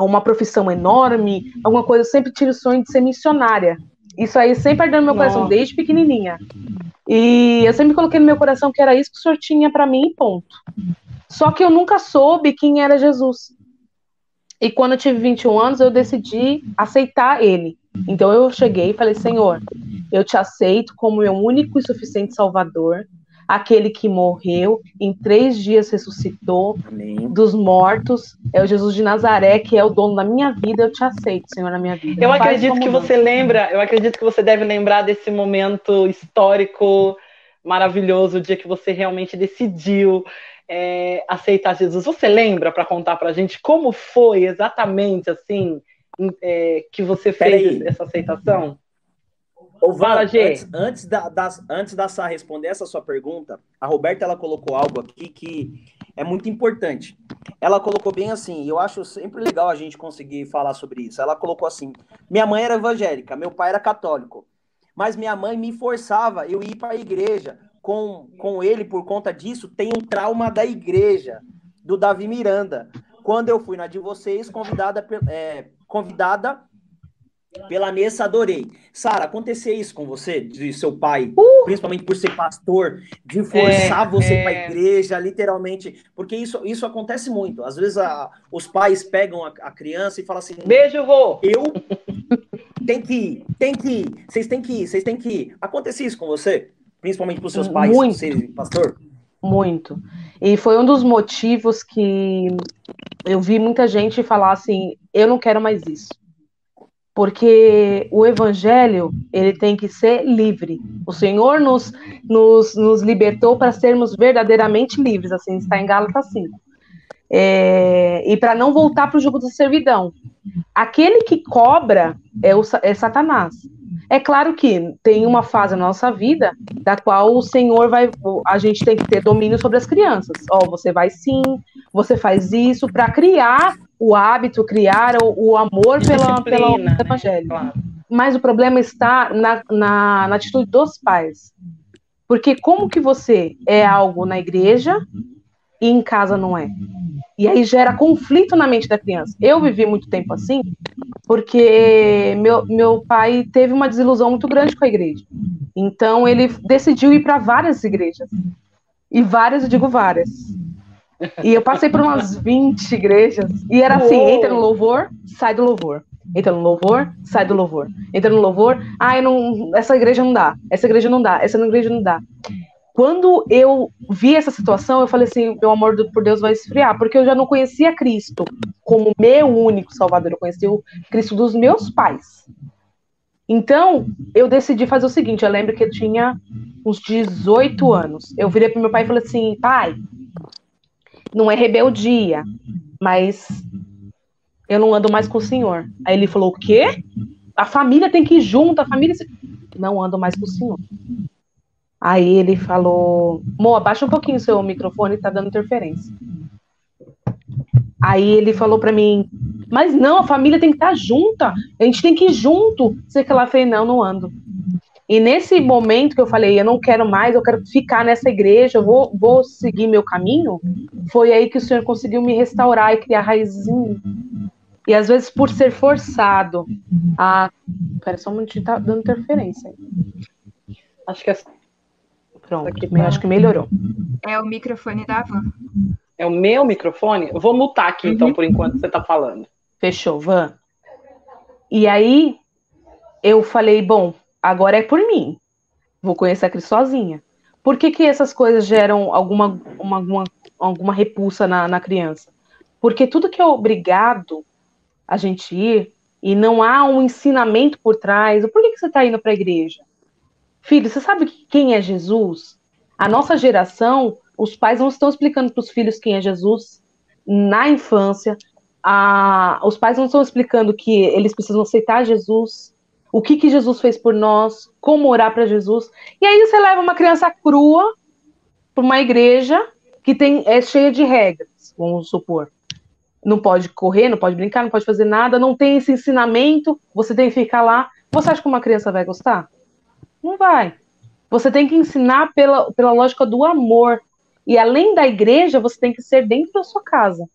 uma 0.01 0.21
profissão 0.21 0.71
enorme, 0.71 1.53
alguma 1.65 1.83
coisa. 1.83 2.03
Eu 2.03 2.09
sempre 2.09 2.33
tive 2.33 2.53
o 2.53 2.55
sonho 2.55 2.85
de 2.85 2.93
ser 2.93 3.01
missionária. 3.01 3.77
Isso 4.21 4.39
aí 4.39 4.55
sempre 4.55 4.85
ardeu 4.85 5.01
no 5.01 5.07
meu 5.07 5.15
Nossa. 5.15 5.31
coração, 5.31 5.49
desde 5.49 5.75
pequenininha. 5.75 6.39
E 7.09 7.65
eu 7.65 7.73
sempre 7.73 7.95
coloquei 7.95 8.21
no 8.21 8.27
meu 8.27 8.37
coração 8.37 8.71
que 8.71 8.83
era 8.83 8.95
isso 8.95 9.11
que 9.11 9.19
o 9.19 9.21
Senhor 9.23 9.39
tinha 9.39 9.73
para 9.73 9.87
mim, 9.87 10.13
ponto. 10.15 10.55
Só 11.27 11.51
que 11.51 11.65
eu 11.65 11.71
nunca 11.71 11.99
soube 11.99 12.53
quem 12.53 12.83
era 12.83 12.99
Jesus. 12.99 13.53
E 14.61 14.71
quando 14.71 14.93
eu 14.93 14.99
tive 14.99 15.19
21 15.19 15.59
anos, 15.59 15.81
eu 15.81 15.91
decidi 15.91 16.63
aceitar 16.77 17.43
ele. 17.43 17.79
Então 18.07 18.31
eu 18.31 18.51
cheguei 18.51 18.91
e 18.91 18.95
falei: 18.95 19.15
Senhor, 19.15 19.63
eu 20.13 20.23
te 20.23 20.37
aceito 20.37 20.93
como 20.97 21.23
meu 21.23 21.33
único 21.33 21.79
e 21.79 21.83
suficiente 21.83 22.35
Salvador. 22.35 23.07
Aquele 23.51 23.91
que 23.91 24.09
morreu, 24.09 24.81
em 25.01 25.13
três 25.13 25.59
dias 25.59 25.91
ressuscitou 25.91 26.79
Amém. 26.87 27.29
dos 27.29 27.53
mortos, 27.53 28.37
é 28.55 28.63
o 28.63 28.67
Jesus 28.67 28.95
de 28.95 29.03
Nazaré, 29.03 29.59
que 29.59 29.77
é 29.77 29.83
o 29.83 29.91
dono 29.91 30.15
da 30.15 30.25
minha 30.25 30.53
vida, 30.53 30.85
eu 30.85 30.93
te 30.93 31.03
aceito, 31.03 31.47
Senhor, 31.53 31.71
na 31.71 31.79
minha 31.79 31.97
vida. 31.97 32.25
Eu 32.25 32.33
acredito 32.33 32.79
que 32.79 32.89
você 32.89 33.17
lembra, 33.17 33.69
eu 33.73 33.81
acredito 33.81 34.17
que 34.17 34.25
você 34.25 34.41
deve 34.41 34.65
lembrar 34.65 35.03
desse 35.03 35.33
momento 35.33 36.07
histórico 36.07 37.17
maravilhoso, 37.65 38.39
o 38.39 38.41
dia 38.41 38.57
que 38.57 38.69
você 38.69 38.93
realmente 38.93 39.37
decidiu 39.37 40.25
é, 40.69 41.25
aceitar 41.29 41.77
Jesus. 41.77 42.05
Você 42.05 42.29
lembra 42.29 42.71
para 42.71 42.85
contar 42.85 43.17
para 43.17 43.31
a 43.31 43.33
gente 43.33 43.61
como 43.61 43.91
foi 43.91 44.45
exatamente 44.45 45.29
assim 45.29 45.83
é, 46.41 46.85
que 46.93 47.03
você 47.03 47.33
fez 47.33 47.81
essa 47.83 48.05
aceitação? 48.05 48.79
Ô, 49.81 49.95
Fala, 49.95 50.27
Gê. 50.27 50.51
Antes, 50.51 50.69
antes, 50.75 51.07
da, 51.07 51.29
das, 51.29 51.65
antes 51.69 51.95
da 51.95 52.07
Sá 52.07 52.27
responder 52.27 52.69
essa 52.69 52.85
sua 52.85 53.01
pergunta, 53.01 53.59
a 53.81 53.87
Roberta 53.87 54.25
ela 54.25 54.37
colocou 54.37 54.77
algo 54.77 55.01
aqui 55.01 55.29
que 55.29 55.85
é 56.15 56.23
muito 56.23 56.49
importante. 56.51 57.19
Ela 57.61 57.81
colocou 57.81 58.13
bem 58.13 58.31
assim, 58.31 58.63
e 58.63 58.69
eu 58.69 58.79
acho 58.79 59.05
sempre 59.05 59.43
legal 59.43 59.71
a 59.71 59.75
gente 59.75 59.97
conseguir 59.97 60.45
falar 60.45 60.75
sobre 60.75 61.03
isso. 61.03 61.23
Ela 61.23 61.35
colocou 61.35 61.67
assim: 61.67 61.93
minha 62.29 62.47
mãe 62.47 62.63
era 62.63 62.75
evangélica, 62.75 63.35
meu 63.35 63.51
pai 63.51 63.71
era 63.71 63.81
católico, 63.81 64.47
mas 64.95 65.17
minha 65.17 65.35
mãe 65.35 65.57
me 65.57 65.73
forçava 65.73 66.47
eu 66.47 66.63
ir 66.63 66.77
para 66.77 66.91
a 66.91 66.97
igreja 66.97 67.59
com, 67.81 68.29
com 68.39 68.63
ele 68.63 68.85
por 68.85 69.05
conta 69.07 69.33
disso. 69.33 69.67
Tem 69.67 69.89
um 69.89 70.01
trauma 70.01 70.51
da 70.51 70.65
igreja 70.65 71.41
do 71.83 71.97
Davi 71.97 72.29
Miranda. 72.29 72.91
Quando 73.23 73.49
eu 73.49 73.59
fui 73.59 73.77
na 73.77 73.87
de 73.87 73.99
vocês, 73.99 74.51
convidada, 74.51 75.07
é, 75.29 75.69
convidada 75.87 76.61
pela 77.69 77.91
mesa 77.91 78.25
adorei. 78.25 78.67
Sara, 78.93 79.25
acontecia 79.25 79.75
isso 79.75 79.95
com 79.95 80.07
você, 80.07 80.41
de 80.41 80.73
seu 80.73 80.97
pai, 80.97 81.33
uh! 81.37 81.65
principalmente 81.65 82.05
por 82.05 82.15
ser 82.15 82.35
pastor, 82.37 83.03
de 83.25 83.43
forçar 83.43 84.07
é, 84.07 84.11
você 84.11 84.35
é... 84.35 84.43
para 84.43 84.51
a 84.51 84.67
igreja, 84.67 85.19
literalmente, 85.19 86.03
porque 86.15 86.37
isso, 86.37 86.61
isso 86.65 86.87
acontece 86.87 87.31
muito. 87.31 87.65
Às 87.65 87.77
vezes 87.77 87.99
a, 87.99 88.31
os 88.51 88.67
pais 88.67 89.03
pegam 89.03 89.45
a, 89.45 89.49
a, 89.63 89.71
criança 89.71 90.21
e 90.21 90.25
falam 90.25 90.39
assim: 90.39 90.55
Beijo, 90.65 91.05
vô! 91.05 91.41
Eu 91.43 91.65
tem 92.87 93.03
que 93.03 93.15
ir, 93.15 93.45
tem 93.59 93.75
que 93.75 93.89
ir, 93.89 94.25
vocês 94.29 94.47
têm 94.47 94.63
que 94.63 94.73
ir, 94.73 94.87
vocês 94.87 95.05
têm 95.05 95.17
que 95.17 95.29
ir. 95.29 95.57
Acontecia 95.61 96.07
isso 96.07 96.19
com 96.19 96.27
você? 96.27 96.71
Principalmente 97.01 97.41
para 97.41 97.51
seus 97.51 97.69
pais, 97.69 97.91
muito, 97.91 98.15
ser 98.15 98.49
pastor? 98.49 98.97
Muito. 99.43 99.99
E 100.41 100.57
foi 100.57 100.79
um 100.79 100.85
dos 100.85 101.03
motivos 101.03 101.83
que 101.83 102.49
eu 103.25 103.41
vi 103.41 103.59
muita 103.59 103.89
gente 103.89 104.23
falar 104.23 104.53
assim: 104.53 104.97
eu 105.13 105.27
não 105.27 105.39
quero 105.39 105.61
mais 105.61 105.83
isso 105.87 106.20
porque 107.21 108.09
o 108.11 108.25
evangelho 108.25 109.13
ele 109.31 109.53
tem 109.53 109.77
que 109.77 109.87
ser 109.89 110.25
livre. 110.25 110.81
O 111.07 111.13
Senhor 111.13 111.61
nos, 111.61 111.93
nos, 112.25 112.75
nos 112.75 113.03
libertou 113.03 113.59
para 113.59 113.73
sermos 113.73 114.17
verdadeiramente 114.17 114.99
livres, 114.99 115.31
assim 115.31 115.59
está 115.59 115.79
em 115.79 115.85
Gálatas 115.85 116.31
5. 116.31 116.59
É, 117.31 118.23
e 118.27 118.39
para 118.39 118.55
não 118.55 118.73
voltar 118.73 119.09
para 119.11 119.19
o 119.19 119.21
jogo 119.21 119.39
da 119.39 119.49
servidão. 119.49 120.15
Aquele 120.75 121.23
que 121.25 121.43
cobra 121.43 122.17
é, 122.43 122.57
o, 122.57 122.63
é 122.83 122.95
Satanás. 122.95 123.55
É 124.09 124.19
claro 124.19 124.55
que 124.55 124.95
tem 125.03 125.27
uma 125.27 125.43
fase 125.43 125.77
na 125.77 125.89
nossa 125.89 126.11
vida 126.11 126.53
da 126.73 126.97
qual 126.97 127.37
o 127.37 127.43
Senhor 127.43 127.91
vai, 127.91 128.09
a 128.47 128.57
gente 128.57 128.83
tem 128.83 128.97
que 128.97 129.07
ter 129.07 129.23
domínio 129.23 129.61
sobre 129.61 129.77
as 129.77 129.85
crianças. 129.85 130.39
Ó, 130.51 130.61
oh, 130.63 130.71
você 130.71 130.91
vai 130.91 131.11
sim, 131.11 131.43
você 131.93 132.17
faz 132.17 132.51
isso 132.51 132.87
para 132.87 133.13
criar 133.13 133.77
o 134.01 134.17
hábito, 134.17 134.65
criar 134.65 135.19
o, 135.23 135.51
o 135.51 135.57
amor 135.59 136.01
pela, 136.05 136.41
pelo 136.43 136.79
né? 136.79 136.97
evangelho. 136.99 137.47
Claro. 137.49 137.73
Mas 138.09 138.35
o 138.35 138.41
problema 138.41 138.81
está 138.81 139.29
na, 139.29 139.63
na, 139.71 140.27
na 140.27 140.37
atitude 140.37 140.71
dos 140.71 140.99
pais. 140.99 141.53
Porque 142.27 142.57
como 142.57 142.89
que 142.89 142.99
você 142.99 143.57
é 143.67 143.85
algo 143.85 144.25
na 144.25 144.39
igreja 144.39 144.97
e 145.81 145.89
em 145.89 146.01
casa 146.01 146.37
não 146.37 146.57
é? 146.57 146.71
E 147.37 147.47
aí 147.47 147.63
gera 147.65 147.93
conflito 147.93 148.57
na 148.57 148.67
mente 148.67 148.89
da 148.89 148.99
criança. 148.99 149.37
Eu 149.41 149.61
vivi 149.61 149.85
muito 149.85 150.09
tempo 150.09 150.33
assim, 150.33 150.63
porque 151.25 152.35
meu, 152.39 152.65
meu 152.67 153.05
pai 153.07 153.47
teve 153.53 153.73
uma 153.73 153.89
desilusão 153.89 154.31
muito 154.31 154.49
grande 154.49 154.75
com 154.77 154.85
a 154.85 154.89
igreja. 154.89 155.25
Então 155.77 156.27
ele 156.27 156.49
decidiu 156.65 157.13
ir 157.13 157.23
para 157.23 157.39
várias 157.39 157.85
igrejas. 157.85 158.31
E 159.11 159.23
várias, 159.23 159.65
eu 159.65 159.69
digo 159.69 159.89
várias. 159.89 160.31
E 161.43 161.55
eu 161.55 161.63
passei 161.63 161.89
por 161.89 162.01
umas 162.01 162.37
20 162.37 162.93
igrejas. 162.93 163.51
E 163.71 163.83
era 163.83 163.97
assim: 163.97 164.19
entra 164.19 164.51
no 164.51 164.61
louvor, 164.61 165.11
sai 165.27 165.55
do 165.55 165.65
louvor. 165.65 166.05
Entra 166.35 166.53
no 166.53 166.61
louvor, 166.61 167.13
sai 167.25 167.45
do 167.45 167.55
louvor. 167.55 167.89
Entra 168.15 168.31
no 168.31 168.41
louvor, 168.41 168.79
ah, 168.99 169.21
não, 169.21 169.73
essa 169.75 169.97
igreja 169.97 170.23
não 170.23 170.33
dá, 170.33 170.55
essa 170.71 170.87
igreja 170.87 171.09
não 171.09 171.21
dá, 171.21 171.43
essa 171.43 171.59
igreja 171.59 171.91
não 171.91 172.03
dá. 172.03 172.21
Quando 172.95 173.47
eu 173.49 173.91
vi 174.11 174.37
essa 174.37 174.51
situação, 174.51 175.01
eu 175.01 175.07
falei 175.07 175.27
assim: 175.27 175.57
meu 175.61 175.71
amor 175.71 175.97
por 176.13 176.23
Deus 176.23 176.41
vai 176.41 176.53
esfriar, 176.53 176.97
porque 176.99 177.19
eu 177.19 177.25
já 177.25 177.35
não 177.35 177.47
conhecia 177.47 177.95
Cristo 177.95 178.45
como 178.83 179.13
meu 179.19 179.47
único 179.47 179.95
Salvador, 179.95 180.33
eu 180.33 180.39
conhecia 180.39 180.71
o 180.71 180.83
Cristo 181.11 181.35
dos 181.35 181.55
meus 181.55 181.91
pais. 181.91 182.47
Então, 183.49 184.07
eu 184.35 184.47
decidi 184.47 184.87
fazer 184.87 185.07
o 185.07 185.11
seguinte: 185.11 185.45
eu 185.45 185.51
lembro 185.51 185.75
que 185.75 185.83
eu 185.83 185.91
tinha 185.91 186.41
uns 186.85 187.01
18 187.01 187.93
anos. 187.93 188.35
Eu 188.39 188.49
virei 188.49 188.69
para 188.69 188.81
meu 188.81 188.91
pai 188.91 189.03
e 189.03 189.07
falei 189.07 189.23
assim: 189.23 189.57
pai, 189.61 189.97
não 191.35 191.51
é 191.51 191.55
rebeldia, 191.55 192.45
mas 193.01 193.49
eu 194.69 194.79
não 194.79 194.95
ando 194.95 195.11
mais 195.11 195.27
com 195.27 195.39
o 195.39 195.43
senhor. 195.43 195.89
Aí 196.05 196.17
ele 196.17 196.27
falou: 196.27 196.51
o 196.51 196.59
quê? 196.59 197.03
A 197.57 197.65
família 197.65 198.11
tem 198.11 198.25
que 198.25 198.37
ir 198.37 198.41
junto, 198.41 198.81
a 198.81 198.87
família. 198.87 199.15
Não 199.77 200.03
ando 200.03 200.19
mais 200.19 200.35
com 200.35 200.45
o 200.45 200.49
senhor. 200.49 200.79
Aí 202.01 202.37
ele 202.37 202.57
falou: 202.57 203.43
Mo, 203.59 203.75
abaixa 203.75 204.07
um 204.07 204.09
pouquinho 204.09 204.37
o 204.37 204.41
seu 204.41 204.63
microfone, 204.63 205.19
tá 205.19 205.29
dando 205.29 205.49
interferência. 205.49 206.13
Aí 208.01 208.31
ele 208.31 208.53
falou 208.53 208.79
para 208.79 208.93
mim: 208.93 209.29
Mas 209.71 209.95
não, 209.95 210.19
a 210.19 210.27
família 210.27 210.59
tem 210.59 210.71
que 210.71 210.77
estar 210.77 210.91
tá 210.91 210.95
junta, 210.95 211.53
a 211.79 211.85
gente 211.85 212.01
tem 212.01 212.15
que 212.15 212.27
ir 212.27 212.33
junto. 212.33 212.97
Sei 213.09 213.25
que 213.25 213.33
lá 213.33 213.47
falei: 213.47 213.67
Não, 213.67 213.85
não 213.85 214.03
ando. 214.03 214.33
E 215.11 215.19
nesse 215.19 215.61
momento 215.61 216.15
que 216.15 216.21
eu 216.21 216.27
falei, 216.29 216.61
eu 216.61 216.65
não 216.65 216.79
quero 216.79 217.05
mais, 217.05 217.35
eu 217.35 217.43
quero 217.43 217.67
ficar 217.67 218.05
nessa 218.05 218.31
igreja, 218.31 218.79
eu 218.79 218.85
vou, 218.85 219.11
vou 219.13 219.43
seguir 219.43 219.89
meu 219.89 220.05
caminho, 220.05 220.61
foi 221.11 221.33
aí 221.33 221.51
que 221.51 221.59
o 221.59 221.61
Senhor 221.61 221.83
conseguiu 221.83 222.23
me 222.23 222.33
restaurar 222.33 222.95
e 222.95 222.99
criar 222.99 223.23
raízes 223.23 223.67
em 223.67 223.75
mim. 223.75 224.51
E 224.87 224.95
às 224.95 225.09
vezes 225.09 225.29
por 225.29 225.49
ser 225.49 225.73
forçado 225.73 226.65
a. 227.19 227.51
Pera 228.05 228.19
só 228.19 228.31
um 228.31 228.35
minutinho, 228.35 228.65
tá 228.65 228.79
dando 228.79 229.01
interferência. 229.01 229.75
Acho 231.09 231.25
que 231.25 231.31
é. 231.33 231.39
Pronto, 232.49 232.69
aqui 232.69 232.87
tá... 232.87 233.07
acho 233.09 233.19
que 233.19 233.27
melhorou. 233.27 233.69
É 234.25 234.39
o 234.39 234.47
microfone 234.47 235.05
da 235.07 235.23
Van. 235.23 235.43
É 236.17 236.25
o 236.25 236.31
meu 236.31 236.65
microfone? 236.65 237.31
Eu 237.35 237.41
vou 237.41 237.53
mutar 237.53 237.89
aqui, 237.89 238.09
então, 238.09 238.29
uhum. 238.29 238.31
então, 238.31 238.35
por 238.37 238.45
enquanto 238.45 238.79
você 238.79 238.89
tá 238.89 239.03
falando. 239.03 239.45
Fechou, 239.81 240.21
Van. 240.21 240.55
E 241.69 241.89
aí 241.89 242.37
eu 243.25 243.43
falei, 243.43 243.83
bom, 243.83 244.15
agora 244.43 244.79
é 244.79 244.83
por 244.83 244.99
mim. 245.07 245.39
Vou 246.03 246.15
conhecer 246.15 246.47
a 246.47 246.51
Cris 246.51 246.65
sozinha. 246.65 247.23
Por 247.63 247.77
que, 247.77 247.91
que 247.91 248.05
essas 248.05 248.33
coisas 248.33 248.67
geram 248.67 249.15
alguma, 249.15 249.61
uma, 249.79 249.97
alguma, 249.97 250.25
alguma 250.59 250.95
repulsa 250.95 251.47
na, 251.47 251.69
na 251.69 251.81
criança? 251.81 252.31
Porque 252.81 253.07
tudo 253.07 253.29
que 253.29 253.41
é 253.41 253.45
obrigado 253.45 254.45
a 255.07 255.17
gente 255.17 255.55
ir 255.55 255.93
e 256.23 256.35
não 256.35 256.63
há 256.63 256.85
um 256.85 257.03
ensinamento 257.03 257.79
por 257.79 257.97
trás, 257.97 258.45
por 258.51 258.63
que, 258.63 258.71
que 258.71 258.79
você 258.79 258.87
está 258.87 259.05
indo 259.05 259.19
para 259.19 259.33
a 259.33 259.35
igreja? 259.35 259.83
Filho, 260.63 260.89
você 260.89 261.01
sabe 261.01 261.27
quem 261.49 261.75
é 261.75 261.83
Jesus? 261.83 262.59
A 262.97 263.09
nossa 263.09 263.37
geração, 263.37 264.19
os 264.37 264.55
pais 264.57 264.81
não 264.81 264.89
estão 264.89 265.09
explicando 265.09 265.53
para 265.53 265.61
os 265.61 265.71
filhos 265.71 265.99
quem 265.99 266.17
é 266.17 266.21
Jesus 266.21 266.83
na 267.27 267.69
infância. 267.69 268.37
A, 268.83 269.61
os 269.65 269.77
pais 269.77 269.99
não 269.99 270.07
estão 270.07 270.23
explicando 270.23 270.75
que 270.75 271.03
eles 271.05 271.35
precisam 271.35 271.63
aceitar 271.63 272.05
Jesus 272.05 272.75
o 273.13 273.21
que, 273.21 273.37
que 273.37 273.51
Jesus 273.51 273.81
fez 273.81 273.97
por 273.99 274.15
nós, 274.15 274.71
como 274.81 275.09
orar 275.09 275.33
para 275.35 275.47
Jesus. 275.47 275.91
E 276.21 276.27
aí 276.27 276.47
você 276.47 276.59
leva 276.59 276.81
uma 276.81 276.95
criança 276.95 277.31
crua 277.31 277.95
para 278.75 278.85
uma 278.85 279.01
igreja 279.01 279.61
que 280.03 280.15
tem, 280.15 280.43
é 280.47 280.61
cheia 280.61 280.91
de 280.91 281.03
regras, 281.03 281.75
vamos 281.77 282.09
supor. 282.09 282.51
Não 283.25 283.39
pode 283.39 283.69
correr, 283.69 284.09
não 284.09 284.17
pode 284.17 284.37
brincar, 284.37 284.63
não 284.63 284.71
pode 284.71 284.85
fazer 284.85 285.05
nada, 285.05 285.39
não 285.39 285.55
tem 285.57 285.77
esse 285.77 285.93
ensinamento, 285.93 286.81
você 286.95 287.15
tem 287.15 287.29
que 287.29 287.35
ficar 287.35 287.63
lá. 287.63 287.91
Você 288.11 288.31
acha 288.31 288.41
que 288.41 288.49
uma 288.49 288.61
criança 288.61 288.91
vai 288.91 289.05
gostar? 289.05 289.51
Não 290.23 290.39
vai. 290.39 290.75
Você 291.29 291.51
tem 291.51 291.69
que 291.69 291.75
ensinar 291.75 292.33
pela, 292.35 292.73
pela 292.73 292.93
lógica 292.93 293.27
do 293.27 293.45
amor. 293.45 294.01
E 294.47 294.59
além 294.59 294.95
da 294.95 295.07
igreja, 295.07 295.61
você 295.61 295.79
tem 295.79 295.93
que 295.93 296.03
ser 296.03 296.27
dentro 296.27 296.53
da 296.55 296.65
sua 296.65 296.83
casa. 296.83 297.29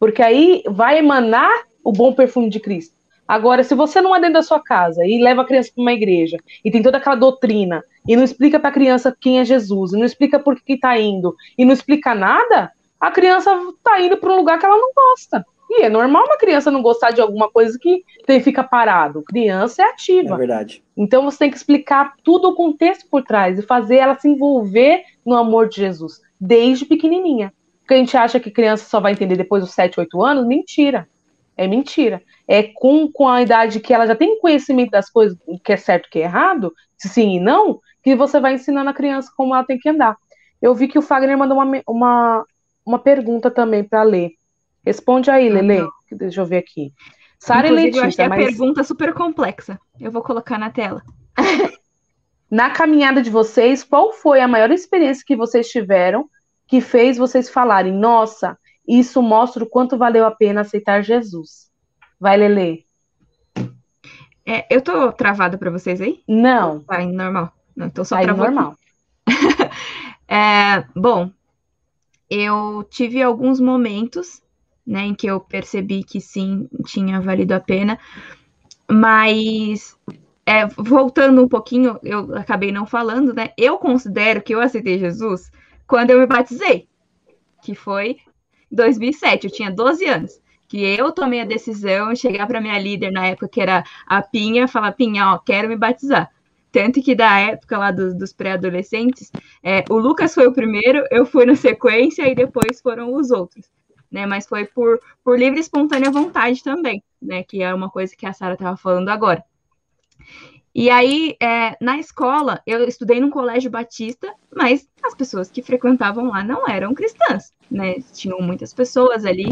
Porque 0.00 0.22
aí 0.22 0.62
vai 0.68 0.98
emanar 0.98 1.52
o 1.84 1.92
bom 1.92 2.12
perfume 2.12 2.48
de 2.48 2.58
Cristo. 2.58 2.96
Agora, 3.26 3.64
se 3.64 3.74
você 3.74 4.00
não 4.00 4.14
é 4.14 4.20
dentro 4.20 4.34
da 4.34 4.42
sua 4.42 4.60
casa 4.60 5.04
e 5.04 5.20
leva 5.20 5.42
a 5.42 5.44
criança 5.44 5.70
para 5.74 5.82
uma 5.82 5.92
igreja 5.92 6.36
e 6.64 6.70
tem 6.70 6.82
toda 6.82 6.98
aquela 6.98 7.16
doutrina 7.16 7.82
e 8.06 8.16
não 8.16 8.24
explica 8.24 8.58
para 8.58 8.70
a 8.70 8.72
criança 8.72 9.16
quem 9.20 9.40
é 9.40 9.44
Jesus, 9.44 9.92
e 9.92 9.96
não 9.96 10.04
explica 10.04 10.38
por 10.38 10.60
que 10.60 10.74
está 10.74 10.98
indo 10.98 11.34
e 11.58 11.64
não 11.64 11.72
explica 11.72 12.14
nada, 12.14 12.70
a 13.00 13.10
criança 13.10 13.52
está 13.76 14.00
indo 14.00 14.16
para 14.16 14.32
um 14.32 14.36
lugar 14.36 14.58
que 14.58 14.66
ela 14.66 14.76
não 14.76 14.92
gosta. 14.94 15.44
E 15.68 15.82
é 15.82 15.88
normal 15.88 16.24
uma 16.24 16.38
criança 16.38 16.70
não 16.70 16.80
gostar 16.80 17.10
de 17.10 17.20
alguma 17.20 17.50
coisa 17.50 17.76
que 17.80 18.04
tem, 18.24 18.40
fica 18.40 18.62
parado. 18.62 19.22
Criança 19.22 19.82
é 19.82 19.86
ativa. 19.86 20.34
É 20.34 20.38
verdade. 20.38 20.82
Então 20.96 21.24
você 21.24 21.38
tem 21.38 21.50
que 21.50 21.56
explicar 21.56 22.14
tudo 22.22 22.48
o 22.48 22.54
contexto 22.54 23.08
por 23.10 23.22
trás 23.22 23.58
e 23.58 23.62
fazer 23.62 23.96
ela 23.96 24.16
se 24.16 24.28
envolver 24.28 25.02
no 25.24 25.34
amor 25.34 25.68
de 25.68 25.76
Jesus, 25.76 26.20
desde 26.40 26.84
pequenininha. 26.84 27.52
Porque 27.80 27.94
a 27.94 27.98
gente 27.98 28.16
acha 28.16 28.38
que 28.38 28.50
criança 28.50 28.88
só 28.88 29.00
vai 29.00 29.12
entender 29.12 29.36
depois 29.36 29.62
dos 29.62 29.72
7, 29.72 29.98
8 29.98 30.24
anos. 30.24 30.46
Mentira. 30.46 31.08
É 31.56 31.66
mentira. 31.66 32.22
É 32.46 32.62
com, 32.62 33.10
com 33.10 33.28
a 33.28 33.40
idade 33.40 33.80
que 33.80 33.94
ela 33.94 34.06
já 34.06 34.14
tem 34.14 34.38
conhecimento 34.40 34.90
das 34.90 35.10
coisas, 35.10 35.38
o 35.46 35.58
que 35.58 35.72
é 35.72 35.76
certo 35.76 36.06
e 36.06 36.10
que 36.10 36.18
é 36.18 36.22
errado, 36.22 36.72
sim 36.98 37.36
e 37.36 37.40
não, 37.40 37.80
que 38.02 38.14
você 38.14 38.38
vai 38.38 38.54
ensinando 38.54 38.90
a 38.90 38.94
criança 38.94 39.32
como 39.36 39.54
ela 39.54 39.64
tem 39.64 39.78
que 39.78 39.88
andar. 39.88 40.16
Eu 40.60 40.74
vi 40.74 40.88
que 40.88 40.98
o 40.98 41.02
Fagner 41.02 41.36
mandou 41.36 41.58
uma, 41.58 41.82
uma, 41.86 42.44
uma 42.84 42.98
pergunta 42.98 43.50
também 43.50 43.82
para 43.82 44.02
ler. 44.02 44.32
Responde 44.84 45.30
aí, 45.30 45.48
Lele. 45.48 45.82
Uhum. 45.82 45.90
Deixa 46.12 46.40
eu 46.40 46.46
ver 46.46 46.58
aqui. 46.58 46.92
Sara 47.38 47.68
e 47.68 47.70
Letícia. 47.70 48.00
Eu 48.00 48.04
achei 48.04 48.24
a 48.24 48.28
mas... 48.28 48.44
pergunta 48.44 48.84
super 48.84 49.12
complexa. 49.12 49.78
Eu 50.00 50.10
vou 50.10 50.22
colocar 50.22 50.58
na 50.58 50.70
tela. 50.70 51.02
na 52.50 52.70
caminhada 52.70 53.20
de 53.20 53.30
vocês, 53.30 53.82
qual 53.82 54.12
foi 54.12 54.40
a 54.40 54.48
maior 54.48 54.70
experiência 54.70 55.24
que 55.26 55.36
vocês 55.36 55.68
tiveram 55.68 56.28
que 56.66 56.80
fez 56.80 57.16
vocês 57.16 57.48
falarem, 57.48 57.92
nossa, 57.92 58.58
isso 58.86 59.20
mostra 59.22 59.64
o 59.64 59.68
quanto 59.68 59.98
valeu 59.98 60.24
a 60.24 60.30
pena 60.30 60.60
aceitar 60.60 61.02
Jesus? 61.02 61.70
Vai, 62.18 62.36
Lele. 62.36 62.86
É, 64.44 64.66
eu 64.70 64.80
tô 64.80 65.10
travada 65.12 65.58
para 65.58 65.70
vocês 65.70 66.00
aí? 66.00 66.22
Não. 66.28 66.80
Tá 66.80 67.04
normal. 67.04 67.52
Não, 67.74 67.90
tô 67.90 68.04
só 68.04 68.20
tá 68.20 68.32
normal. 68.32 68.76
é, 70.28 70.84
bom, 70.94 71.30
eu 72.30 72.86
tive 72.88 73.22
alguns 73.22 73.60
momentos 73.60 74.40
né, 74.86 75.00
em 75.00 75.14
que 75.14 75.26
eu 75.26 75.40
percebi 75.40 76.04
que 76.04 76.20
sim, 76.20 76.68
tinha 76.86 77.20
valido 77.20 77.54
a 77.54 77.60
pena, 77.60 77.98
mas 78.88 79.96
é, 80.46 80.64
voltando 80.66 81.42
um 81.42 81.48
pouquinho, 81.48 81.98
eu 82.04 82.36
acabei 82.36 82.70
não 82.70 82.86
falando, 82.86 83.34
né? 83.34 83.50
Eu 83.58 83.78
considero 83.78 84.40
que 84.40 84.54
eu 84.54 84.60
aceitei 84.60 84.96
Jesus 84.96 85.50
quando 85.88 86.10
eu 86.10 86.20
me 86.20 86.26
batizei, 86.26 86.88
que 87.62 87.74
foi 87.74 88.18
2007, 88.76 89.46
eu 89.46 89.52
tinha 89.52 89.70
12 89.70 90.04
anos. 90.06 90.40
Que 90.68 90.82
eu 90.82 91.12
tomei 91.12 91.40
a 91.40 91.44
decisão 91.44 92.12
de 92.12 92.18
chegar 92.18 92.46
para 92.46 92.60
minha 92.60 92.78
líder 92.78 93.12
na 93.12 93.26
época, 93.26 93.48
que 93.48 93.60
era 93.60 93.84
a 94.06 94.20
Pinha, 94.20 94.68
falar: 94.68 94.92
Pinha, 94.92 95.32
ó, 95.32 95.38
quero 95.38 95.68
me 95.68 95.76
batizar. 95.76 96.30
Tanto 96.72 97.00
que 97.02 97.14
da 97.14 97.38
época 97.38 97.78
lá 97.78 97.90
dos, 97.90 98.14
dos 98.14 98.32
pré-adolescentes, 98.32 99.30
é, 99.62 99.84
o 99.88 99.96
Lucas 99.96 100.34
foi 100.34 100.46
o 100.46 100.52
primeiro, 100.52 101.04
eu 101.10 101.24
fui 101.24 101.46
na 101.46 101.56
sequência 101.56 102.28
e 102.28 102.34
depois 102.34 102.80
foram 102.82 103.14
os 103.14 103.30
outros. 103.30 103.66
Né, 104.10 104.24
mas 104.24 104.46
foi 104.46 104.64
por, 104.66 105.00
por 105.24 105.38
livre 105.38 105.58
e 105.58 105.60
espontânea 105.60 106.10
vontade 106.10 106.62
também, 106.62 107.02
né? 107.20 107.42
Que 107.42 107.62
é 107.62 107.74
uma 107.74 107.90
coisa 107.90 108.14
que 108.16 108.24
a 108.24 108.32
Sara 108.32 108.54
estava 108.54 108.76
falando 108.76 109.08
agora. 109.08 109.42
E 110.78 110.90
aí, 110.90 111.34
é, 111.40 111.74
na 111.80 111.98
escola, 111.98 112.60
eu 112.66 112.86
estudei 112.86 113.18
num 113.18 113.30
colégio 113.30 113.70
batista, 113.70 114.30
mas 114.54 114.86
as 115.02 115.14
pessoas 115.14 115.50
que 115.50 115.62
frequentavam 115.62 116.26
lá 116.28 116.44
não 116.44 116.68
eram 116.68 116.92
cristãs, 116.92 117.50
né? 117.70 117.94
Tinham 118.12 118.42
muitas 118.42 118.74
pessoas 118.74 119.24
ali. 119.24 119.50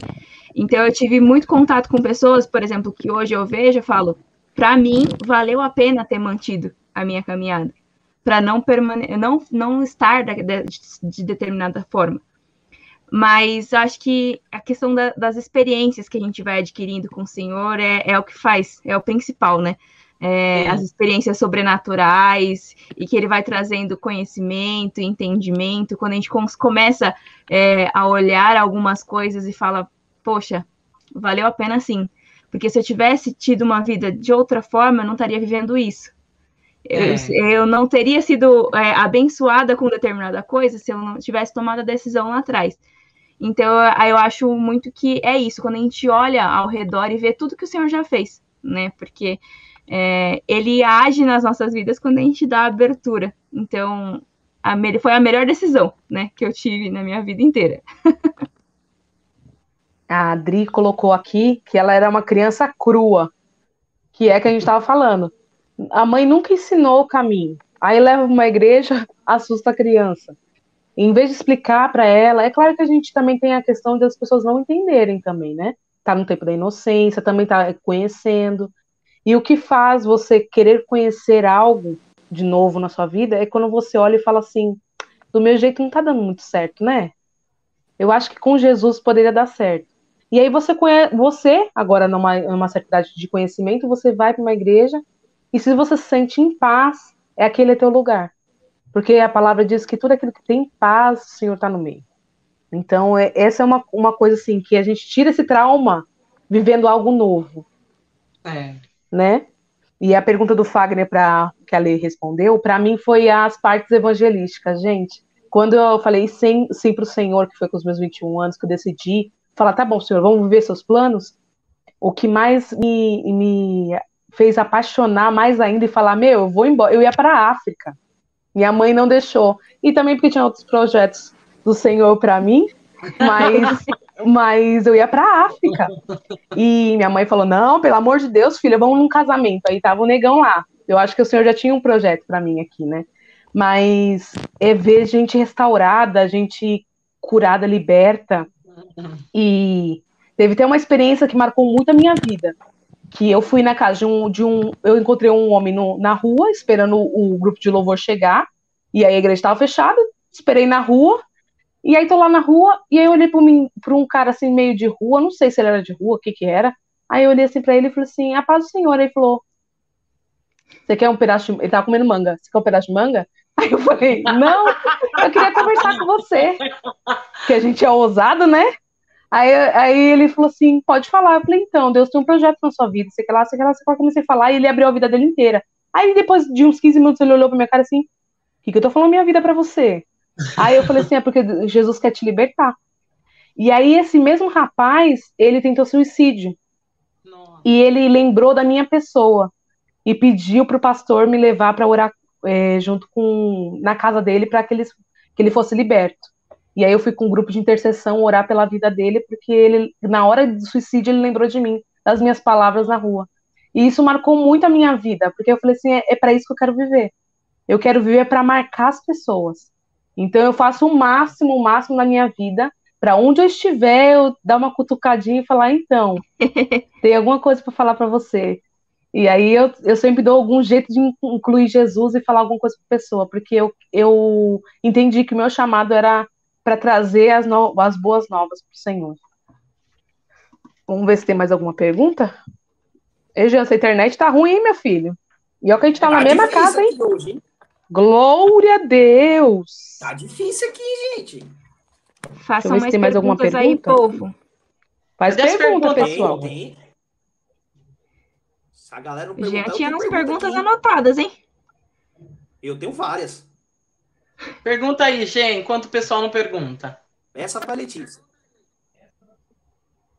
Então, 0.55 0.85
eu 0.85 0.93
tive 0.93 1.21
muito 1.21 1.47
contato 1.47 1.89
com 1.89 2.03
pessoas, 2.03 2.47
por 2.47 2.63
exemplo, 2.63 2.93
que 2.93 3.11
hoje 3.11 3.33
eu 3.33 3.47
vejo 3.47 3.79
e 3.79 3.83
falo, 3.83 4.19
para 4.55 4.77
mim, 4.77 5.05
valeu 5.25 5.63
a 5.63 5.71
pena 5.71 6.05
ter 6.05 6.19
mantido 6.19 6.75
a 6.95 7.07
minha 7.07 7.23
caminhada, 7.23 7.73
para 8.23 8.43
não, 8.43 8.63
não, 9.19 9.43
não 9.51 9.83
estar 9.83 10.25
de, 10.25 10.43
de, 10.43 10.81
de, 11.03 11.25
determinada 11.25 11.87
forma. 11.91 12.21
Mas 13.11 13.73
acho 13.73 13.99
que 13.99 14.43
a 14.53 14.61
questão 14.61 14.95
da, 14.95 15.15
das 15.17 15.37
experiências 15.37 16.07
que 16.07 16.19
a 16.19 16.21
gente 16.21 16.43
vai 16.43 16.59
adquirindo 16.59 17.09
com 17.09 17.23
o 17.23 17.27
Senhor 17.27 17.81
é, 17.81 18.03
é 18.05 18.19
o 18.19 18.23
que 18.23 18.35
faz, 18.35 18.79
é 18.85 18.95
o 18.95 19.01
principal, 19.01 19.63
né? 19.63 19.77
É, 20.27 20.67
as 20.71 20.81
experiências 20.81 21.37
sobrenaturais 21.37 22.75
e 22.97 23.07
que 23.07 23.15
ele 23.15 23.29
vai 23.29 23.43
trazendo 23.43 23.95
conhecimento, 23.95 24.99
entendimento. 24.99 25.99
Quando 25.99 26.13
a 26.13 26.15
gente 26.15 26.31
começa 26.57 27.15
é, 27.51 27.91
a 27.93 28.09
olhar 28.09 28.57
algumas 28.57 29.03
coisas 29.03 29.47
e 29.47 29.53
fala, 29.53 29.87
poxa, 30.23 30.65
valeu 31.15 31.47
a 31.47 31.53
pena 31.53 31.79
sim. 31.79 32.09
Porque 32.51 32.71
se 32.71 32.79
eu 32.79 32.83
tivesse 32.83 33.35
tido 33.35 33.63
uma 33.63 33.81
vida 33.81 34.11
de 34.11 34.33
outra 34.33 34.63
forma, 34.63 35.03
eu 35.03 35.07
não 35.07 35.13
estaria 35.13 35.39
vivendo 35.39 35.77
isso. 35.77 36.11
É. 36.89 37.11
Eu, 37.11 37.51
eu, 37.51 37.67
não 37.67 37.87
teria 37.87 38.23
sido 38.23 38.71
é, 38.75 38.93
abençoada 38.93 39.77
com 39.77 39.89
determinada 39.89 40.43
coisa 40.43 40.79
se 40.79 40.93
eu 40.93 40.99
não 40.99 41.19
tivesse 41.19 41.53
tomado 41.53 41.81
a 41.81 41.85
decisão 41.85 42.29
lá 42.29 42.39
atrás. 42.39 42.79
Então, 43.41 43.75
eu 44.07 44.17
acho 44.17 44.49
muito 44.55 44.93
que 44.93 45.21
é 45.23 45.37
isso, 45.37 45.61
quando 45.61 45.75
a 45.75 45.79
gente 45.79 46.09
olha 46.09 46.45
ao 46.45 46.69
redor 46.69 47.11
e 47.11 47.17
vê 47.17 47.33
tudo 47.33 47.57
que 47.57 47.65
o 47.65 47.67
Senhor 47.67 47.89
já 47.89 48.05
fez, 48.05 48.43
né? 48.63 48.91
Porque 48.97 49.39
é, 49.89 50.43
ele 50.49 50.83
age 50.83 51.25
nas 51.25 51.45
nossas 51.45 51.73
vidas 51.73 51.99
quando 51.99 52.19
a 52.19 52.23
gente 52.23 52.47
dá 52.47 52.65
abertura. 52.65 53.35
Então, 53.53 54.23
a, 54.63 54.75
foi 55.01 55.13
a 55.13 55.21
melhor 55.21 55.47
decisão, 55.47 55.93
né, 56.09 56.31
que 56.35 56.45
eu 56.45 56.53
tive 56.53 56.91
na 56.91 57.03
minha 57.03 57.23
vida 57.23 57.43
inteira. 57.43 57.83
a 60.09 60.33
Adri 60.33 60.67
colocou 60.67 61.13
aqui 61.13 61.63
que 61.67 61.77
ela 61.77 61.93
era 61.93 62.09
uma 62.09 62.23
criança 62.23 62.73
crua, 62.79 63.33
que 64.13 64.29
é 64.29 64.41
que 64.41 64.49
a 64.49 64.51
gente 64.51 64.63
estava 64.63 64.85
falando. 64.85 65.33
A 65.91 66.07
mãe 66.07 66.25
nunca 66.25 66.53
ensinou 66.53 67.01
o 67.01 67.07
caminho. 67.07 67.59
Aí 67.81 67.99
leva 68.01 68.25
uma 68.25 68.47
igreja, 68.47 69.07
assusta 69.27 69.71
a 69.71 69.75
criança. 69.75 70.37
Em 70.97 71.13
vez 71.13 71.29
de 71.29 71.37
explicar 71.37 71.91
para 71.91 72.07
ela, 72.07 72.45
é 72.45 72.51
claro 72.51 72.77
que 72.77 72.83
a 72.83 72.87
gente 72.87 73.13
também 73.13 73.39
tem 73.39 73.53
a 73.53 73.63
questão 73.63 73.99
das 73.99 74.17
pessoas 74.17 74.45
não 74.45 74.61
entenderem 74.61 75.21
também, 75.21 75.55
né? 75.55 75.75
Tá 76.05 76.15
no 76.15 76.25
tempo 76.25 76.45
da 76.45 76.53
inocência, 76.53 77.21
também 77.21 77.47
tá 77.47 77.75
conhecendo. 77.83 78.71
E 79.25 79.35
o 79.35 79.41
que 79.41 79.57
faz 79.57 80.05
você 80.05 80.41
querer 80.41 80.85
conhecer 80.87 81.45
algo 81.47 81.99
de 82.31 82.45
novo 82.45 82.79
na 82.79 82.89
sua 82.89 83.07
vida 83.07 83.37
é 83.37 83.47
quando 83.47 83.71
você 83.71 83.97
olha 83.97 84.17
e 84.17 84.23
fala 84.23 84.41
assim: 84.41 84.77
do 85.33 85.41
meu 85.41 85.57
jeito 85.57 85.83
não 85.83 85.91
tá 85.91 86.01
dando 86.01 86.23
muito 86.23 86.43
certo, 86.43 86.85
né? 86.85 87.13
Eu 87.99 88.11
acho 88.11 88.31
que 88.31 88.39
com 88.39 88.59
Jesus 88.59 89.01
poderia 89.01 89.33
dar 89.33 89.47
certo. 89.47 89.87
E 90.31 90.41
aí 90.41 90.49
você 90.49 90.75
conhece, 90.75 91.15
você 91.15 91.71
agora 91.75 92.09
numa, 92.09 92.39
numa 92.41 92.69
certa 92.69 92.89
idade 92.89 93.13
de 93.15 93.29
conhecimento, 93.29 93.89
você 93.89 94.13
vai 94.13 94.35
para 94.35 94.43
uma 94.43 94.53
igreja 94.53 95.01
e 95.53 95.59
se 95.61 95.73
você 95.75 95.97
se 95.97 96.03
sente 96.03 96.41
em 96.41 96.57
paz, 96.59 97.15
é 97.37 97.45
aquele 97.45 97.73
é 97.73 97.77
teu 97.77 97.89
lugar. 97.89 98.33
Porque 98.93 99.15
a 99.19 99.29
palavra 99.29 99.65
diz 99.65 99.87
que 99.87 99.97
tudo 99.97 100.13
aquilo 100.13 100.33
que 100.33 100.43
tem 100.43 100.71
paz, 100.79 101.23
o 101.23 101.37
Senhor 101.37 101.55
está 101.55 101.69
no 101.69 101.79
meio. 101.79 102.03
Então, 102.73 103.17
é, 103.17 103.33
essa 103.35 103.63
é 103.63 103.67
uma, 103.67 103.85
uma 103.93 104.13
coisa 104.13 104.35
assim, 104.35 104.61
que 104.61 104.77
a 104.77 104.83
gente 104.83 105.07
tira 105.07 105.31
esse 105.31 105.45
trauma 105.45 106.07
vivendo 106.51 106.89
algo 106.89 107.13
novo. 107.13 107.65
É. 108.45 108.75
Né? 109.15 109.47
E 110.01 110.15
a 110.15 110.21
pergunta 110.21 110.55
do 110.55 110.65
Fagner 110.65 111.09
para 111.09 111.53
que 111.67 111.77
a 111.77 111.79
Lei 111.79 111.97
respondeu, 111.97 112.59
para 112.59 112.79
mim 112.79 112.99
foi 112.99 113.31
as 113.31 113.61
partes 113.61 113.91
evangelísticas, 113.91 114.83
gente. 114.83 115.23
Quando 115.49 115.75
eu 115.75 116.01
falei 116.01 116.27
sim, 116.27 116.67
sim 116.73 116.93
para 116.93 117.05
o 117.05 117.07
Senhor, 117.07 117.49
que 117.49 117.57
foi 117.57 117.69
com 117.69 117.77
os 117.77 117.85
meus 117.85 117.99
21 117.99 118.41
anos, 118.41 118.57
que 118.57 118.65
eu 118.65 118.69
decidi 118.69 119.31
falar, 119.55 119.73
tá 119.73 119.85
bom, 119.85 120.01
Senhor, 120.01 120.21
vamos 120.21 120.43
viver 120.43 120.63
seus 120.63 120.83
planos, 120.83 121.39
o 122.01 122.13
que 122.13 122.27
mais 122.27 122.73
me, 122.73 123.33
me 123.33 123.97
fez 124.33 124.59
apaixonar 124.59 125.33
mais 125.33 125.61
ainda 125.61 125.85
e 125.85 125.89
falar: 125.89 126.17
Meu, 126.17 126.41
eu 126.41 126.49
vou 126.49 126.67
embora. 126.67 126.93
Eu 126.93 127.01
ia 127.01 127.13
para 127.13 127.33
a 127.33 127.51
África. 127.51 127.97
Minha 128.55 128.73
mãe 128.73 128.93
não 128.93 129.09
deixou. 129.09 129.59
E 129.83 129.93
também 129.93 130.17
porque 130.17 130.31
tinha 130.31 130.45
outros 130.45 130.65
projetos 130.65 131.33
do 131.65 131.73
Senhor 131.73 132.17
para 132.19 132.41
mim, 132.41 132.67
mas, 133.19 133.85
mas 134.25 134.87
eu 134.87 134.95
ia 134.95 135.09
para 135.09 135.23
a 135.23 135.47
África. 135.47 135.89
E 136.57 136.97
minha 136.97 137.11
mãe 137.11 137.27
falou: 137.27 137.45
Não, 137.45 137.81
pelo 137.81 137.97
amor 137.97 138.19
de 138.19 138.29
Deus, 138.29 138.59
filha, 138.59 138.79
vamos 138.79 138.99
num 138.99 139.09
casamento. 139.09 139.63
Aí 139.69 139.81
tava 139.81 140.03
o 140.03 140.07
negão 140.07 140.41
lá. 140.41 140.65
Eu 140.87 140.99
acho 140.99 141.17
que 141.17 141.23
o 141.23 141.25
Senhor 141.25 141.45
já 141.45 141.55
tinha 141.55 141.75
um 141.75 141.81
projeto 141.81 142.25
para 142.27 142.41
mim 142.41 142.61
aqui, 142.61 142.85
né? 142.85 143.05
Mas 143.53 144.35
é 144.61 144.75
ver 144.75 145.07
gente 145.07 145.39
restaurada, 145.39 146.29
gente 146.29 146.87
curada, 147.21 147.67
liberta. 147.67 148.47
E 149.35 150.03
teve 150.37 150.53
até 150.55 150.67
uma 150.67 150.77
experiência 150.77 151.27
que 151.27 151.37
marcou 151.37 151.73
muito 151.73 151.89
a 151.89 151.95
minha 151.95 152.15
vida 152.15 152.55
que 153.11 153.31
eu 153.31 153.41
fui 153.41 153.63
na 153.63 153.75
casa 153.75 154.01
de 154.01 154.05
um, 154.05 154.29
de 154.29 154.43
um 154.43 154.73
eu 154.83 154.99
encontrei 154.99 155.31
um 155.31 155.51
homem 155.53 155.73
no, 155.73 155.97
na 155.99 156.15
rua 156.15 156.51
esperando 156.51 156.97
o, 156.97 157.35
o, 157.35 157.39
grupo 157.39 157.61
de 157.61 157.71
louvor 157.71 157.97
chegar 157.97 158.49
e 158.93 159.05
aí 159.05 159.15
a 159.15 159.19
igreja 159.19 159.35
estava 159.35 159.59
fechada, 159.59 159.97
esperei 160.33 160.67
na 160.67 160.81
rua 160.81 161.23
e 161.85 161.97
aí 161.97 162.07
tô 162.07 162.17
lá 162.17 162.29
na 162.29 162.41
rua 162.41 162.81
e 162.91 162.99
aí 162.99 163.05
eu 163.05 163.13
olhei 163.13 163.29
para 163.29 163.95
um 163.95 164.07
cara 164.07 164.31
assim 164.31 164.53
meio 164.53 164.75
de 164.75 164.87
rua, 164.87 165.21
não 165.21 165.31
sei 165.31 165.51
se 165.51 165.61
ele 165.61 165.69
era 165.69 165.83
de 165.83 165.93
rua, 165.93 166.17
o 166.17 166.19
que 166.19 166.33
que 166.33 166.47
era. 166.47 166.75
Aí 167.09 167.25
eu 167.25 167.31
olhei 167.31 167.45
assim 167.45 167.61
para 167.61 167.77
ele 167.77 167.89
e 167.89 167.91
falei 167.91 168.09
assim: 168.09 168.35
"A 168.35 168.43
paz 168.43 168.65
do 168.65 168.71
Senhor". 168.71 168.93
Aí 168.95 169.07
ele 169.07 169.13
falou: 169.13 169.43
"Você 170.87 170.97
quer 170.97 171.11
um 171.11 171.17
pedaço 171.17 171.53
de... 171.53 171.61
ele 171.61 171.69
tava 171.69 171.85
comendo 171.85 172.05
manga. 172.05 172.37
Você 172.41 172.51
quer 172.51 172.59
um 172.59 172.63
pedaço 172.63 172.87
de 172.89 172.95
manga?" 172.95 173.29
Aí 173.57 173.71
eu 173.71 173.79
falei: 173.79 174.23
"Não, 174.23 174.69
eu 174.69 175.31
queria 175.31 175.53
conversar 175.53 175.99
com 175.99 176.07
você". 176.07 176.59
Que 177.47 177.53
a 177.53 177.61
gente 177.61 177.85
é 177.85 177.91
ousado, 177.91 178.47
né? 178.47 178.65
Aí, 179.31 179.53
aí 179.53 179.99
ele 180.13 180.29
falou 180.29 180.49
assim: 180.49 180.81
pode 180.81 181.11
falar. 181.11 181.35
Eu 181.35 181.41
falei, 181.43 181.61
então, 181.61 181.93
Deus 181.93 182.09
tem 182.09 182.21
um 182.21 182.25
projeto 182.25 182.57
na 182.63 182.71
sua 182.71 182.89
vida, 182.89 183.11
sei 183.11 183.25
que 183.25 183.33
lá, 183.33 183.45
sei 183.45 183.59
que 183.59 183.65
lá, 183.65 183.75
sei 183.75 183.85
que 183.85 183.91
lá. 183.91 183.97
Comecei 183.97 184.23
a 184.23 184.25
falar 184.25 184.53
e 184.53 184.57
ele 184.57 184.69
abriu 184.69 184.87
a 184.87 184.93
vida 184.93 185.09
dele 185.09 185.25
inteira. 185.25 185.63
Aí 185.93 186.15
depois 186.15 186.45
de 186.47 186.65
uns 186.65 186.81
15 186.81 186.99
minutos 186.99 187.21
ele 187.21 187.33
olhou 187.33 187.49
pra 187.49 187.57
minha 187.57 187.69
cara 187.69 187.83
assim: 187.83 188.01
o 188.01 188.63
que, 188.63 188.73
que 188.73 188.79
eu 188.79 188.83
tô 188.83 188.91
falando 188.91 189.11
minha 189.11 189.25
vida 189.25 189.43
para 189.43 189.53
você? 189.53 190.05
Aí 190.57 190.77
eu 190.77 190.85
falei 190.85 191.03
assim: 191.03 191.15
é 191.15 191.21
porque 191.21 191.69
Jesus 191.69 191.99
quer 191.99 192.11
te 192.11 192.25
libertar. 192.25 192.75
E 193.57 193.71
aí 193.71 193.95
esse 193.95 194.19
mesmo 194.19 194.49
rapaz, 194.49 195.33
ele 195.39 195.61
tentou 195.61 195.85
suicídio. 195.85 196.57
Nossa. 197.25 197.63
E 197.65 197.81
ele 197.81 198.09
lembrou 198.09 198.53
da 198.53 198.65
minha 198.65 198.85
pessoa 198.85 199.53
e 200.05 200.15
pediu 200.15 200.67
para 200.67 200.77
o 200.77 200.81
pastor 200.81 201.27
me 201.27 201.39
levar 201.39 201.75
para 201.75 201.87
orar 201.87 202.13
é, 202.45 202.79
junto 202.81 203.09
com 203.11 203.79
na 203.81 203.95
casa 203.95 204.21
dele 204.21 204.47
para 204.47 204.63
que 204.63 204.75
ele, 204.75 204.85
que 204.85 205.43
ele 205.43 205.51
fosse 205.51 205.75
liberto. 205.75 206.35
E 206.77 206.85
aí 206.85 206.93
eu 206.93 206.99
fui 206.99 207.13
com 207.13 207.27
um 207.27 207.31
grupo 207.31 207.53
de 207.53 207.59
intercessão 207.59 208.23
orar 208.23 208.49
pela 208.49 208.67
vida 208.67 208.91
dele, 208.91 209.21
porque 209.21 209.53
ele, 209.53 209.95
na 210.03 210.27
hora 210.27 210.47
do 210.47 210.67
suicídio, 210.67 211.13
ele 211.13 211.21
lembrou 211.21 211.47
de 211.47 211.61
mim, 211.61 211.81
das 212.05 212.21
minhas 212.21 212.41
palavras 212.41 212.89
na 212.89 212.97
rua. 212.97 213.29
E 213.73 213.87
isso 213.87 214.03
marcou 214.03 214.37
muito 214.37 214.67
a 214.67 214.69
minha 214.69 214.97
vida, 214.97 215.33
porque 215.37 215.53
eu 215.53 215.59
falei 215.59 215.77
assim, 215.77 215.93
é, 215.93 216.03
é 216.09 216.17
para 216.17 216.33
isso 216.33 216.47
que 216.47 216.53
eu 216.53 216.57
quero 216.57 216.77
viver. 216.77 217.13
Eu 217.67 217.79
quero 217.79 218.03
viver 218.03 218.29
para 218.29 218.43
marcar 218.43 218.89
as 218.89 219.05
pessoas. 219.05 219.71
Então 220.17 220.41
eu 220.43 220.53
faço 220.53 220.87
o 220.87 220.97
máximo, 220.97 221.57
o 221.57 221.63
máximo 221.63 221.97
na 221.97 222.05
minha 222.05 222.29
vida, 222.29 222.73
para 223.01 223.17
onde 223.17 223.41
eu 223.41 223.47
estiver, 223.47 224.15
eu 224.15 224.37
dar 224.43 224.57
uma 224.57 224.75
cutucadinha 224.75 225.43
e 225.43 225.47
falar, 225.47 225.73
então, 225.73 226.17
tem 227.03 227.15
alguma 227.15 227.39
coisa 227.41 227.61
para 227.63 227.73
falar 227.73 227.95
para 227.95 228.07
você. 228.07 228.61
E 229.13 229.29
aí 229.29 229.53
eu, 229.53 229.73
eu 229.83 229.95
sempre 229.95 230.23
dou 230.23 230.37
algum 230.37 230.63
jeito 230.63 230.93
de 230.93 230.99
incluir 231.23 231.69
Jesus 231.69 232.15
e 232.15 232.21
falar 232.21 232.41
alguma 232.41 232.59
coisa 232.59 232.77
para 232.77 232.99
pessoa, 232.99 233.29
porque 233.29 233.55
eu, 233.55 233.73
eu 233.93 234.61
entendi 234.83 235.23
que 235.23 235.35
o 235.35 235.37
meu 235.37 235.49
chamado 235.49 235.95
era 235.95 236.27
para 236.65 236.77
trazer 236.77 237.31
as, 237.31 237.47
no, 237.47 237.79
as 237.79 237.97
boas 238.01 238.29
novas 238.29 238.63
para 238.63 238.73
o 238.73 238.77
Senhor. 238.77 239.15
Vamos 240.87 241.07
ver 241.07 241.17
se 241.17 241.27
tem 241.27 241.35
mais 241.35 241.53
alguma 241.53 241.75
pergunta? 241.75 242.35
Ei, 243.37 243.49
Jean, 243.49 243.63
essa 243.63 243.75
internet 243.75 244.17
tá 244.17 244.29
ruim, 244.29 244.53
hein, 244.53 244.63
meu 244.63 244.75
filho? 244.75 245.17
E 245.63 245.71
olha 245.71 245.79
que 245.79 245.87
a 245.87 245.89
gente 245.89 246.01
tá, 246.01 246.09
tá 246.09 246.15
na 246.15 246.21
mesma 246.23 246.49
casa, 246.49 246.83
hein? 246.83 246.97
Hoje, 246.99 247.31
hein? 247.33 247.43
Glória 247.91 248.77
a 248.77 248.79
Deus! 248.79 249.99
Tá 250.01 250.13
difícil 250.15 250.69
aqui, 250.69 250.83
gente. 251.17 251.47
Façam 252.47 252.79
mais, 252.79 252.91
tem 252.91 253.01
mais 253.01 253.15
alguma 253.15 253.37
pergunta 253.37 253.59
aí, 253.59 253.77
povo. 253.77 254.35
Faz 255.17 255.37
pergunta, 255.37 255.59
pergunta, 255.59 255.95
pessoal. 255.95 256.41
Tem, 256.41 256.75
tem. 256.75 256.85
A 258.91 259.01
galera 259.01 259.35
não 259.35 259.51
Já 259.51 259.65
tinha 259.71 259.89
umas 259.91 260.09
perguntas 260.09 260.51
aqui. 260.51 260.59
anotadas, 260.59 261.19
hein? 261.19 261.33
Eu 262.63 262.79
tenho 262.79 262.93
várias. 262.93 263.45
Pergunta 264.63 265.05
aí, 265.05 265.27
Gê, 265.27 265.53
enquanto 265.55 265.87
o 265.87 265.89
pessoal 265.89 266.23
não 266.23 266.31
pergunta. 266.31 267.01
Essa 267.35 267.61
pra 267.61 267.75
Letícia. 267.75 268.23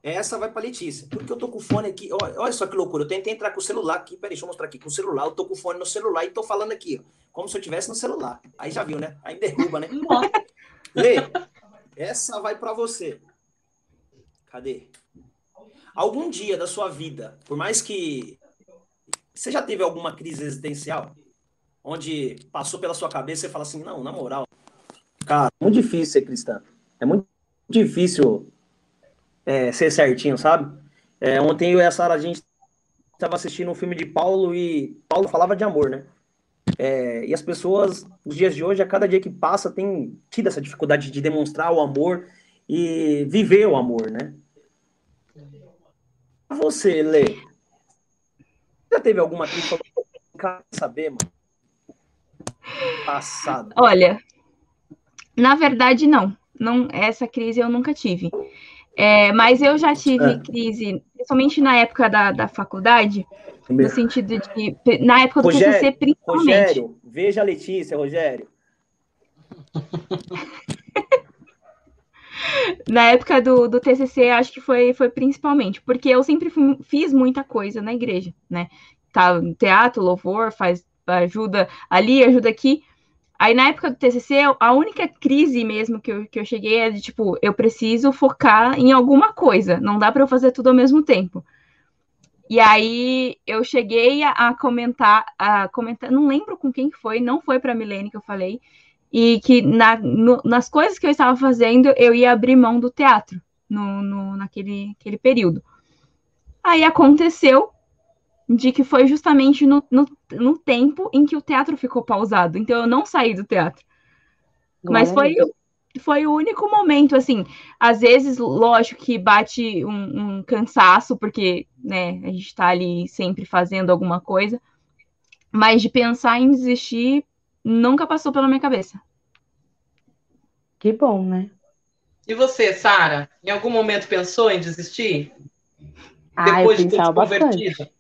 Essa 0.06 0.38
vai 0.38 0.52
pra 0.52 0.62
Letícia. 0.62 1.08
Porque 1.10 1.32
eu 1.32 1.38
tô 1.38 1.48
com 1.48 1.58
o 1.58 1.62
fone 1.62 1.88
aqui. 1.88 2.10
Olha, 2.12 2.40
olha 2.40 2.54
só 2.54 2.68
que 2.68 2.76
loucura. 2.76 3.04
Eu 3.04 3.08
tentei 3.08 3.34
entrar 3.34 3.50
com 3.52 3.60
o 3.60 3.64
celular 3.64 3.96
aqui. 3.96 4.16
Peraí, 4.16 4.30
deixa 4.30 4.44
eu 4.44 4.48
mostrar 4.48 4.68
aqui. 4.68 4.78
Com 4.78 4.88
o 4.88 4.92
celular. 4.92 5.26
Eu 5.26 5.32
tô 5.32 5.46
com 5.46 5.54
o 5.54 5.58
fone 5.58 5.80
no 5.80 5.86
celular 5.86 6.24
e 6.24 6.30
tô 6.30 6.44
falando 6.44 6.72
aqui, 6.72 7.02
ó. 7.04 7.26
Como 7.32 7.50
se 7.50 7.58
eu 7.58 7.62
tivesse 7.62 7.90
no 7.90 7.96
celular. 7.96 8.40
Aí 8.58 8.70
já 8.70 8.84
viu, 8.84 9.00
né? 9.00 9.18
Aí 9.24 9.40
derruba, 9.40 9.80
né? 9.80 9.90
Lê. 10.94 11.16
Essa 11.96 12.40
vai 12.40 12.58
para 12.58 12.72
você. 12.72 13.20
Cadê? 14.46 14.84
Algum 15.96 16.30
dia 16.30 16.56
da 16.56 16.68
sua 16.68 16.88
vida, 16.88 17.40
por 17.46 17.58
mais 17.58 17.82
que 17.82 18.38
você 19.34 19.50
já 19.50 19.62
teve 19.62 19.82
alguma 19.82 20.14
crise 20.16 20.44
existencial? 20.44 21.16
onde 21.86 22.38
passou 22.52 22.80
pela 22.80 22.96
sua 22.96 23.08
cabeça 23.08 23.46
e 23.46 23.50
fala 23.50 23.62
assim, 23.62 23.84
não, 23.84 24.04
na 24.04 24.12
moral, 24.12 24.48
cara, 25.24 25.52
é 25.62 25.64
muito 25.64 25.76
difícil 25.76 26.14
ser 26.14 26.22
cristã. 26.24 26.62
É 27.00 27.06
muito 27.06 27.28
difícil 27.70 28.52
é, 29.46 29.72
ser 29.72 29.92
certinho, 29.92 30.38
sabe? 30.38 30.72
É, 31.20 31.40
ontem 31.40 31.72
eu 31.72 31.80
e 31.80 31.86
a 31.86 31.92
Sara, 31.92 32.14
a 32.14 32.18
gente 32.18 32.42
estava 33.14 33.36
assistindo 33.36 33.72
um 33.72 33.76
filme 33.76 33.96
de 33.96 34.06
Paulo 34.06 34.54
e 34.54 35.00
Paulo 35.08 35.28
falava 35.28 35.56
de 35.56 35.64
amor, 35.64 35.90
né? 35.90 36.06
É, 36.78 37.26
e 37.26 37.34
as 37.34 37.42
pessoas, 37.42 38.06
nos 38.26 38.36
dias 38.36 38.56
de 38.56 38.64
hoje, 38.64 38.82
a 38.82 38.88
cada 38.88 39.08
dia 39.08 39.22
que 39.22 39.30
passa, 39.30 39.72
tem 39.72 40.20
tido 40.30 40.48
essa 40.48 40.62
dificuldade 40.62 41.12
de 41.12 41.22
demonstrar 41.22 41.72
o 41.72 41.80
amor 41.80 42.28
e 42.68 43.26
viver 43.30 43.68
o 43.68 43.76
amor, 43.76 44.10
né? 44.10 44.34
Você, 46.50 47.04
Lê, 47.04 47.38
já 48.92 49.00
teve 49.00 49.20
alguma 49.20 49.48
crise? 49.48 49.78
Quer 50.40 50.64
saber, 50.72 51.10
mano? 51.10 51.32
Passado. 53.06 53.74
Olha, 53.78 54.20
na 55.36 55.56
verdade, 55.56 56.08
não. 56.08 56.36
não. 56.60 56.88
Essa 56.92 57.28
crise 57.28 57.60
eu 57.60 57.70
nunca 57.70 57.94
tive. 57.94 58.32
É, 58.98 59.32
mas 59.34 59.62
eu 59.62 59.78
já 59.78 59.94
tive 59.94 60.24
é. 60.24 60.40
crise, 60.40 61.04
principalmente 61.14 61.60
na 61.62 61.78
época 61.78 62.10
da, 62.10 62.32
da 62.32 62.48
faculdade, 62.48 63.26
no 63.70 63.90
sentido 63.90 64.40
de. 64.40 64.78
Na 65.02 65.22
época 65.22 65.42
do 65.42 65.50
Rogério, 65.50 65.74
TCC, 65.74 65.92
principalmente. 65.92 66.60
Rogério, 66.60 66.98
veja 67.04 67.42
a 67.42 67.44
Letícia, 67.44 67.98
Rogério. 67.98 68.48
na 72.90 73.12
época 73.12 73.42
do, 73.42 73.68
do 73.68 73.80
TCC, 73.80 74.30
acho 74.30 74.54
que 74.54 74.62
foi, 74.62 74.94
foi 74.94 75.10
principalmente, 75.10 75.82
porque 75.82 76.10
eu 76.10 76.24
sempre 76.24 76.50
fui, 76.50 76.78
fiz 76.84 77.12
muita 77.12 77.44
coisa 77.44 77.82
na 77.82 77.94
igreja, 77.94 78.34
né? 78.50 78.68
Tá, 79.12 79.42
teatro, 79.58 80.04
louvor, 80.04 80.52
faz 80.52 80.86
ajuda 81.08 81.68
ali, 81.90 82.24
ajuda 82.24 82.50
aqui. 82.50 82.84
Aí 83.38 83.54
na 83.54 83.68
época 83.68 83.90
do 83.90 83.98
TCC, 83.98 84.36
a 84.60 84.74
única 84.74 85.08
crise 85.08 85.64
mesmo 85.64 86.00
que 86.00 86.12
eu, 86.12 86.26
que 86.26 86.40
eu 86.40 86.46
cheguei 86.46 86.80
é 86.80 86.90
de 86.90 87.02
tipo, 87.02 87.38
eu 87.42 87.54
preciso 87.54 88.12
focar 88.12 88.80
em 88.80 88.92
alguma 88.92 89.34
coisa, 89.34 89.80
não 89.80 90.00
dá 90.00 90.12
para 90.12 90.24
eu 90.24 90.28
fazer 90.28 90.52
tudo 90.52 90.70
ao 90.70 90.76
mesmo 90.76 91.04
tempo. 91.04 91.44
E 92.50 92.60
aí 92.60 93.38
eu 93.46 93.64
cheguei 93.64 94.24
a, 94.24 94.32
a, 94.32 94.54
comentar, 94.58 95.26
a 95.38 95.68
comentar, 95.68 96.12
não 96.12 96.28
lembro 96.28 96.56
com 96.58 96.72
quem 96.72 96.90
que 96.90 96.98
foi, 96.98 97.20
não 97.20 97.42
foi 97.42 97.60
para 97.60 97.76
Milene 97.76 98.10
que 98.10 98.18
eu 98.18 98.22
falei, 98.22 98.62
e 99.12 99.40
que 99.42 99.62
na, 99.62 99.98
no, 99.98 100.42
nas 100.46 100.70
coisas 100.70 101.00
que 101.00 101.06
eu 101.06 101.12
estava 101.12 101.36
fazendo, 101.36 101.94
eu 101.98 102.14
ia 102.14 102.32
abrir 102.32 102.56
mão 102.56 102.80
do 102.80 102.92
teatro 102.92 103.42
no, 103.70 104.02
no, 104.02 104.38
naquele 104.38 104.96
aquele 105.00 105.18
período. 105.18 105.64
Aí 106.64 106.84
aconteceu 106.84 107.70
de 108.48 108.72
que 108.72 108.84
foi 108.84 109.08
justamente 109.08 109.66
no, 109.66 109.84
no, 109.90 110.06
no, 110.32 110.58
tempo 110.58 111.10
em 111.14 111.26
que 111.26 111.36
o 111.36 111.42
teatro 111.42 111.76
ficou 111.76 112.04
pausado. 112.04 112.58
Então 112.58 112.82
eu 112.82 112.88
não 112.88 113.06
saí 113.06 113.34
do 113.34 113.44
teatro. 113.44 113.84
Mas 114.84 115.12
foi, 115.12 115.36
foi 116.00 116.28
o 116.28 116.34
único 116.34 116.70
momento, 116.70 117.16
assim. 117.16 117.44
Às 117.80 118.02
vezes, 118.02 118.38
lógico 118.38 119.04
que 119.04 119.18
bate 119.18 119.84
um, 119.84 120.38
um 120.38 120.44
cansaço, 120.44 121.18
porque 121.18 121.66
né, 121.84 122.22
a 122.24 122.28
gente 122.28 122.48
está 122.48 122.68
ali 122.68 123.08
sempre 123.08 123.46
fazendo 123.46 123.90
alguma 123.90 124.22
coisa. 124.22 124.62
Mas 125.52 125.82
de 125.82 125.90
pensar 125.90 126.40
em 126.40 126.52
desistir 126.52 127.26
nunca 127.64 128.06
passou 128.06 128.32
pela 128.32 128.48
minha 128.48 128.60
cabeça. 128.60 129.02
Que 130.78 130.94
bom, 130.94 131.26
né? 131.26 131.50
E 132.28 132.34
você, 132.36 132.74
Sara, 132.74 133.30
em 133.44 133.50
algum 133.50 133.70
momento 133.70 134.08
pensou 134.08 134.52
em 134.52 134.60
desistir? 134.60 135.32
Ah, 136.36 136.58
Depois 136.58 136.78
de 136.78 136.90
ter 136.90 137.14
bastante. 137.14 137.95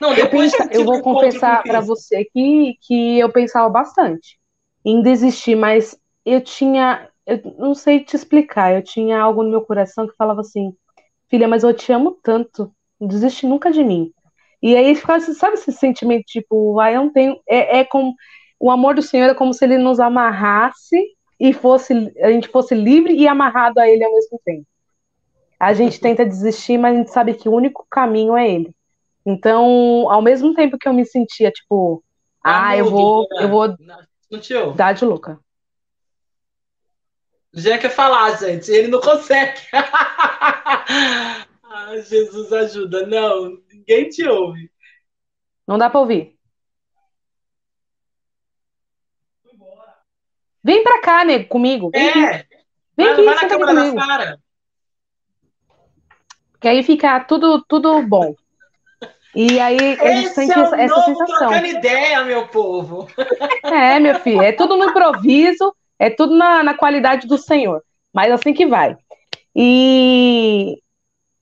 Não, 0.00 0.14
eu, 0.14 0.28
pensa, 0.28 0.68
eu 0.70 0.84
vou 0.84 1.00
confessar 1.02 1.62
para 1.62 1.80
você 1.80 2.24
que, 2.24 2.76
que 2.82 3.18
eu 3.18 3.30
pensava 3.30 3.68
bastante 3.68 4.38
em 4.84 5.02
desistir, 5.02 5.54
mas 5.54 5.98
eu 6.24 6.40
tinha, 6.40 7.08
eu 7.26 7.40
não 7.58 7.74
sei 7.74 8.00
te 8.00 8.16
explicar, 8.16 8.74
eu 8.74 8.82
tinha 8.82 9.20
algo 9.20 9.42
no 9.42 9.50
meu 9.50 9.62
coração 9.62 10.06
que 10.06 10.16
falava 10.16 10.40
assim, 10.40 10.74
filha, 11.28 11.46
mas 11.46 11.62
eu 11.62 11.74
te 11.74 11.92
amo 11.92 12.18
tanto, 12.22 12.72
não 12.98 13.08
desiste 13.08 13.46
nunca 13.46 13.70
de 13.70 13.84
mim. 13.84 14.12
E 14.62 14.76
aí 14.76 14.94
ficava, 14.94 15.20
sabe 15.20 15.54
esse 15.54 15.72
sentimento 15.72 16.24
tipo, 16.26 16.78
ah, 16.80 16.92
eu 16.92 17.04
não 17.04 17.12
tenho, 17.12 17.40
é, 17.48 17.80
é 17.80 17.84
como 17.84 18.14
o 18.58 18.70
amor 18.70 18.94
do 18.94 19.02
Senhor 19.02 19.30
é 19.30 19.34
como 19.34 19.54
se 19.54 19.64
ele 19.64 19.78
nos 19.78 19.98
amarrasse 19.98 21.02
e 21.38 21.54
fosse 21.54 22.12
a 22.22 22.30
gente 22.30 22.48
fosse 22.48 22.74
livre 22.74 23.14
e 23.14 23.26
amarrado 23.26 23.78
a 23.78 23.88
ele 23.88 24.04
ao 24.04 24.12
mesmo 24.12 24.38
tempo. 24.44 24.66
A 25.58 25.72
gente 25.72 25.98
tenta 26.00 26.26
desistir, 26.26 26.76
mas 26.76 26.94
a 26.94 26.98
gente 26.98 27.10
sabe 27.10 27.34
que 27.34 27.48
o 27.48 27.54
único 27.54 27.86
caminho 27.90 28.36
é 28.36 28.50
ele. 28.50 28.74
Então, 29.30 30.10
ao 30.10 30.20
mesmo 30.20 30.52
tempo 30.54 30.76
que 30.76 30.88
eu 30.88 30.92
me 30.92 31.06
sentia, 31.06 31.52
tipo, 31.52 32.02
ah, 32.42 32.76
eu 32.76 32.90
vou, 32.90 33.28
eu 33.38 33.48
vou 33.48 33.76
não 33.78 34.00
dar 34.74 34.92
de 34.92 35.04
louca. 35.04 35.38
Já 37.52 37.78
quer 37.78 37.90
falar, 37.90 38.36
gente, 38.38 38.70
ele 38.70 38.88
não 38.88 39.00
consegue. 39.00 39.60
ah, 39.72 41.46
Jesus 41.98 42.52
ajuda. 42.52 43.06
Não, 43.06 43.56
ninguém 43.72 44.08
te 44.08 44.26
ouve. 44.26 44.68
Não 45.66 45.78
dá 45.78 45.88
para 45.88 46.00
ouvir. 46.00 46.36
Vem 50.62 50.82
pra 50.82 51.00
cá, 51.00 51.24
nego, 51.24 51.48
comigo. 51.48 51.90
Vem 51.90 52.08
é. 52.08 52.34
Aqui. 52.34 52.46
Vem 52.96 53.06
vai, 53.06 53.14
aqui, 53.14 53.24
vai 53.24 53.34
na 53.34 53.48
câmera 53.48 53.74
da 53.74 53.94
cara. 53.94 54.38
Que 56.60 56.68
aí 56.68 56.82
fica 56.82 57.24
tudo, 57.24 57.64
tudo 57.66 58.02
bom. 58.02 58.34
E 59.34 59.60
aí 59.60 59.98
a 60.00 60.16
gente 60.16 60.30
sente 60.30 60.52
é 60.52 60.62
essa 60.62 60.86
novo 60.86 61.04
sensação. 61.04 61.48
trocando 61.48 61.66
ideia, 61.66 62.24
meu 62.24 62.46
povo. 62.48 63.08
É, 63.62 64.00
meu 64.00 64.16
filho, 64.16 64.42
é 64.42 64.50
tudo 64.50 64.76
no 64.76 64.86
improviso, 64.86 65.72
é 65.98 66.10
tudo 66.10 66.36
na, 66.36 66.62
na 66.62 66.74
qualidade 66.74 67.28
do 67.28 67.38
Senhor. 67.38 67.82
Mas 68.12 68.32
assim 68.32 68.52
que 68.52 68.66
vai. 68.66 68.96
E 69.54 70.80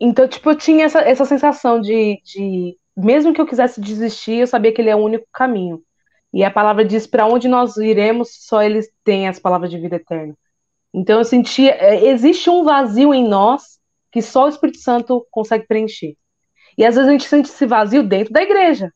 então, 0.00 0.28
tipo, 0.28 0.50
eu 0.50 0.56
tinha 0.56 0.84
essa, 0.84 1.00
essa 1.00 1.24
sensação 1.24 1.80
de, 1.80 2.20
de, 2.22 2.76
mesmo 2.96 3.32
que 3.32 3.40
eu 3.40 3.46
quisesse 3.46 3.80
desistir, 3.80 4.36
eu 4.40 4.46
sabia 4.46 4.72
que 4.72 4.80
ele 4.80 4.90
é 4.90 4.96
o 4.96 5.02
único 5.02 5.26
caminho. 5.32 5.82
E 6.32 6.44
a 6.44 6.50
palavra 6.50 6.84
diz: 6.84 7.06
para 7.06 7.26
onde 7.26 7.48
nós 7.48 7.76
iremos, 7.76 8.30
só 8.46 8.62
eles 8.62 8.88
têm 9.02 9.26
as 9.28 9.38
palavras 9.38 9.70
de 9.70 9.78
vida 9.78 9.96
eterna. 9.96 10.34
Então 10.92 11.18
eu 11.18 11.24
sentia, 11.24 11.72
é, 11.72 12.06
existe 12.08 12.48
um 12.50 12.64
vazio 12.64 13.14
em 13.14 13.26
nós 13.26 13.78
que 14.10 14.22
só 14.22 14.46
o 14.46 14.48
Espírito 14.48 14.78
Santo 14.78 15.26
consegue 15.30 15.66
preencher. 15.66 16.16
E 16.78 16.86
às 16.86 16.94
vezes 16.94 17.08
a 17.08 17.12
gente 17.12 17.28
sente 17.28 17.50
esse 17.50 17.66
vazio 17.66 18.04
dentro 18.04 18.32
da 18.32 18.40
igreja. 18.40 18.92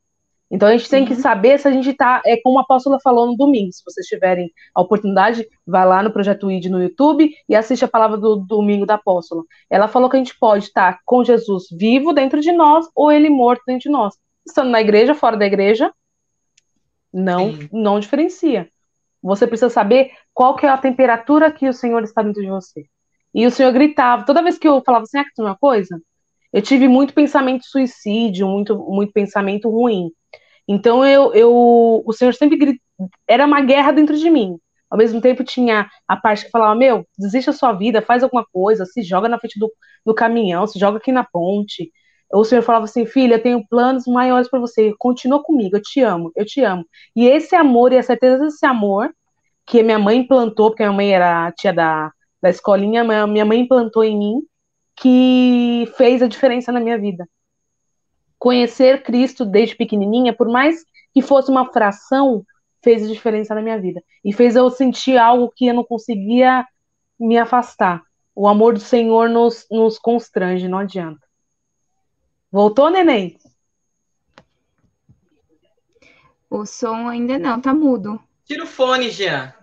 Então 0.48 0.68
a 0.68 0.76
gente 0.76 0.88
tem 0.88 1.04
que 1.04 1.16
saber 1.16 1.58
se 1.58 1.66
a 1.66 1.72
gente 1.72 1.90
está, 1.90 2.20
é 2.24 2.36
como 2.36 2.58
a 2.58 2.62
apóstola 2.62 3.00
falou 3.02 3.26
no 3.26 3.36
domingo. 3.36 3.72
Se 3.72 3.82
vocês 3.84 4.06
tiverem 4.06 4.52
a 4.74 4.82
oportunidade, 4.82 5.48
vai 5.66 5.86
lá 5.86 6.02
no 6.02 6.12
Projeto 6.12 6.50
ID 6.50 6.66
no 6.66 6.82
YouTube 6.82 7.34
e 7.48 7.56
assiste 7.56 7.84
a 7.84 7.88
palavra 7.88 8.18
do 8.18 8.36
domingo 8.36 8.84
da 8.84 8.94
apóstola. 8.94 9.42
Ela 9.68 9.88
falou 9.88 10.08
que 10.10 10.16
a 10.16 10.18
gente 10.18 10.38
pode 10.38 10.64
estar 10.64 11.00
com 11.04 11.24
Jesus 11.24 11.64
vivo 11.72 12.12
dentro 12.12 12.40
de 12.40 12.52
nós 12.52 12.86
ou 12.94 13.10
ele 13.10 13.30
morto 13.30 13.62
dentro 13.66 13.84
de 13.84 13.88
nós. 13.88 14.14
Estando 14.46 14.70
na 14.70 14.80
igreja, 14.80 15.14
fora 15.14 15.38
da 15.38 15.46
igreja, 15.46 15.90
não, 17.10 17.58
não 17.72 17.98
diferencia. 17.98 18.68
Você 19.22 19.46
precisa 19.46 19.70
saber 19.70 20.10
qual 20.34 20.54
que 20.54 20.66
é 20.66 20.68
a 20.68 20.76
temperatura 20.76 21.50
que 21.50 21.68
o 21.68 21.72
Senhor 21.72 22.02
está 22.02 22.22
dentro 22.22 22.42
de 22.42 22.48
você. 22.48 22.84
E 23.34 23.46
o 23.46 23.50
Senhor 23.50 23.72
gritava. 23.72 24.26
Toda 24.26 24.42
vez 24.42 24.58
que 24.58 24.68
eu 24.68 24.82
falava 24.84 25.04
assim, 25.04 25.18
ah, 25.18 25.24
que 25.24 25.40
uma 25.40 25.56
coisa, 25.56 25.98
eu 26.52 26.62
tive 26.62 26.88
muito 26.88 27.14
pensamento 27.14 27.64
suicídio, 27.64 28.46
muito, 28.46 28.76
muito 28.78 29.12
pensamento 29.12 29.70
ruim. 29.70 30.10
Então 30.68 31.04
eu, 31.04 31.32
eu, 31.34 32.02
o 32.04 32.12
Senhor 32.12 32.34
sempre 32.34 32.56
grit... 32.56 32.80
era 33.26 33.46
uma 33.46 33.60
guerra 33.60 33.92
dentro 33.92 34.16
de 34.16 34.30
mim. 34.30 34.56
Ao 34.90 34.98
mesmo 34.98 35.20
tempo 35.20 35.42
tinha 35.42 35.88
a 36.06 36.16
parte 36.16 36.44
que 36.44 36.50
falava, 36.50 36.74
meu, 36.74 37.06
desiste 37.18 37.46
da 37.50 37.56
sua 37.56 37.72
vida, 37.72 38.02
faz 38.02 38.22
alguma 38.22 38.44
coisa, 38.52 38.84
se 38.84 39.02
joga 39.02 39.28
na 39.28 39.38
frente 39.38 39.58
do, 39.58 39.72
do 40.04 40.14
caminhão, 40.14 40.66
se 40.66 40.78
joga 40.78 40.98
aqui 40.98 41.10
na 41.10 41.24
ponte. 41.24 41.90
O 42.30 42.44
Senhor 42.44 42.62
falava 42.62 42.84
assim, 42.84 43.06
filha, 43.06 43.36
eu 43.36 43.42
tenho 43.42 43.66
planos 43.68 44.06
maiores 44.06 44.48
para 44.48 44.60
você, 44.60 44.92
continua 44.98 45.42
comigo, 45.42 45.76
eu 45.76 45.82
te 45.82 46.00
amo, 46.02 46.30
eu 46.36 46.44
te 46.44 46.62
amo. 46.62 46.84
E 47.16 47.26
esse 47.26 47.54
amor 47.54 47.92
e 47.92 47.98
a 47.98 48.02
certeza 48.02 48.44
desse 48.44 48.64
amor 48.66 49.10
que 49.66 49.82
minha 49.82 49.98
mãe 49.98 50.18
implantou, 50.18 50.70
porque 50.70 50.82
minha 50.82 50.92
mãe 50.92 51.12
era 51.14 51.46
a 51.46 51.52
tia 51.52 51.72
da, 51.72 52.10
da 52.42 52.50
escolinha, 52.50 53.04
minha 53.26 53.44
mãe 53.44 53.60
implantou 53.60 54.04
em 54.04 54.18
mim, 54.18 54.42
que 54.96 55.90
fez 55.96 56.22
a 56.22 56.28
diferença 56.28 56.70
na 56.70 56.80
minha 56.80 56.98
vida 56.98 57.26
conhecer 58.42 59.04
Cristo 59.04 59.44
desde 59.44 59.76
pequenininha, 59.76 60.34
por 60.34 60.48
mais 60.48 60.84
que 61.14 61.22
fosse 61.22 61.48
uma 61.48 61.72
fração, 61.72 62.44
fez 62.82 63.08
diferença 63.08 63.54
na 63.54 63.62
minha 63.62 63.80
vida. 63.80 64.02
E 64.24 64.32
fez 64.32 64.56
eu 64.56 64.68
sentir 64.68 65.16
algo 65.16 65.52
que 65.54 65.68
eu 65.68 65.74
não 65.74 65.84
conseguia 65.84 66.66
me 67.20 67.38
afastar. 67.38 68.02
O 68.34 68.48
amor 68.48 68.74
do 68.74 68.80
Senhor 68.80 69.28
nos, 69.28 69.64
nos 69.70 69.96
constrange, 69.96 70.66
não 70.66 70.78
adianta. 70.78 71.24
Voltou, 72.50 72.90
neném? 72.90 73.38
O 76.50 76.66
som 76.66 77.08
ainda 77.08 77.38
não, 77.38 77.60
tá 77.60 77.72
mudo. 77.72 78.20
Tira 78.44 78.64
o 78.64 78.66
fone, 78.66 79.08
Jean. 79.08 79.54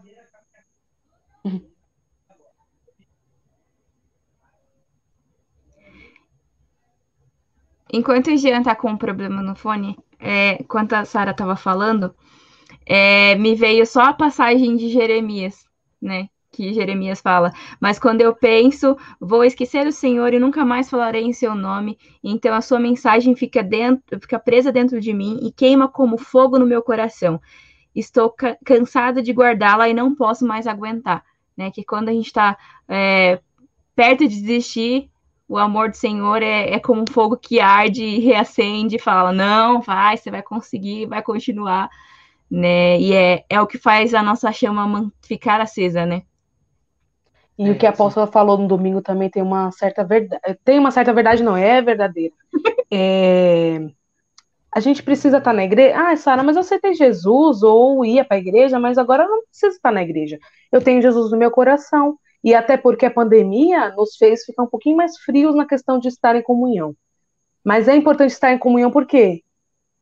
Enquanto 7.92 8.28
o 8.28 8.38
Jean 8.38 8.62
tá 8.62 8.76
com 8.76 8.92
um 8.92 8.98
problema 8.98 9.42
no 9.42 9.56
fone, 9.56 9.98
é, 10.20 10.62
enquanto 10.62 10.94
a 10.94 11.06
Sara 11.06 11.34
tava 11.34 11.56
falando, 11.56 12.14
é, 12.86 13.36
me 13.36 13.56
veio 13.56 13.86
só 13.86 14.02
a 14.02 14.14
passagem 14.14 14.76
de 14.76 14.90
Jeremias, 14.90 15.66
né? 16.02 16.30
Que 16.52 16.74
Jeremias 16.74 17.22
fala, 17.22 17.52
mas 17.80 18.00
quando 18.00 18.22
eu 18.22 18.36
penso, 18.36 18.98
vou 19.20 19.44
esquecer 19.44 19.86
o 19.88 19.92
Senhor 19.92 20.34
e 20.34 20.40
nunca 20.40 20.66
mais 20.66 20.90
falarei 20.90 21.24
em 21.24 21.32
seu 21.32 21.56
nome. 21.56 21.98
Então 22.24 22.54
a 22.54 22.62
sua 22.62 22.80
mensagem 22.80 23.36
fica 23.36 23.64
dentro, 23.64 24.20
fica 24.20 24.40
presa 24.40 24.72
dentro 24.72 25.00
de 25.00 25.14
mim 25.14 25.40
e 25.44 25.52
queima 25.52 25.88
como 25.88 26.18
fogo 26.18 26.58
no 26.58 26.66
meu 26.66 26.82
coração. 26.82 27.40
Estou 27.96 28.32
ca 28.32 28.58
cansada 28.66 29.22
de 29.22 29.32
guardá-la 29.32 29.90
e 29.90 29.94
não 29.94 30.16
posso 30.16 30.46
mais 30.46 30.68
aguentar, 30.68 31.24
né? 31.56 31.72
Que 31.72 31.84
quando 31.84 32.10
a 32.10 32.14
gente 32.14 32.28
está 32.28 32.58
é, 32.88 33.40
perto 33.96 34.28
de 34.28 34.42
desistir, 34.42 35.10
o 35.50 35.58
amor 35.58 35.90
do 35.90 35.98
Senhor 35.98 36.44
é, 36.44 36.70
é 36.70 36.80
como 36.80 37.02
um 37.02 37.12
fogo 37.12 37.36
que 37.36 37.60
arde 37.60 38.04
e 38.04 38.20
reacende 38.20 38.98
e 38.98 39.02
fala: 39.02 39.34
não, 39.34 39.82
vai, 39.82 40.16
você 40.16 40.30
vai 40.30 40.44
conseguir, 40.44 41.08
vai 41.08 41.24
continuar, 41.24 41.90
né? 42.50 43.00
E 43.00 43.14
é, 43.14 43.44
é 43.50 43.60
o 43.60 43.66
que 43.66 43.80
faz 43.80 44.14
a 44.14 44.22
nossa 44.22 44.52
chama 44.52 45.12
ficar 45.22 45.60
acesa, 45.60 46.06
né? 46.06 46.22
E 47.58 47.68
é, 47.68 47.72
o 47.72 47.78
que 47.78 47.88
a 47.88 47.90
apóstola 47.90 48.28
sim. 48.28 48.32
falou 48.32 48.60
no 48.60 48.68
domingo 48.68 49.02
também 49.02 49.28
tem 49.28 49.42
uma 49.42 49.72
certa 49.72 50.04
verdade. 50.04 50.42
Tem 50.64 50.78
uma 50.78 50.92
certa 50.92 51.12
verdade, 51.12 51.42
não, 51.42 51.58
é 51.58 51.82
verdadeira. 51.82 52.34
é... 52.94 53.90
A 54.72 54.80
gente 54.80 55.02
precisa 55.02 55.40
estar 55.40 55.52
na 55.52 55.64
igreja. 55.64 55.96
Ah, 55.98 56.16
Sara, 56.16 56.44
mas 56.44 56.56
eu 56.56 56.62
aceitei 56.62 56.94
Jesus 56.94 57.64
ou 57.64 58.06
ia 58.06 58.24
para 58.24 58.38
a 58.38 58.40
igreja, 58.40 58.80
mas 58.80 59.00
agora 59.00 59.24
eu 59.24 59.30
não 59.30 59.44
preciso 59.46 59.76
estar 59.76 59.92
na 59.92 60.04
igreja. 60.04 60.38
Eu 60.72 60.80
tenho 60.80 61.02
Jesus 61.02 61.32
no 61.32 61.38
meu 61.38 61.50
coração. 61.50 62.20
E 62.44 62.56
até 62.56 62.78
porque 62.78 63.06
a 63.06 63.12
pandemia 63.12 63.94
nos 63.96 64.16
fez 64.16 64.46
ficar 64.46 64.64
um 64.64 64.68
pouquinho 64.68 64.98
mais 64.98 65.18
frios 65.20 65.56
na 65.56 65.66
questão 65.66 66.00
de 66.00 66.08
estar 66.08 66.36
em 66.36 66.42
comunhão. 66.42 66.96
Mas 67.64 67.88
é 67.88 67.96
importante 67.96 68.32
estar 68.32 68.54
em 68.54 68.58
comunhão 68.58 68.92
por 68.92 69.06
quê? 69.06 69.44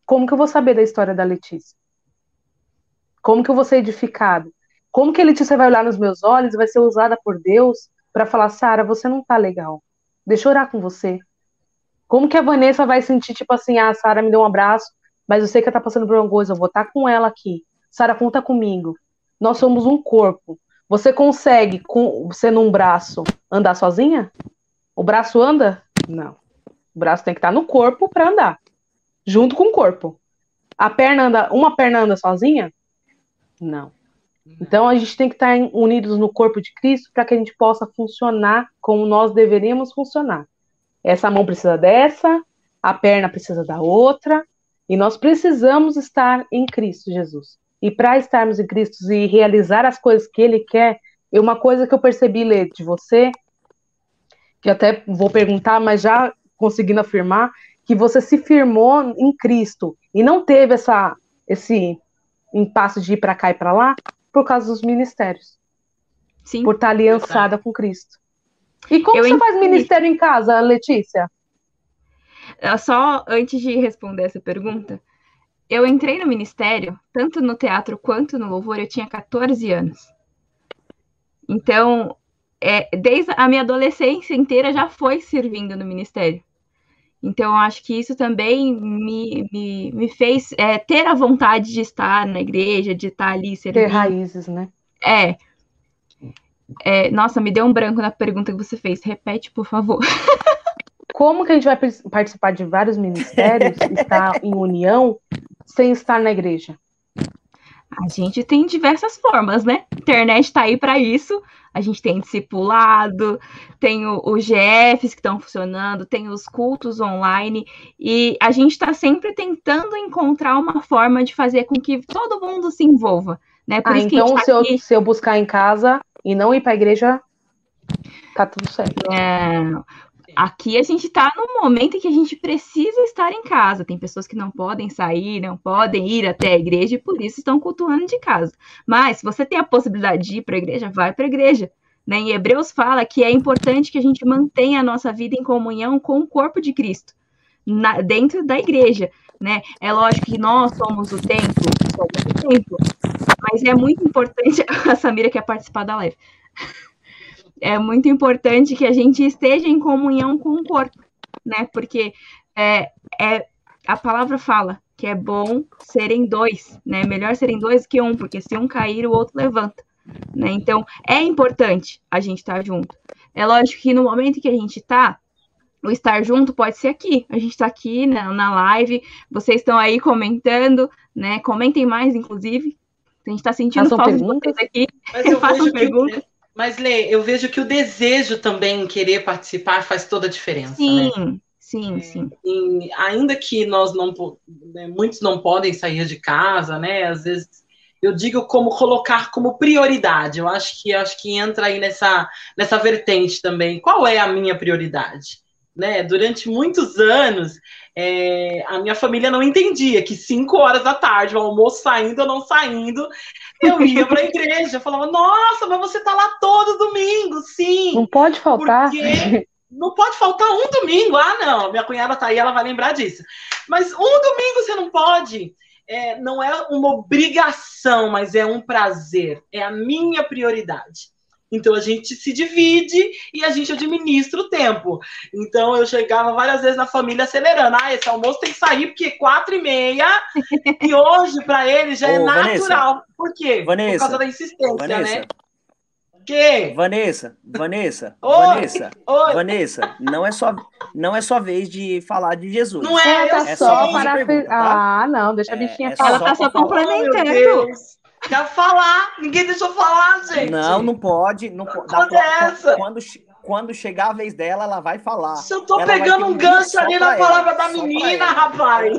Como 0.06 0.26
que 0.26 0.34
eu 0.34 0.38
vou 0.38 0.48
saber 0.48 0.76
da 0.76 0.82
história 0.82 1.14
da 1.14 1.24
Letícia? 1.24 1.76
Como 3.22 3.44
que 3.44 3.50
eu 3.50 3.56
vou 3.56 3.66
ser 3.66 3.78
edificado? 3.78 4.54
Como 4.92 5.12
que 5.12 5.22
a 5.22 5.26
Letícia 5.26 5.58
vai 5.58 5.68
olhar 5.68 5.84
nos 5.84 5.98
meus 5.98 6.24
olhos 6.24 6.54
e 6.54 6.58
vai 6.58 6.68
ser 6.68 6.80
usada 6.80 7.18
por 7.22 7.40
Deus 7.42 7.90
para 8.14 8.26
falar, 8.26 8.50
Sara, 8.50 8.84
você 8.84 9.08
não 9.08 9.24
tá 9.24 9.36
legal. 9.38 9.84
Deixa 10.26 10.48
eu 10.48 10.52
orar 10.52 10.72
com 10.72 10.80
você. 10.80 11.20
Como 12.08 12.30
que 12.30 12.38
a 12.38 12.42
Vanessa 12.42 12.86
vai 12.86 13.02
sentir, 13.02 13.34
tipo 13.34 13.54
assim, 13.54 13.78
ah, 13.78 13.94
Sara 13.94 14.22
me 14.22 14.32
deu 14.32 14.40
um 14.40 14.46
abraço, 14.46 14.92
mas 15.28 15.42
eu 15.42 15.48
sei 15.48 15.62
que 15.62 15.68
ela 15.68 15.74
tá 15.74 15.82
passando 15.82 16.08
por 16.08 16.16
alguma 16.16 16.32
coisa, 16.32 16.54
eu 16.54 16.58
vou 16.58 16.68
estar 16.68 16.86
tá 16.86 16.92
com 16.92 17.08
ela 17.08 17.28
aqui. 17.28 17.64
Sara, 17.92 18.16
conta 18.16 18.42
comigo. 18.42 18.96
Nós 19.40 19.58
somos 19.58 19.86
um 19.86 20.02
corpo. 20.02 20.58
Você 20.90 21.12
consegue, 21.12 21.80
com 21.80 22.28
você 22.28 22.50
num 22.50 22.72
braço, 22.72 23.24
andar 23.52 23.76
sozinha? 23.76 24.32
O 24.96 25.04
braço 25.04 25.42
anda? 25.42 25.84
Não. 26.08 26.38
O 26.96 27.00
braço 27.00 27.24
tem 27.24 27.34
que 27.34 27.40
estar 27.40 27.52
no 27.52 27.66
corpo 27.66 28.08
para 28.08 28.30
andar, 28.30 28.60
junto 29.26 29.56
com 29.56 29.66
o 29.66 29.72
corpo. 29.72 30.20
A 30.78 30.90
perna 30.90 31.26
anda, 31.26 31.54
uma 31.54 31.76
perna 31.76 32.00
anda 32.00 32.16
sozinha? 32.16 32.74
Não. 33.60 33.92
Então 34.62 34.88
a 34.88 34.96
gente 34.96 35.18
tem 35.18 35.28
que 35.28 35.36
estar 35.36 35.58
unidos 35.74 36.18
no 36.18 36.32
corpo 36.32 36.62
de 36.62 36.74
Cristo 36.74 37.12
para 37.14 37.26
que 37.26 37.34
a 37.34 37.38
gente 37.38 37.54
possa 37.58 37.86
funcionar 37.86 38.70
como 38.80 39.06
nós 39.06 39.34
deveríamos 39.34 39.92
funcionar. 39.92 40.48
Essa 41.04 41.30
mão 41.30 41.46
precisa 41.46 41.78
dessa, 41.78 42.42
a 42.82 42.94
perna 42.94 43.28
precisa 43.28 43.66
da 43.66 43.82
outra, 43.82 44.46
e 44.88 44.96
nós 44.96 45.18
precisamos 45.18 45.98
estar 45.98 46.46
em 46.52 46.66
Cristo 46.66 47.12
Jesus. 47.12 47.58
E 47.82 47.92
para 47.92 48.18
estarmos 48.18 48.60
em 48.60 48.66
Cristo 48.68 49.12
e 49.12 49.28
realizar 49.28 49.86
as 49.86 50.00
coisas 50.00 50.28
que 50.28 50.42
Ele 50.42 50.60
quer, 50.60 51.00
é 51.32 51.40
uma 51.40 51.56
coisa 51.60 51.86
que 51.86 51.94
eu 51.94 52.00
percebi, 52.00 52.44
Lê, 52.44 52.66
de 52.66 52.84
você, 52.84 53.32
que 54.62 54.70
até 54.70 55.04
vou 55.08 55.30
perguntar, 55.30 55.80
mas 55.80 56.02
já 56.02 56.34
conseguindo 56.56 57.00
afirmar, 57.00 57.52
que 57.86 57.96
você 57.96 58.20
se 58.20 58.38
firmou 58.40 59.14
em 59.18 59.36
Cristo 59.36 59.98
e 60.14 60.22
não 60.22 60.44
teve 60.44 60.74
essa, 60.74 61.16
esse 61.48 61.98
impasse 62.54 63.00
de 63.00 63.14
ir 63.14 63.18
para 63.18 63.36
cá 63.36 63.52
e 63.52 63.54
para 63.54 63.72
lá 63.72 63.96
por 64.34 64.44
causa 64.44 64.68
dos 64.68 64.82
ministérios. 64.82 65.58
Sim. 66.44 66.64
Por 66.64 66.76
estar 66.76 66.90
aliançada 66.90 67.58
com 67.58 67.72
Cristo. 67.72 68.18
E 68.90 69.02
como 69.02 69.18
eu 69.18 69.24
você 69.24 69.38
faz 69.38 69.60
ministério 69.60 70.08
em 70.08 70.18
casa, 70.18 70.60
Letícia? 70.60 71.30
Só 72.80 73.24
antes 73.28 73.62
de 73.62 73.76
responder 73.76 74.24
essa 74.24 74.40
pergunta, 74.40 75.02
eu 75.70 75.86
entrei 75.86 76.20
no 76.20 76.28
ministério, 76.28 76.98
tanto 77.12 77.42
no 77.42 77.56
teatro 77.56 77.98
quanto 77.98 78.40
no 78.40 78.50
louvor, 78.50 78.80
eu 78.80 78.88
tinha 78.88 79.08
14 79.08 79.72
anos. 79.72 79.98
Então, 81.48 82.16
é, 82.62 82.90
desde 82.98 83.32
a 83.36 83.48
minha 83.48 83.62
adolescência 83.62 84.34
inteira 84.34 84.74
já 84.74 84.90
foi 84.90 85.22
servindo 85.22 85.76
no 85.76 85.86
ministério. 85.86 86.42
Então, 87.22 87.52
eu 87.52 87.58
acho 87.58 87.84
que 87.84 87.98
isso 88.00 88.16
também 88.16 88.76
me, 88.76 89.48
me, 89.52 89.92
me 89.92 90.10
fez 90.10 90.54
é, 90.58 90.78
ter 90.78 91.08
a 91.08 91.16
vontade 91.16 91.74
de 91.74 91.82
estar 91.82 92.26
na 92.26 92.40
igreja, 92.40 92.94
de 92.94 93.08
estar 93.08 93.32
ali 93.32 93.56
servindo. 93.56 93.84
Ter 93.84 93.92
raízes, 93.92 94.48
né? 94.48 94.70
É. 95.04 95.36
é. 96.84 97.12
Nossa, 97.12 97.42
me 97.42 97.52
deu 97.52 97.66
um 97.66 97.74
branco 97.74 98.02
na 98.02 98.12
pergunta 98.12 98.52
que 98.52 98.58
você 98.58 98.78
fez. 98.78 99.04
Repete, 99.04 99.52
por 99.52 99.66
favor. 99.66 100.00
Como 101.14 101.44
que 101.44 101.52
a 101.52 101.56
gente 101.56 101.64
vai 101.64 101.78
participar 102.12 102.52
de 102.52 102.64
vários 102.64 102.98
ministérios, 102.98 103.76
estar 103.98 104.40
em 104.44 104.54
união, 104.54 105.18
sem 105.68 105.92
estar 105.92 106.20
na 106.20 106.32
igreja? 106.32 106.80
A 108.04 108.10
gente 108.10 108.44
tem 108.44 108.66
diversas 108.66 109.18
formas, 109.18 109.64
né? 109.64 109.86
A 109.92 110.00
internet 110.00 110.46
está 110.46 110.62
aí 110.62 110.78
para 110.78 111.00
isso. 111.00 111.42
A 111.74 111.82
gente 111.82 112.02
tem 112.02 112.20
discipulado, 112.20 113.40
tem 113.80 114.06
os 114.08 114.46
GFs 114.46 115.14
que 115.14 115.20
estão 115.20 115.40
funcionando, 115.40 116.08
tem 116.08 116.28
os 116.28 116.46
cultos 116.46 117.00
online, 117.00 117.68
e 118.00 118.36
a 118.42 118.50
gente 118.50 118.72
está 118.72 118.94
sempre 118.94 119.32
tentando 119.34 119.96
encontrar 119.96 120.58
uma 120.58 120.82
forma 120.82 121.24
de 121.24 121.36
fazer 121.36 121.66
com 121.66 121.76
que 121.76 122.02
todo 122.02 122.42
mundo 122.42 122.72
se 122.72 122.84
envolva. 122.84 123.40
Né? 123.68 123.80
Por 123.80 123.94
ah, 123.94 124.00
então 124.00 124.34
tá 124.34 124.42
se, 124.42 124.52
aqui... 124.52 124.74
eu, 124.74 124.80
se 124.80 124.94
eu 124.96 125.02
buscar 125.02 125.38
em 125.38 125.46
casa 125.46 126.02
e 126.26 126.34
não 126.34 126.52
ir 126.52 126.62
para 126.62 126.72
a 126.72 126.76
igreja, 126.76 127.22
tá 128.36 128.46
tudo 128.46 128.72
certo. 128.72 129.12
É, 129.12 129.60
Aqui 130.38 130.78
a 130.78 130.84
gente 130.84 131.08
está 131.08 131.34
num 131.36 131.64
momento 131.64 131.98
em 131.98 132.00
que 132.00 132.08
a 132.08 132.12
gente 132.12 132.36
precisa 132.36 133.02
estar 133.02 133.32
em 133.32 133.42
casa. 133.42 133.84
Tem 133.84 133.98
pessoas 133.98 134.28
que 134.28 134.36
não 134.36 134.52
podem 134.52 134.88
sair, 134.88 135.42
não 135.42 135.58
podem 135.58 136.08
ir 136.08 136.28
até 136.28 136.50
a 136.50 136.60
igreja 136.60 136.94
e 136.94 137.00
por 137.00 137.20
isso 137.20 137.40
estão 137.40 137.60
cultuando 137.60 138.06
de 138.06 138.20
casa. 138.20 138.54
Mas 138.86 139.18
se 139.18 139.24
você 139.24 139.44
tem 139.44 139.58
a 139.58 139.64
possibilidade 139.64 140.30
de 140.30 140.38
ir 140.38 140.42
para 140.44 140.54
a 140.54 140.60
igreja, 140.60 140.92
vai 140.94 141.12
para 141.12 141.26
a 141.26 141.28
igreja. 141.28 141.72
Né? 142.06 142.18
Em 142.18 142.30
Hebreus 142.30 142.70
fala 142.70 143.04
que 143.04 143.24
é 143.24 143.32
importante 143.32 143.92
que 143.92 143.98
a 143.98 144.02
gente 144.02 144.24
mantenha 144.28 144.80
a 144.80 144.84
nossa 144.84 145.12
vida 145.12 145.36
em 145.36 145.42
comunhão 145.42 146.00
com 146.00 146.20
o 146.20 146.28
corpo 146.28 146.62
de 146.62 146.72
Cristo, 146.72 147.16
na, 147.66 148.02
dentro 148.02 148.46
da 148.46 148.60
igreja. 148.60 149.10
Né? 149.42 149.64
É 149.82 149.92
lógico 149.92 150.28
que 150.28 150.38
nós 150.38 150.72
somos 150.78 151.12
o 151.14 151.20
templo, 151.20 151.64
somos 151.96 152.32
o 152.32 152.48
templo, 152.48 152.78
mas 153.42 153.64
é 153.64 153.74
muito 153.74 154.06
importante. 154.06 154.64
A 154.88 154.96
Samira 154.96 155.32
quer 155.32 155.42
participar 155.42 155.84
da 155.84 155.96
live. 155.96 156.16
É 157.62 157.78
muito 157.80 158.08
importante 158.08 158.76
que 158.76 158.86
a 158.86 158.92
gente 158.92 159.26
esteja 159.26 159.68
em 159.68 159.80
comunhão 159.80 160.38
com 160.38 160.50
o 160.50 160.64
corpo, 160.64 161.04
né? 161.46 161.68
Porque 161.74 162.14
é, 162.56 162.92
é 163.20 163.48
a 163.88 163.98
palavra 163.98 164.38
fala 164.38 164.82
que 164.96 165.06
é 165.06 165.14
bom 165.14 165.64
serem 165.80 166.26
dois, 166.26 166.80
né? 166.86 167.04
Melhor 167.04 167.36
serem 167.36 167.60
dois 167.60 167.86
que 167.86 168.02
um, 168.02 168.16
porque 168.16 168.42
se 168.42 168.58
um 168.58 168.68
cair, 168.68 169.06
o 169.06 169.12
outro 169.12 169.38
levanta, 169.38 169.84
né? 170.36 170.52
Então, 170.52 170.86
é 171.08 171.22
importante 171.22 172.02
a 172.10 172.20
gente 172.20 172.40
estar 172.40 172.56
tá 172.56 172.64
junto. 172.64 172.96
É 173.34 173.46
lógico 173.46 173.82
que 173.82 173.94
no 173.94 174.04
momento 174.04 174.42
que 174.42 174.48
a 174.48 174.52
gente 174.52 174.78
está, 174.78 175.20
o 175.84 175.92
estar 175.92 176.24
junto 176.24 176.54
pode 176.54 176.78
ser 176.78 176.88
aqui. 176.88 177.26
A 177.30 177.38
gente 177.38 177.52
está 177.52 177.68
aqui 177.68 178.08
na, 178.08 178.34
na 178.34 178.54
live, 178.54 179.04
vocês 179.30 179.62
estão 179.62 179.78
aí 179.78 180.00
comentando, 180.00 180.90
né? 181.16 181.40
Comentem 181.40 181.86
mais, 181.86 182.16
inclusive. 182.16 182.76
A 183.26 183.30
gente 183.30 183.40
está 183.40 183.54
sentindo 183.54 183.84
Façam 183.84 183.98
falta 183.98 184.12
perguntas. 184.12 184.54
de 184.54 184.60
vocês 184.60 184.70
aqui. 184.70 184.88
Mas 185.14 185.26
eu 185.26 185.40
Façam 185.40 185.72
perguntas. 185.72 186.20
Que, 186.20 186.26
mas, 186.58 186.80
Lê, 186.80 187.04
eu 187.14 187.22
vejo 187.22 187.50
que 187.50 187.62
o 187.62 187.66
desejo 187.66 188.40
também 188.40 188.82
em 188.82 188.88
querer 188.88 189.24
participar 189.24 189.84
faz 189.84 190.06
toda 190.06 190.26
a 190.26 190.30
diferença. 190.30 190.74
Sim, 190.74 191.12
né? 191.16 191.38
Sim, 191.60 191.98
é, 191.98 192.00
sim. 192.00 192.30
E 192.44 192.90
ainda 192.94 193.36
que 193.36 193.66
nós 193.66 193.94
não, 193.94 194.12
né, 194.74 194.88
muitos 194.88 195.22
não 195.22 195.40
podem 195.40 195.72
sair 195.72 196.06
de 196.06 196.20
casa, 196.20 196.80
né? 196.80 197.04
Às 197.04 197.26
vezes 197.26 197.48
eu 198.02 198.16
digo 198.16 198.48
como 198.48 198.72
colocar 198.72 199.30
como 199.30 199.58
prioridade. 199.58 200.40
Eu 200.40 200.48
acho 200.48 200.82
que 200.82 200.94
acho 200.94 201.22
que 201.22 201.38
entra 201.38 201.68
aí 201.68 201.80
nessa 201.80 202.28
nessa 202.58 202.78
vertente 202.78 203.40
também. 203.40 203.80
Qual 203.80 204.08
é 204.08 204.18
a 204.18 204.28
minha 204.28 204.58
prioridade? 204.58 205.40
Né? 205.78 206.02
Durante 206.02 206.50
muitos 206.50 206.98
anos, 206.98 207.60
é, 207.96 208.66
a 208.68 208.80
minha 208.80 208.96
família 208.96 209.30
não 209.30 209.44
entendia 209.44 210.02
que 210.02 210.16
cinco 210.16 210.58
horas 210.58 210.84
da 210.84 210.96
tarde, 210.96 211.36
o 211.36 211.40
almoço 211.40 211.84
saindo 211.84 212.22
ou 212.22 212.28
não 212.28 212.42
saindo, 212.42 213.08
eu 213.62 213.82
ia 213.82 214.06
para 214.06 214.22
a 214.22 214.26
igreja. 214.26 214.78
Eu 214.78 214.82
falava, 214.82 215.06
nossa, 215.12 215.68
mas 215.68 215.80
você 215.80 216.00
tá 216.04 216.14
lá 216.14 216.30
todo 216.42 216.80
domingo, 216.80 217.42
sim. 217.42 217.94
Não 217.94 218.08
pode 218.08 218.40
faltar. 218.40 218.90
Porque 218.90 219.48
não 219.70 219.94
pode 219.94 220.16
faltar 220.18 220.50
um 220.50 220.70
domingo. 220.72 221.16
Ah, 221.16 221.38
não, 221.40 221.72
minha 221.72 221.84
cunhada 221.84 222.16
tá 222.16 222.28
aí, 222.28 222.38
ela 222.38 222.52
vai 222.52 222.64
lembrar 222.64 222.94
disso. 222.94 223.24
Mas 223.68 223.94
um 223.94 223.98
domingo 223.98 224.64
você 224.64 224.76
não 224.76 224.90
pode. 224.90 225.54
É, 225.88 226.20
não 226.20 226.42
é 226.44 226.68
uma 226.70 226.90
obrigação, 226.96 228.10
mas 228.10 228.36
é 228.36 228.46
um 228.46 228.60
prazer. 228.60 229.44
É 229.52 229.62
a 229.62 229.72
minha 229.72 230.24
prioridade. 230.24 231.12
Então 231.52 231.74
a 231.74 231.80
gente 231.80 232.16
se 232.16 232.34
divide 232.34 233.12
e 233.34 233.44
a 233.44 233.50
gente 233.50 233.72
administra 233.72 234.40
o 234.40 234.50
tempo. 234.50 235.00
Então 235.34 235.76
eu 235.76 235.86
chegava 235.86 236.34
várias 236.34 236.62
vezes 236.62 236.78
na 236.78 236.86
família 236.86 237.24
acelerando. 237.24 237.78
Ah, 237.82 237.94
esse 237.94 238.08
almoço 238.10 238.40
tem 238.40 238.52
que 238.52 238.60
sair 238.60 238.88
porque 238.88 239.06
é 239.06 239.12
quatro 239.12 239.56
e 239.56 239.62
meia. 239.62 240.08
e 240.82 240.94
hoje 240.94 241.44
para 241.46 241.68
ele 241.68 241.96
já 241.96 242.10
é 242.10 242.20
Ô, 242.20 242.26
natural. 242.26 242.94
Vanessa, 242.94 243.06
Por 243.16 243.34
quê? 243.34 243.64
Vanessa, 243.66 243.94
Por 243.94 244.00
causa 244.00 244.18
da 244.18 244.26
insistência, 244.26 244.76
Vanessa, 244.78 245.20
né? 245.20 245.26
quê? 246.28 246.74
Vanessa, 246.76 247.38
Vanessa, 247.44 248.16
Oi, 248.22 248.46
Vanessa, 248.46 248.92
oi. 249.08 249.34
Vanessa, 249.34 249.96
não 250.00 250.26
é 250.26 250.32
só 250.32 250.54
não 250.94 251.16
é 251.16 251.22
sua 251.22 251.40
vez 251.40 251.70
de 251.70 252.02
falar 252.02 252.36
de 252.36 252.52
Jesus. 252.52 252.84
Não 252.84 253.00
é, 253.00 253.28
tá 253.28 253.50
é 253.50 253.56
só, 253.56 253.92
para 253.92 254.26
pergunta, 254.26 254.50
tá? 254.50 255.04
Ah, 255.04 255.08
não, 255.08 255.34
deixa 255.34 255.54
a 255.54 255.56
é, 255.56 255.60
bichinha 255.60 255.90
é 255.90 255.96
falar. 255.96 256.10
Ela 256.10 256.20
tá 256.20 256.36
só 256.36 256.50
complementando. 256.52 257.68
Quer 258.22 258.48
falar? 258.50 259.14
Ninguém 259.20 259.46
deixou 259.46 259.74
falar, 259.74 260.24
gente. 260.26 260.52
Não, 260.52 260.82
não 260.82 260.98
pode. 260.98 261.50
Não 261.50 261.66
pode. 261.66 261.88
Quando, 261.88 262.16
é 262.16 262.40
essa? 262.42 262.76
quando, 262.76 263.00
quando 263.44 263.74
chegar 263.74 264.10
a 264.10 264.14
vez 264.14 264.34
dela, 264.34 264.66
ela 264.66 264.80
vai 264.80 265.00
falar. 265.00 265.38
Se 265.38 265.54
eu 265.54 265.66
tô 265.66 265.80
ela 265.80 265.94
pegando 265.94 266.26
um 266.26 266.38
gancho 266.38 266.80
ali 266.80 267.00
na 267.00 267.16
palavra 267.16 267.52
ela, 267.52 267.68
da 267.68 267.70
menina, 267.70 268.26
rapaz. 268.26 268.98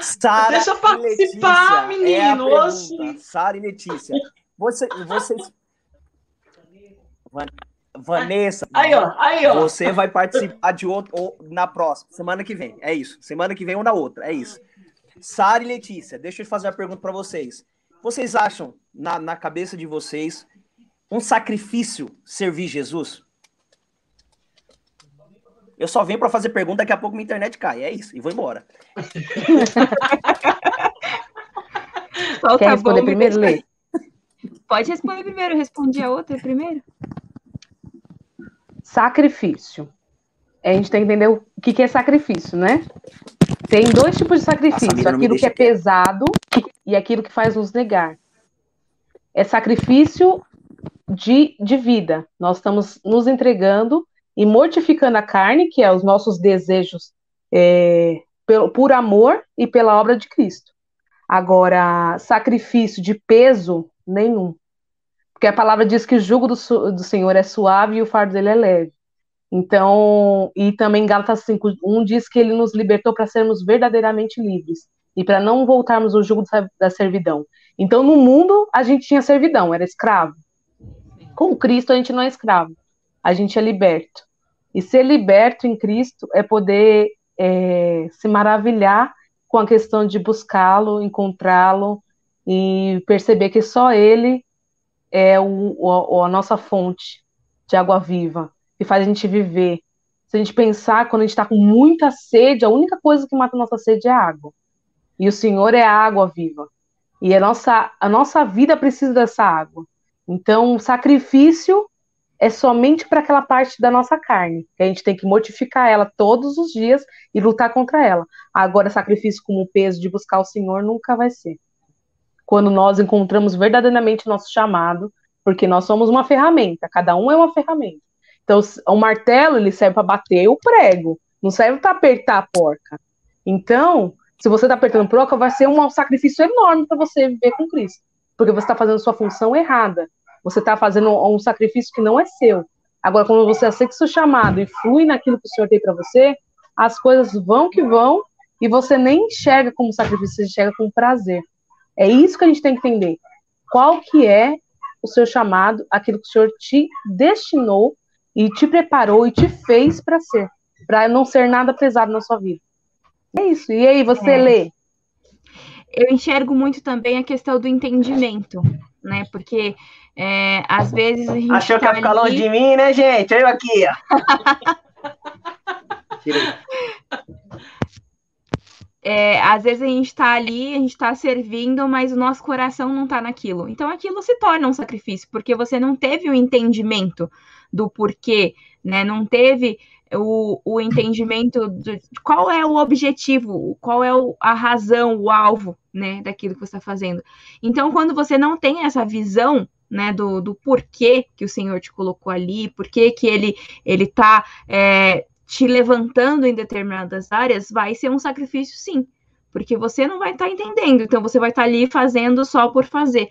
Sara 0.00 0.50
Deixa 0.50 0.70
eu 0.70 0.78
participar, 0.78 1.86
menino. 1.86 2.48
É 2.50 3.16
Sara 3.18 3.56
e 3.56 3.60
Letícia. 3.60 4.16
Você, 4.58 4.88
vocês. 5.06 5.52
Vanessa, 8.00 8.68
aí, 8.74 8.94
ó, 8.94 9.14
aí, 9.18 9.46
ó. 9.46 9.54
você 9.60 9.92
vai 9.92 10.08
participar 10.08 10.72
de 10.72 10.86
outro 10.86 11.12
ou, 11.14 11.38
na 11.42 11.66
próxima, 11.66 12.10
semana 12.12 12.42
que 12.44 12.54
vem. 12.54 12.76
É 12.80 12.92
isso. 12.92 13.18
Semana 13.20 13.54
que 13.54 13.64
vem 13.64 13.76
ou 13.76 13.84
na 13.84 13.92
outra. 13.92 14.26
É 14.26 14.32
isso. 14.32 14.60
Sara 15.20 15.62
e 15.62 15.66
Letícia, 15.66 16.18
deixa 16.18 16.42
eu 16.42 16.46
fazer 16.46 16.68
uma 16.68 16.72
pergunta 16.72 17.00
para 17.00 17.12
vocês. 17.12 17.64
Vocês 18.02 18.34
acham, 18.34 18.74
na, 18.94 19.18
na 19.18 19.36
cabeça 19.36 19.76
de 19.76 19.86
vocês, 19.86 20.46
um 21.10 21.20
sacrifício 21.20 22.08
servir 22.24 22.68
Jesus? 22.68 23.22
Eu 25.78 25.88
só 25.88 26.04
venho 26.04 26.18
para 26.18 26.28
fazer 26.28 26.50
pergunta, 26.50 26.78
daqui 26.78 26.92
a 26.92 26.96
pouco 26.96 27.16
minha 27.16 27.24
internet 27.24 27.56
cai. 27.56 27.82
É 27.82 27.90
isso, 27.90 28.16
e 28.16 28.20
vou 28.20 28.30
embora. 28.30 28.66
Quer 32.58 32.70
responder 32.70 33.02
primeiro, 33.02 33.38
Lê? 33.38 33.64
Pode 34.68 34.90
responder 34.90 35.24
primeiro, 35.24 35.56
respondi 35.56 36.02
a 36.02 36.10
outra 36.10 36.38
primeiro. 36.38 36.82
Sacrifício. 38.90 39.88
A 40.64 40.72
gente 40.72 40.90
tem 40.90 41.00
que 41.00 41.04
entender 41.04 41.28
o 41.28 41.40
que 41.62 41.80
é 41.80 41.86
sacrifício, 41.86 42.58
né? 42.58 42.84
Tem 43.68 43.84
dois 43.84 44.16
tipos 44.16 44.40
de 44.40 44.44
sacrifício: 44.44 45.08
aquilo 45.08 45.36
que 45.36 45.46
é 45.46 45.50
pesado 45.50 46.24
e 46.84 46.96
aquilo 46.96 47.22
que 47.22 47.30
faz 47.30 47.54
nos 47.54 47.72
negar. 47.72 48.18
É 49.32 49.44
sacrifício 49.44 50.42
de, 51.08 51.54
de 51.60 51.76
vida. 51.76 52.26
Nós 52.38 52.56
estamos 52.56 53.00
nos 53.04 53.28
entregando 53.28 54.04
e 54.36 54.44
mortificando 54.44 55.18
a 55.18 55.22
carne, 55.22 55.68
que 55.68 55.84
é 55.84 55.92
os 55.92 56.02
nossos 56.02 56.40
desejos 56.40 57.12
é, 57.52 58.20
por, 58.44 58.70
por 58.70 58.92
amor 58.92 59.44
e 59.56 59.68
pela 59.68 60.00
obra 60.00 60.16
de 60.16 60.28
Cristo. 60.28 60.72
Agora, 61.28 62.18
sacrifício 62.18 63.00
de 63.00 63.14
peso, 63.14 63.88
nenhum. 64.04 64.56
Porque 65.40 65.46
a 65.46 65.52
palavra 65.54 65.86
diz 65.86 66.04
que 66.04 66.16
o 66.16 66.20
jugo 66.20 66.46
do, 66.46 66.54
do 66.92 67.02
Senhor 67.02 67.34
é 67.34 67.42
suave 67.42 67.96
e 67.96 68.02
o 68.02 68.06
fardo 68.06 68.34
dele 68.34 68.50
é 68.50 68.54
leve. 68.54 68.92
Então, 69.50 70.52
e 70.54 70.70
também 70.72 71.06
Gálatas 71.06 71.44
5:1 71.44 72.04
diz 72.04 72.28
que 72.28 72.38
ele 72.38 72.52
nos 72.52 72.74
libertou 72.74 73.14
para 73.14 73.26
sermos 73.26 73.64
verdadeiramente 73.64 74.38
livres 74.38 74.86
e 75.16 75.24
para 75.24 75.40
não 75.40 75.64
voltarmos 75.64 76.14
ao 76.14 76.22
jugo 76.22 76.44
da 76.78 76.90
servidão. 76.90 77.46
Então, 77.78 78.02
no 78.02 78.16
mundo 78.16 78.68
a 78.70 78.82
gente 78.82 79.06
tinha 79.06 79.22
servidão, 79.22 79.72
era 79.72 79.82
escravo. 79.82 80.34
Com 81.34 81.56
Cristo 81.56 81.92
a 81.92 81.96
gente 81.96 82.12
não 82.12 82.20
é 82.20 82.28
escravo 82.28 82.76
a 83.22 83.32
gente 83.32 83.58
é 83.58 83.62
liberto. 83.62 84.22
E 84.74 84.80
ser 84.80 85.02
liberto 85.02 85.66
em 85.66 85.76
Cristo 85.76 86.28
é 86.34 86.42
poder 86.42 87.08
é, 87.38 88.08
se 88.12 88.28
maravilhar 88.28 89.12
com 89.48 89.58
a 89.58 89.66
questão 89.66 90.06
de 90.06 90.18
buscá-lo, 90.18 91.02
encontrá-lo 91.02 92.02
e 92.46 93.02
perceber 93.06 93.50
que 93.50 93.62
só 93.62 93.92
Ele 93.92 94.44
é 95.10 95.38
o, 95.40 95.76
o, 95.78 96.24
a 96.24 96.28
nossa 96.28 96.56
fonte 96.56 97.22
de 97.68 97.76
água 97.76 97.98
viva 97.98 98.52
e 98.78 98.84
faz 98.84 99.02
a 99.02 99.04
gente 99.06 99.26
viver. 99.26 99.80
Se 100.26 100.36
a 100.36 100.38
gente 100.38 100.54
pensar, 100.54 101.08
quando 101.08 101.22
a 101.22 101.24
gente 101.24 101.30
está 101.30 101.44
com 101.44 101.56
muita 101.56 102.10
sede, 102.10 102.64
a 102.64 102.68
única 102.68 102.98
coisa 103.02 103.26
que 103.28 103.36
mata 103.36 103.56
a 103.56 103.58
nossa 103.58 103.76
sede 103.76 104.06
é 104.06 104.10
a 104.10 104.16
água. 104.16 104.52
E 105.18 105.28
o 105.28 105.32
Senhor 105.32 105.74
é 105.74 105.82
a 105.82 105.92
água 105.92 106.26
viva. 106.28 106.68
E 107.20 107.34
a 107.34 107.40
nossa, 107.40 107.92
a 108.00 108.08
nossa 108.08 108.44
vida 108.44 108.76
precisa 108.76 109.12
dessa 109.12 109.42
água. 109.44 109.84
Então, 110.26 110.76
o 110.76 110.78
sacrifício 110.78 111.86
é 112.38 112.48
somente 112.48 113.06
para 113.06 113.20
aquela 113.20 113.42
parte 113.42 113.80
da 113.80 113.90
nossa 113.90 114.18
carne, 114.18 114.66
que 114.76 114.82
a 114.82 114.86
gente 114.86 115.02
tem 115.02 115.14
que 115.14 115.26
mortificar 115.26 115.90
ela 115.90 116.10
todos 116.16 116.56
os 116.56 116.70
dias 116.72 117.04
e 117.34 117.40
lutar 117.40 117.74
contra 117.74 118.06
ela. 118.06 118.24
Agora, 118.54 118.88
sacrifício 118.88 119.42
como 119.44 119.62
o 119.62 119.68
peso 119.68 120.00
de 120.00 120.08
buscar 120.08 120.40
o 120.40 120.44
Senhor 120.44 120.82
nunca 120.82 121.14
vai 121.14 121.28
ser. 121.28 121.58
Quando 122.50 122.68
nós 122.68 122.98
encontramos 122.98 123.54
verdadeiramente 123.54 124.26
nosso 124.26 124.52
chamado, 124.52 125.12
porque 125.44 125.68
nós 125.68 125.84
somos 125.84 126.08
uma 126.08 126.24
ferramenta, 126.24 126.88
cada 126.90 127.14
um 127.14 127.30
é 127.30 127.36
uma 127.36 127.52
ferramenta. 127.54 128.02
Então, 128.42 128.58
o 128.88 128.96
martelo 128.96 129.56
ele 129.56 129.70
serve 129.70 129.94
para 129.94 130.02
bater 130.02 130.48
o 130.48 130.56
prego, 130.56 131.16
não 131.40 131.52
serve 131.52 131.78
para 131.78 131.92
apertar 131.92 132.38
a 132.38 132.48
porca. 132.52 133.00
Então, 133.46 134.14
se 134.42 134.48
você 134.48 134.64
está 134.64 134.74
apertando 134.74 135.08
porca, 135.08 135.36
vai 135.36 135.52
ser 135.52 135.68
um 135.68 135.88
sacrifício 135.88 136.44
enorme 136.44 136.88
para 136.88 136.98
você 136.98 137.28
viver 137.28 137.52
com 137.52 137.68
Cristo, 137.68 138.02
porque 138.36 138.50
você 138.50 138.64
está 138.64 138.74
fazendo 138.74 138.98
sua 138.98 139.14
função 139.14 139.54
errada. 139.54 140.10
Você 140.42 140.58
está 140.58 140.76
fazendo 140.76 141.08
um 141.32 141.38
sacrifício 141.38 141.94
que 141.94 142.02
não 142.02 142.18
é 142.18 142.24
seu. 142.24 142.64
Agora, 143.00 143.24
quando 143.24 143.46
você 143.46 143.64
aceita 143.64 143.94
o 143.94 143.96
seu 143.96 144.08
chamado 144.08 144.58
e 144.60 144.66
flui 144.66 145.04
naquilo 145.04 145.38
que 145.38 145.46
o 145.46 145.54
Senhor 145.54 145.68
tem 145.68 145.78
para 145.78 145.94
você, 145.94 146.34
as 146.76 146.98
coisas 146.98 147.32
vão 147.46 147.70
que 147.70 147.80
vão 147.80 148.24
e 148.60 148.66
você 148.66 148.98
nem 148.98 149.26
enxerga 149.26 149.70
como 149.72 149.92
sacrifício, 149.92 150.34
você 150.34 150.46
enxerga 150.46 150.72
como 150.76 150.90
prazer. 150.90 151.40
É 152.00 152.08
isso 152.08 152.38
que 152.38 152.44
a 152.44 152.48
gente 152.48 152.62
tem 152.62 152.74
que 152.74 152.88
entender. 152.88 153.18
Qual 153.70 154.00
que 154.00 154.26
é 154.26 154.56
o 155.02 155.06
seu 155.06 155.26
chamado, 155.26 155.86
aquilo 155.90 156.18
que 156.18 156.28
o 156.28 156.30
Senhor 156.30 156.50
te 156.58 156.88
destinou 157.14 157.96
e 158.34 158.48
te 158.50 158.66
preparou 158.66 159.26
e 159.26 159.30
te 159.30 159.48
fez 159.48 160.02
para 160.02 160.18
ser, 160.20 160.48
para 160.86 161.08
não 161.08 161.24
ser 161.24 161.48
nada 161.48 161.72
pesado 161.72 162.12
na 162.12 162.20
sua 162.20 162.38
vida. 162.38 162.60
É 163.38 163.42
isso. 163.44 163.72
E 163.72 163.86
aí, 163.86 164.02
você 164.02 164.30
é. 164.30 164.36
lê? 164.36 164.72
eu 165.92 166.08
enxergo 166.10 166.54
muito 166.54 166.82
também 166.82 167.18
a 167.18 167.24
questão 167.24 167.58
do 167.58 167.66
entendimento, 167.66 168.62
né? 169.02 169.24
Porque 169.32 169.74
é, 170.16 170.62
às 170.68 170.92
vezes 170.92 171.28
a 171.28 171.34
gente. 171.34 171.52
Achou 171.52 171.78
tá 171.78 171.80
que 171.80 171.86
ia 171.86 171.94
ficar 171.96 172.10
ali... 172.10 172.20
longe 172.20 172.36
de 172.36 172.48
mim, 172.48 172.76
né, 172.76 172.92
gente? 172.92 173.34
Eu 173.34 173.46
aqui, 173.46 173.86
ó. 173.86 173.94
É, 179.02 179.40
às 179.40 179.62
vezes 179.62 179.82
a 179.82 179.86
gente 179.86 180.06
está 180.06 180.34
ali, 180.34 180.74
a 180.74 180.78
gente 180.78 180.90
está 180.90 181.14
servindo, 181.14 181.88
mas 181.88 182.12
o 182.12 182.16
nosso 182.16 182.42
coração 182.42 182.94
não 182.94 183.04
está 183.04 183.20
naquilo. 183.20 183.68
Então 183.68 183.88
aquilo 183.88 184.22
se 184.22 184.34
torna 184.38 184.68
um 184.68 184.72
sacrifício, 184.72 185.28
porque 185.30 185.54
você 185.54 185.80
não 185.80 185.96
teve 185.96 186.28
o 186.28 186.34
entendimento 186.34 187.30
do 187.72 187.88
porquê, 187.88 188.54
né? 188.84 189.04
Não 189.04 189.24
teve 189.24 189.78
o, 190.14 190.60
o 190.64 190.80
entendimento 190.80 191.68
de 191.68 192.00
qual 192.22 192.50
é 192.50 192.64
o 192.64 192.76
objetivo, 192.76 193.76
qual 193.80 194.02
é 194.02 194.14
o, 194.14 194.36
a 194.40 194.54
razão, 194.54 195.16
o 195.16 195.30
alvo, 195.30 195.76
né, 195.92 196.20
daquilo 196.22 196.54
que 196.54 196.60
você 196.60 196.76
está 196.76 196.80
fazendo. 196.80 197.22
Então, 197.62 197.92
quando 197.92 198.14
você 198.14 198.36
não 198.36 198.56
tem 198.56 198.84
essa 198.84 199.04
visão, 199.04 199.68
né, 199.88 200.12
do, 200.12 200.40
do 200.40 200.54
porquê 200.54 201.26
que 201.36 201.44
o 201.44 201.48
Senhor 201.48 201.80
te 201.80 201.92
colocou 201.92 202.32
ali, 202.32 202.68
porquê 202.70 203.10
que 203.10 203.26
ele 203.26 203.56
ele 203.84 204.04
está 204.04 204.44
é, 204.68 205.26
te 205.50 205.66
levantando 205.66 206.46
em 206.46 206.54
determinadas 206.54 207.32
áreas, 207.32 207.68
vai 207.72 207.92
ser 207.92 208.08
um 208.08 208.20
sacrifício, 208.20 208.78
sim, 208.78 209.04
porque 209.52 209.76
você 209.76 210.06
não 210.06 210.20
vai 210.20 210.30
estar 210.30 210.44
tá 210.44 210.50
entendendo. 210.50 211.02
Então, 211.02 211.20
você 211.20 211.40
vai 211.40 211.50
estar 211.50 211.62
tá 211.62 211.68
ali 211.68 211.88
fazendo 211.90 212.44
só 212.44 212.68
por 212.68 212.84
fazer, 212.84 213.28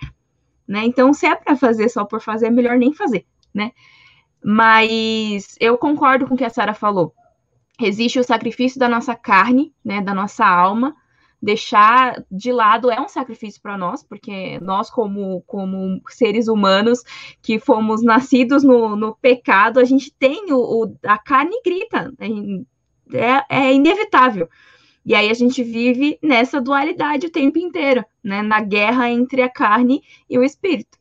né? 0.68 0.84
Então, 0.84 1.14
se 1.14 1.26
é 1.26 1.34
para 1.34 1.56
fazer 1.56 1.88
só 1.88 2.04
por 2.04 2.20
fazer, 2.20 2.48
é 2.48 2.52
melhor 2.52 2.78
nem 2.78 2.94
fazer, 2.94 3.26
né? 3.54 3.72
Mas 4.44 5.56
eu 5.62 5.78
concordo 5.78 6.28
com 6.28 6.34
o 6.34 6.38
que 6.38 6.44
a 6.44 6.50
Sara 6.50 6.74
falou. 6.74 7.14
Existe 7.82 8.20
o 8.20 8.24
sacrifício 8.24 8.78
da 8.78 8.90
nossa 8.90 9.16
carne, 9.16 9.74
né, 9.84 10.02
da 10.02 10.14
nossa 10.14 10.46
alma. 10.46 10.94
Deixar 11.42 12.22
de 12.30 12.52
lado 12.52 12.92
é 12.92 13.00
um 13.00 13.08
sacrifício 13.08 13.62
para 13.62 13.78
nós, 13.78 14.04
porque 14.04 14.60
nós, 14.60 14.90
como, 14.90 15.42
como 15.48 16.02
seres 16.10 16.50
humanos 16.50 17.02
que 17.42 17.58
fomos 17.58 18.04
nascidos 18.04 18.62
no, 18.62 18.96
no 18.98 19.16
pecado, 19.16 19.80
a 19.80 19.86
gente 19.86 20.12
tem 20.12 20.52
o, 20.52 20.58
o 20.58 20.96
a 21.06 21.18
carne 21.18 21.62
grita, 21.64 22.14
é, 23.14 23.46
é 23.50 23.74
inevitável. 23.74 24.50
E 25.06 25.16
aí 25.16 25.30
a 25.30 25.34
gente 25.34 25.64
vive 25.64 26.20
nessa 26.22 26.60
dualidade 26.60 27.28
o 27.28 27.32
tempo 27.32 27.58
inteiro, 27.58 28.04
né? 28.22 28.42
Na 28.42 28.60
guerra 28.60 29.10
entre 29.10 29.42
a 29.42 29.50
carne 29.50 30.04
e 30.30 30.38
o 30.38 30.44
espírito. 30.44 30.98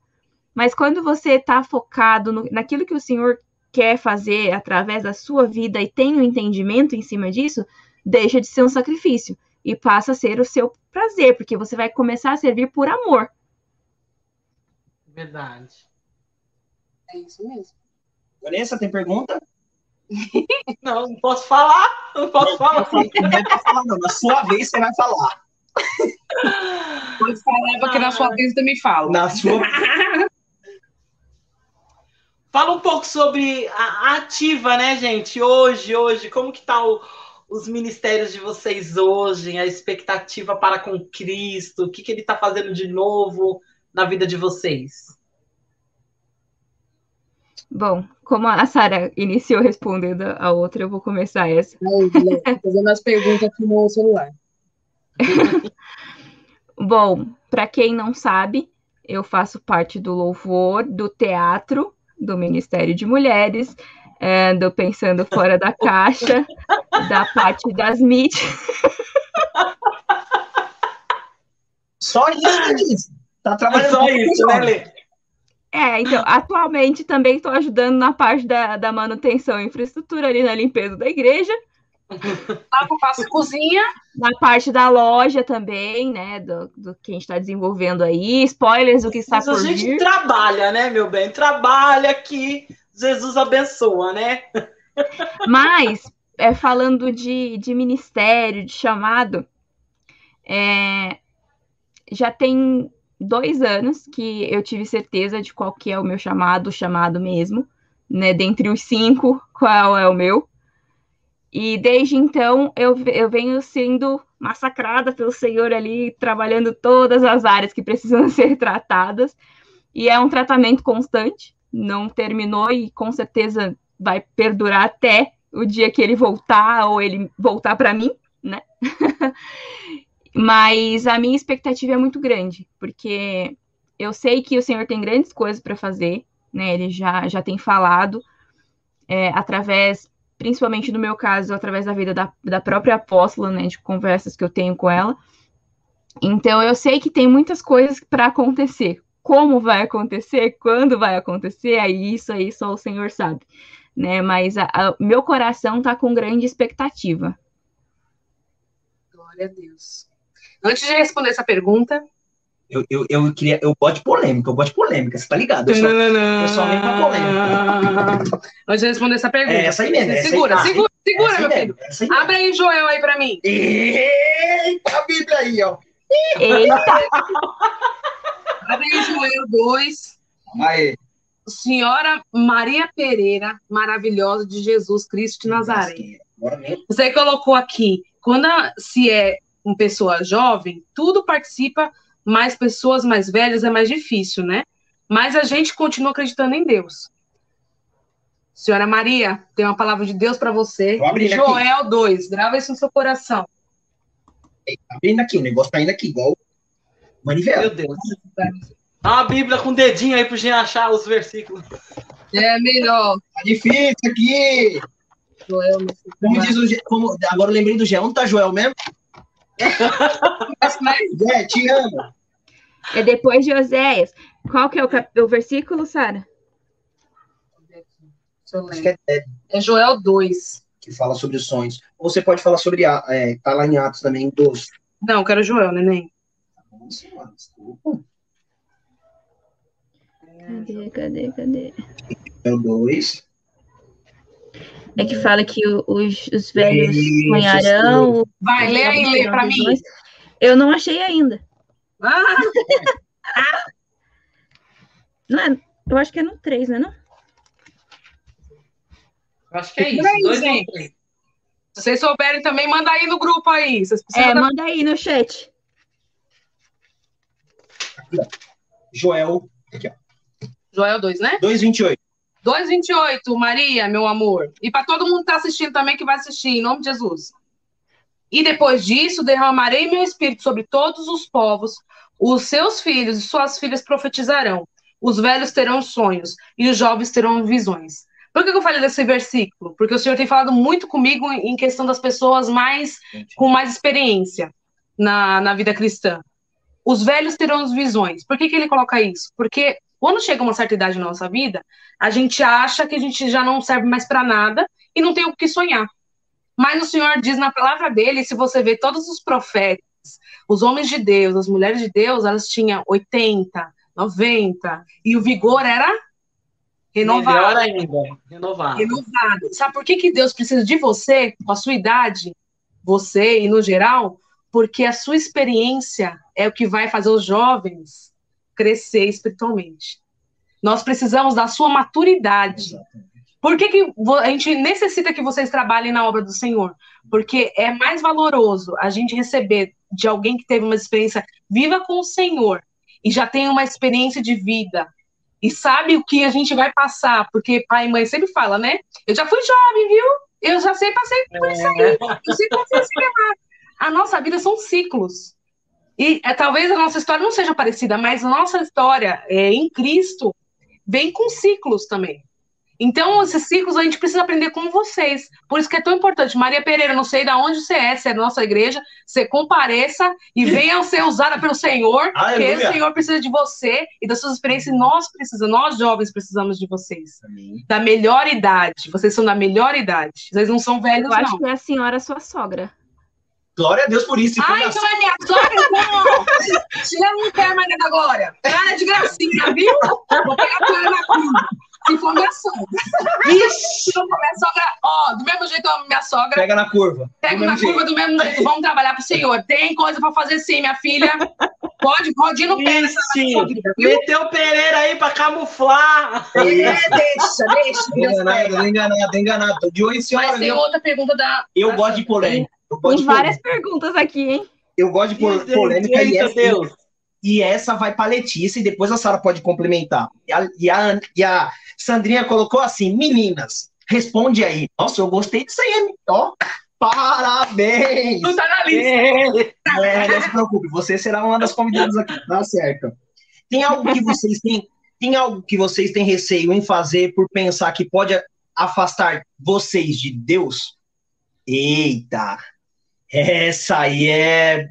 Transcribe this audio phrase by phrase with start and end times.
[0.54, 3.38] Mas quando você está focado no, naquilo que o Senhor
[3.72, 7.66] quer fazer através da sua vida e tem um entendimento em cima disso,
[8.06, 11.88] deixa de ser um sacrifício e passa a ser o seu prazer, porque você vai
[11.88, 13.30] começar a servir por amor.
[15.06, 15.88] Verdade.
[17.10, 17.76] É isso mesmo.
[18.42, 19.40] Vanessa, tem pergunta?
[20.82, 22.12] Não, não posso falar.
[22.14, 22.88] Não posso falar.
[22.90, 23.98] Não, não é pra falar, não.
[23.98, 25.42] Na sua vez você vai falar.
[27.18, 29.10] Pode falar, porque na sua vez eu também falo.
[29.10, 29.60] Na sua.
[32.50, 35.40] Fala um pouco sobre a ativa, né, gente?
[35.40, 37.00] Hoje, hoje, como que tá o,
[37.48, 42.36] os ministérios de vocês hoje, a expectativa para com Cristo, o que, que ele está
[42.36, 43.60] fazendo de novo
[43.92, 45.16] na vida de vocês?
[47.70, 51.76] Bom, como a Sara iniciou respondendo a outra, eu vou começar essa.
[51.80, 54.30] Não, fazendo as perguntas aqui no celular.
[56.78, 58.70] Bom, para quem não sabe,
[59.04, 63.76] eu faço parte do louvor, do teatro do Ministério de Mulheres,
[64.20, 66.46] é, do Pensando Fora da Caixa,
[67.08, 68.42] da parte das mídias.
[72.00, 73.10] Só isso,
[73.42, 74.84] Tá trabalhando Só isso, né, Lê?
[75.70, 80.54] É, então, atualmente também estou ajudando na parte da, da manutenção e infraestrutura ali na
[80.54, 81.52] limpeza da igreja.
[82.10, 83.82] Lavo, faço cozinha.
[84.16, 86.40] Na parte da loja também, né?
[86.40, 88.44] Do, do que a gente está desenvolvendo aí.
[88.44, 89.98] Spoilers do que está Mas por a gente vir.
[89.98, 91.30] trabalha, né, meu bem?
[91.30, 92.66] Trabalha que
[92.98, 94.42] Jesus abençoa, né?
[95.46, 99.46] Mas, é, falando de, de ministério, de chamado,
[100.44, 101.18] é,
[102.10, 102.90] já tem
[103.20, 107.66] dois anos que eu tive certeza de qual que é o meu chamado, chamado mesmo,
[108.08, 108.32] né?
[108.32, 110.48] Dentre os cinco, qual é o meu.
[111.52, 117.72] E desde então eu, eu venho sendo massacrada pelo Senhor ali, trabalhando todas as áreas
[117.72, 119.36] que precisam ser tratadas.
[119.94, 125.90] E é um tratamento constante, não terminou e com certeza vai perdurar até o dia
[125.90, 128.10] que ele voltar ou ele voltar para mim,
[128.42, 128.60] né?
[130.34, 133.56] Mas a minha expectativa é muito grande, porque
[133.98, 136.74] eu sei que o Senhor tem grandes coisas para fazer, né?
[136.74, 138.22] Ele já, já tem falado
[139.08, 140.08] é, através
[140.38, 144.44] principalmente no meu caso, através da vida da, da própria apóstola, né, de conversas que
[144.44, 145.16] eu tenho com ela.
[146.22, 149.02] Então, eu sei que tem muitas coisas para acontecer.
[149.28, 153.40] Como vai acontecer, quando vai acontecer, aí isso aí só o Senhor sabe,
[153.94, 154.22] né?
[154.22, 157.38] Mas o meu coração está com grande expectativa.
[159.14, 160.06] Glória a Deus.
[160.64, 162.02] Antes de responder essa pergunta,
[162.70, 163.60] eu, eu, eu queria.
[163.62, 165.68] Eu gosto de polêmica, eu gosto de polêmica, você tá ligado?
[165.68, 168.40] Eu sou, eu sou amigo da polêmica.
[168.66, 169.58] Antes de responder essa pergunta.
[169.58, 170.22] É essa aí mesmo.
[170.22, 172.14] segura, aí, segura, segura, essa meu aí filho.
[172.14, 173.38] Abre aí Joel aí pra mim.
[173.44, 175.76] Eita, a Bíblia aí, ó.
[176.40, 176.78] Eita!
[178.68, 180.18] Abre aí Joel 2.
[180.60, 180.96] Aí.
[181.46, 185.94] Senhora Maria Pereira, maravilhosa de Jesus Cristo de Nazaré.
[186.38, 186.84] Mesmo.
[186.88, 191.90] Você colocou aqui, quando a- se é uma pessoa jovem, tudo participa,
[192.24, 194.62] mais pessoas mais velhas é mais difícil, né?
[195.08, 197.10] Mas a gente continua acreditando em Deus.
[198.52, 201.00] Senhora Maria, tem uma palavra de Deus para você.
[201.02, 201.50] Abrindo aqui.
[201.50, 203.48] Joel 2, grava isso no seu coração.
[204.66, 206.36] Tá abrindo aqui, o negócio tá indo aqui, igual
[207.24, 207.60] manivela.
[207.62, 207.96] Meu Deus.
[209.00, 211.64] Dá uma Bíblia com o dedinho aí pra gente achar os versículos.
[212.34, 213.16] É melhor.
[213.34, 214.80] Tá difícil aqui.
[215.48, 215.78] Joel,
[216.20, 218.00] Como diz o Ge- como, Agora eu lembrei do Gé.
[218.00, 218.74] Onde tá Joel mesmo?
[221.16, 222.12] Zé, te amo.
[222.94, 224.12] É depois de Oséias.
[224.50, 225.08] Qual que é o, cap...
[225.20, 226.26] o versículo, Sara?
[227.70, 228.96] É Zé
[229.50, 230.62] É Joel 2.
[230.80, 231.80] que fala sobre os sonhos.
[231.98, 234.66] Ou você pode falar sobre, a- é, tá lá em Atos também, 12.
[235.02, 236.10] Não, eu quero Joel, neném.
[236.78, 238.00] Nossa, mano, desculpa.
[240.46, 241.74] Cadê, cadê, cadê?
[242.44, 243.26] É o 2.
[244.96, 248.24] É que fala que os, os velhos Isso, sonharão.
[248.40, 249.54] Vai, lê aí, lê pra mim.
[249.54, 249.80] visões.
[250.40, 251.40] Eu não achei ainda.
[253.30, 253.64] Ah,
[255.28, 255.60] Não é,
[255.90, 256.78] eu acho que é no 3, né?
[256.78, 256.94] Não?
[259.52, 260.02] Acho que é isso.
[260.02, 260.72] Peraí, Dois gente.
[261.74, 263.84] se vocês souberem também, manda aí no grupo aí.
[263.84, 265.52] Vocês É, da- manda aí no chat.
[268.92, 269.48] Joel
[270.72, 271.38] Joel 2, né?
[271.42, 271.96] 2,28.
[272.44, 274.52] 2,28, Maria, meu amor.
[274.62, 277.32] E para todo mundo que está assistindo também, que vai assistir, em nome de Jesus.
[278.30, 281.74] E depois disso, derramarei meu espírito sobre todos os povos,
[282.18, 284.66] os seus filhos e suas filhas profetizarão,
[285.00, 288.06] os velhos terão sonhos e os jovens terão visões.
[288.32, 289.74] Por que que eu falei desse versículo?
[289.76, 292.98] Porque o Senhor tem falado muito comigo em questão das pessoas mais
[293.36, 294.52] com mais experiência
[294.96, 296.20] na, na vida cristã.
[296.84, 298.24] Os velhos terão as visões.
[298.24, 299.30] Por que, que ele coloca isso?
[299.36, 301.64] Porque quando chega uma certa idade na nossa vida,
[301.98, 305.26] a gente acha que a gente já não serve mais para nada e não tem
[305.26, 305.86] o que sonhar.
[306.56, 309.84] Mas o Senhor diz na palavra dele, se você vê todos os profetas,
[310.48, 315.64] os homens de Deus, as mulheres de Deus, elas tinham 80, 90, e o vigor
[315.64, 315.92] era
[316.94, 317.36] renovado.
[317.36, 318.18] Melhor ainda.
[318.30, 318.78] Renovado.
[318.78, 319.54] renovado.
[319.54, 322.34] Sabe por que, que Deus precisa de você, com a sua idade,
[322.82, 324.18] você e no geral?
[324.50, 328.14] Porque a sua experiência é o que vai fazer os jovens
[328.54, 329.98] crescer espiritualmente.
[330.62, 332.78] Nós precisamos da sua maturidade.
[333.40, 336.74] Por que, que a gente necessita que vocês trabalhem na obra do Senhor?
[337.10, 341.98] Porque é mais valoroso a gente receber de alguém que teve uma experiência viva com
[341.98, 342.62] o Senhor
[343.04, 344.86] e já tem uma experiência de vida
[345.42, 348.78] e sabe o que a gente vai passar, porque pai e mãe sempre fala, né?
[349.06, 350.04] Eu já fui jovem, viu?
[350.42, 351.98] Eu já sei, passei por isso aí.
[352.26, 353.34] Eu sei como levar.
[353.80, 355.37] A nossa vida são ciclos.
[355.98, 359.68] E é, talvez a nossa história não seja parecida, mas a nossa história é, em
[359.68, 360.34] Cristo
[360.86, 362.22] vem com ciclos também.
[362.80, 365.28] Então, esses ciclos a gente precisa aprender com vocês.
[365.48, 366.38] Por isso que é tão importante.
[366.38, 370.14] Maria Pereira, não sei de onde você é, se é da nossa igreja, você compareça
[370.34, 374.34] e venha ser usada pelo Senhor, porque o Senhor precisa de você e das suas
[374.34, 374.72] experiências.
[374.72, 377.18] E nós precisamos, nós jovens precisamos de vocês.
[377.24, 377.64] Amém.
[377.66, 378.90] Da melhor idade.
[378.92, 380.28] Vocês são da melhor idade.
[380.32, 381.38] Vocês não são velhos, Eu acho não.
[381.38, 382.72] que é a senhora sua sogra.
[383.58, 384.40] Glória a Deus por isso.
[384.46, 386.84] Ai, então é minha sogra, então.
[386.88, 388.32] Tira não quer mais da Glória.
[388.44, 389.74] É de gracinha, viu?
[390.24, 391.48] Vou pegar com ela na curva.
[391.88, 392.60] Se for minha sogra.
[392.60, 396.34] Não for minha sogra, ó, do mesmo jeito eu amo minha sogra.
[396.34, 397.10] Pega na curva.
[397.20, 398.44] Pego Do na curva do mesmo jeito.
[398.44, 399.42] Vamos trabalhar pro Senhor.
[399.42, 401.12] Tem coisa pra fazer sim, minha filha.
[401.80, 403.34] Pode, pode ir no pé Ixi,
[403.78, 406.28] meteu o Pereira aí pra camuflar.
[406.34, 407.90] É, deixa, deixa.
[407.90, 409.58] Tô enganado, tô enganado, enganado.
[409.60, 411.44] Tô de olho em senhora, Mas tem outra pergunta da.
[411.54, 412.57] Eu da gosto de polêmica.
[412.82, 414.46] Tem várias perguntas aqui, hein?
[414.76, 416.72] Eu gosto de polêmica e essa, Deus.
[417.22, 420.08] e essa vai pra Letícia e depois a Sara pode complementar.
[420.26, 424.68] E a, e, a, e a Sandrinha colocou assim: meninas, responde aí.
[424.78, 425.94] Nossa, eu gostei disso aí, hein?
[426.08, 426.32] ó.
[426.78, 428.20] Parabéns!
[428.20, 428.88] Não tá na lista.
[429.84, 432.92] É, não se preocupe, você será uma das convidadas aqui, tá certo.
[433.50, 434.68] Tem algo que vocês têm,
[435.00, 438.14] tem algo que vocês têm receio em fazer por pensar que pode
[438.54, 440.76] afastar vocês de Deus?
[441.46, 442.38] Eita,
[443.12, 444.68] essa aí é.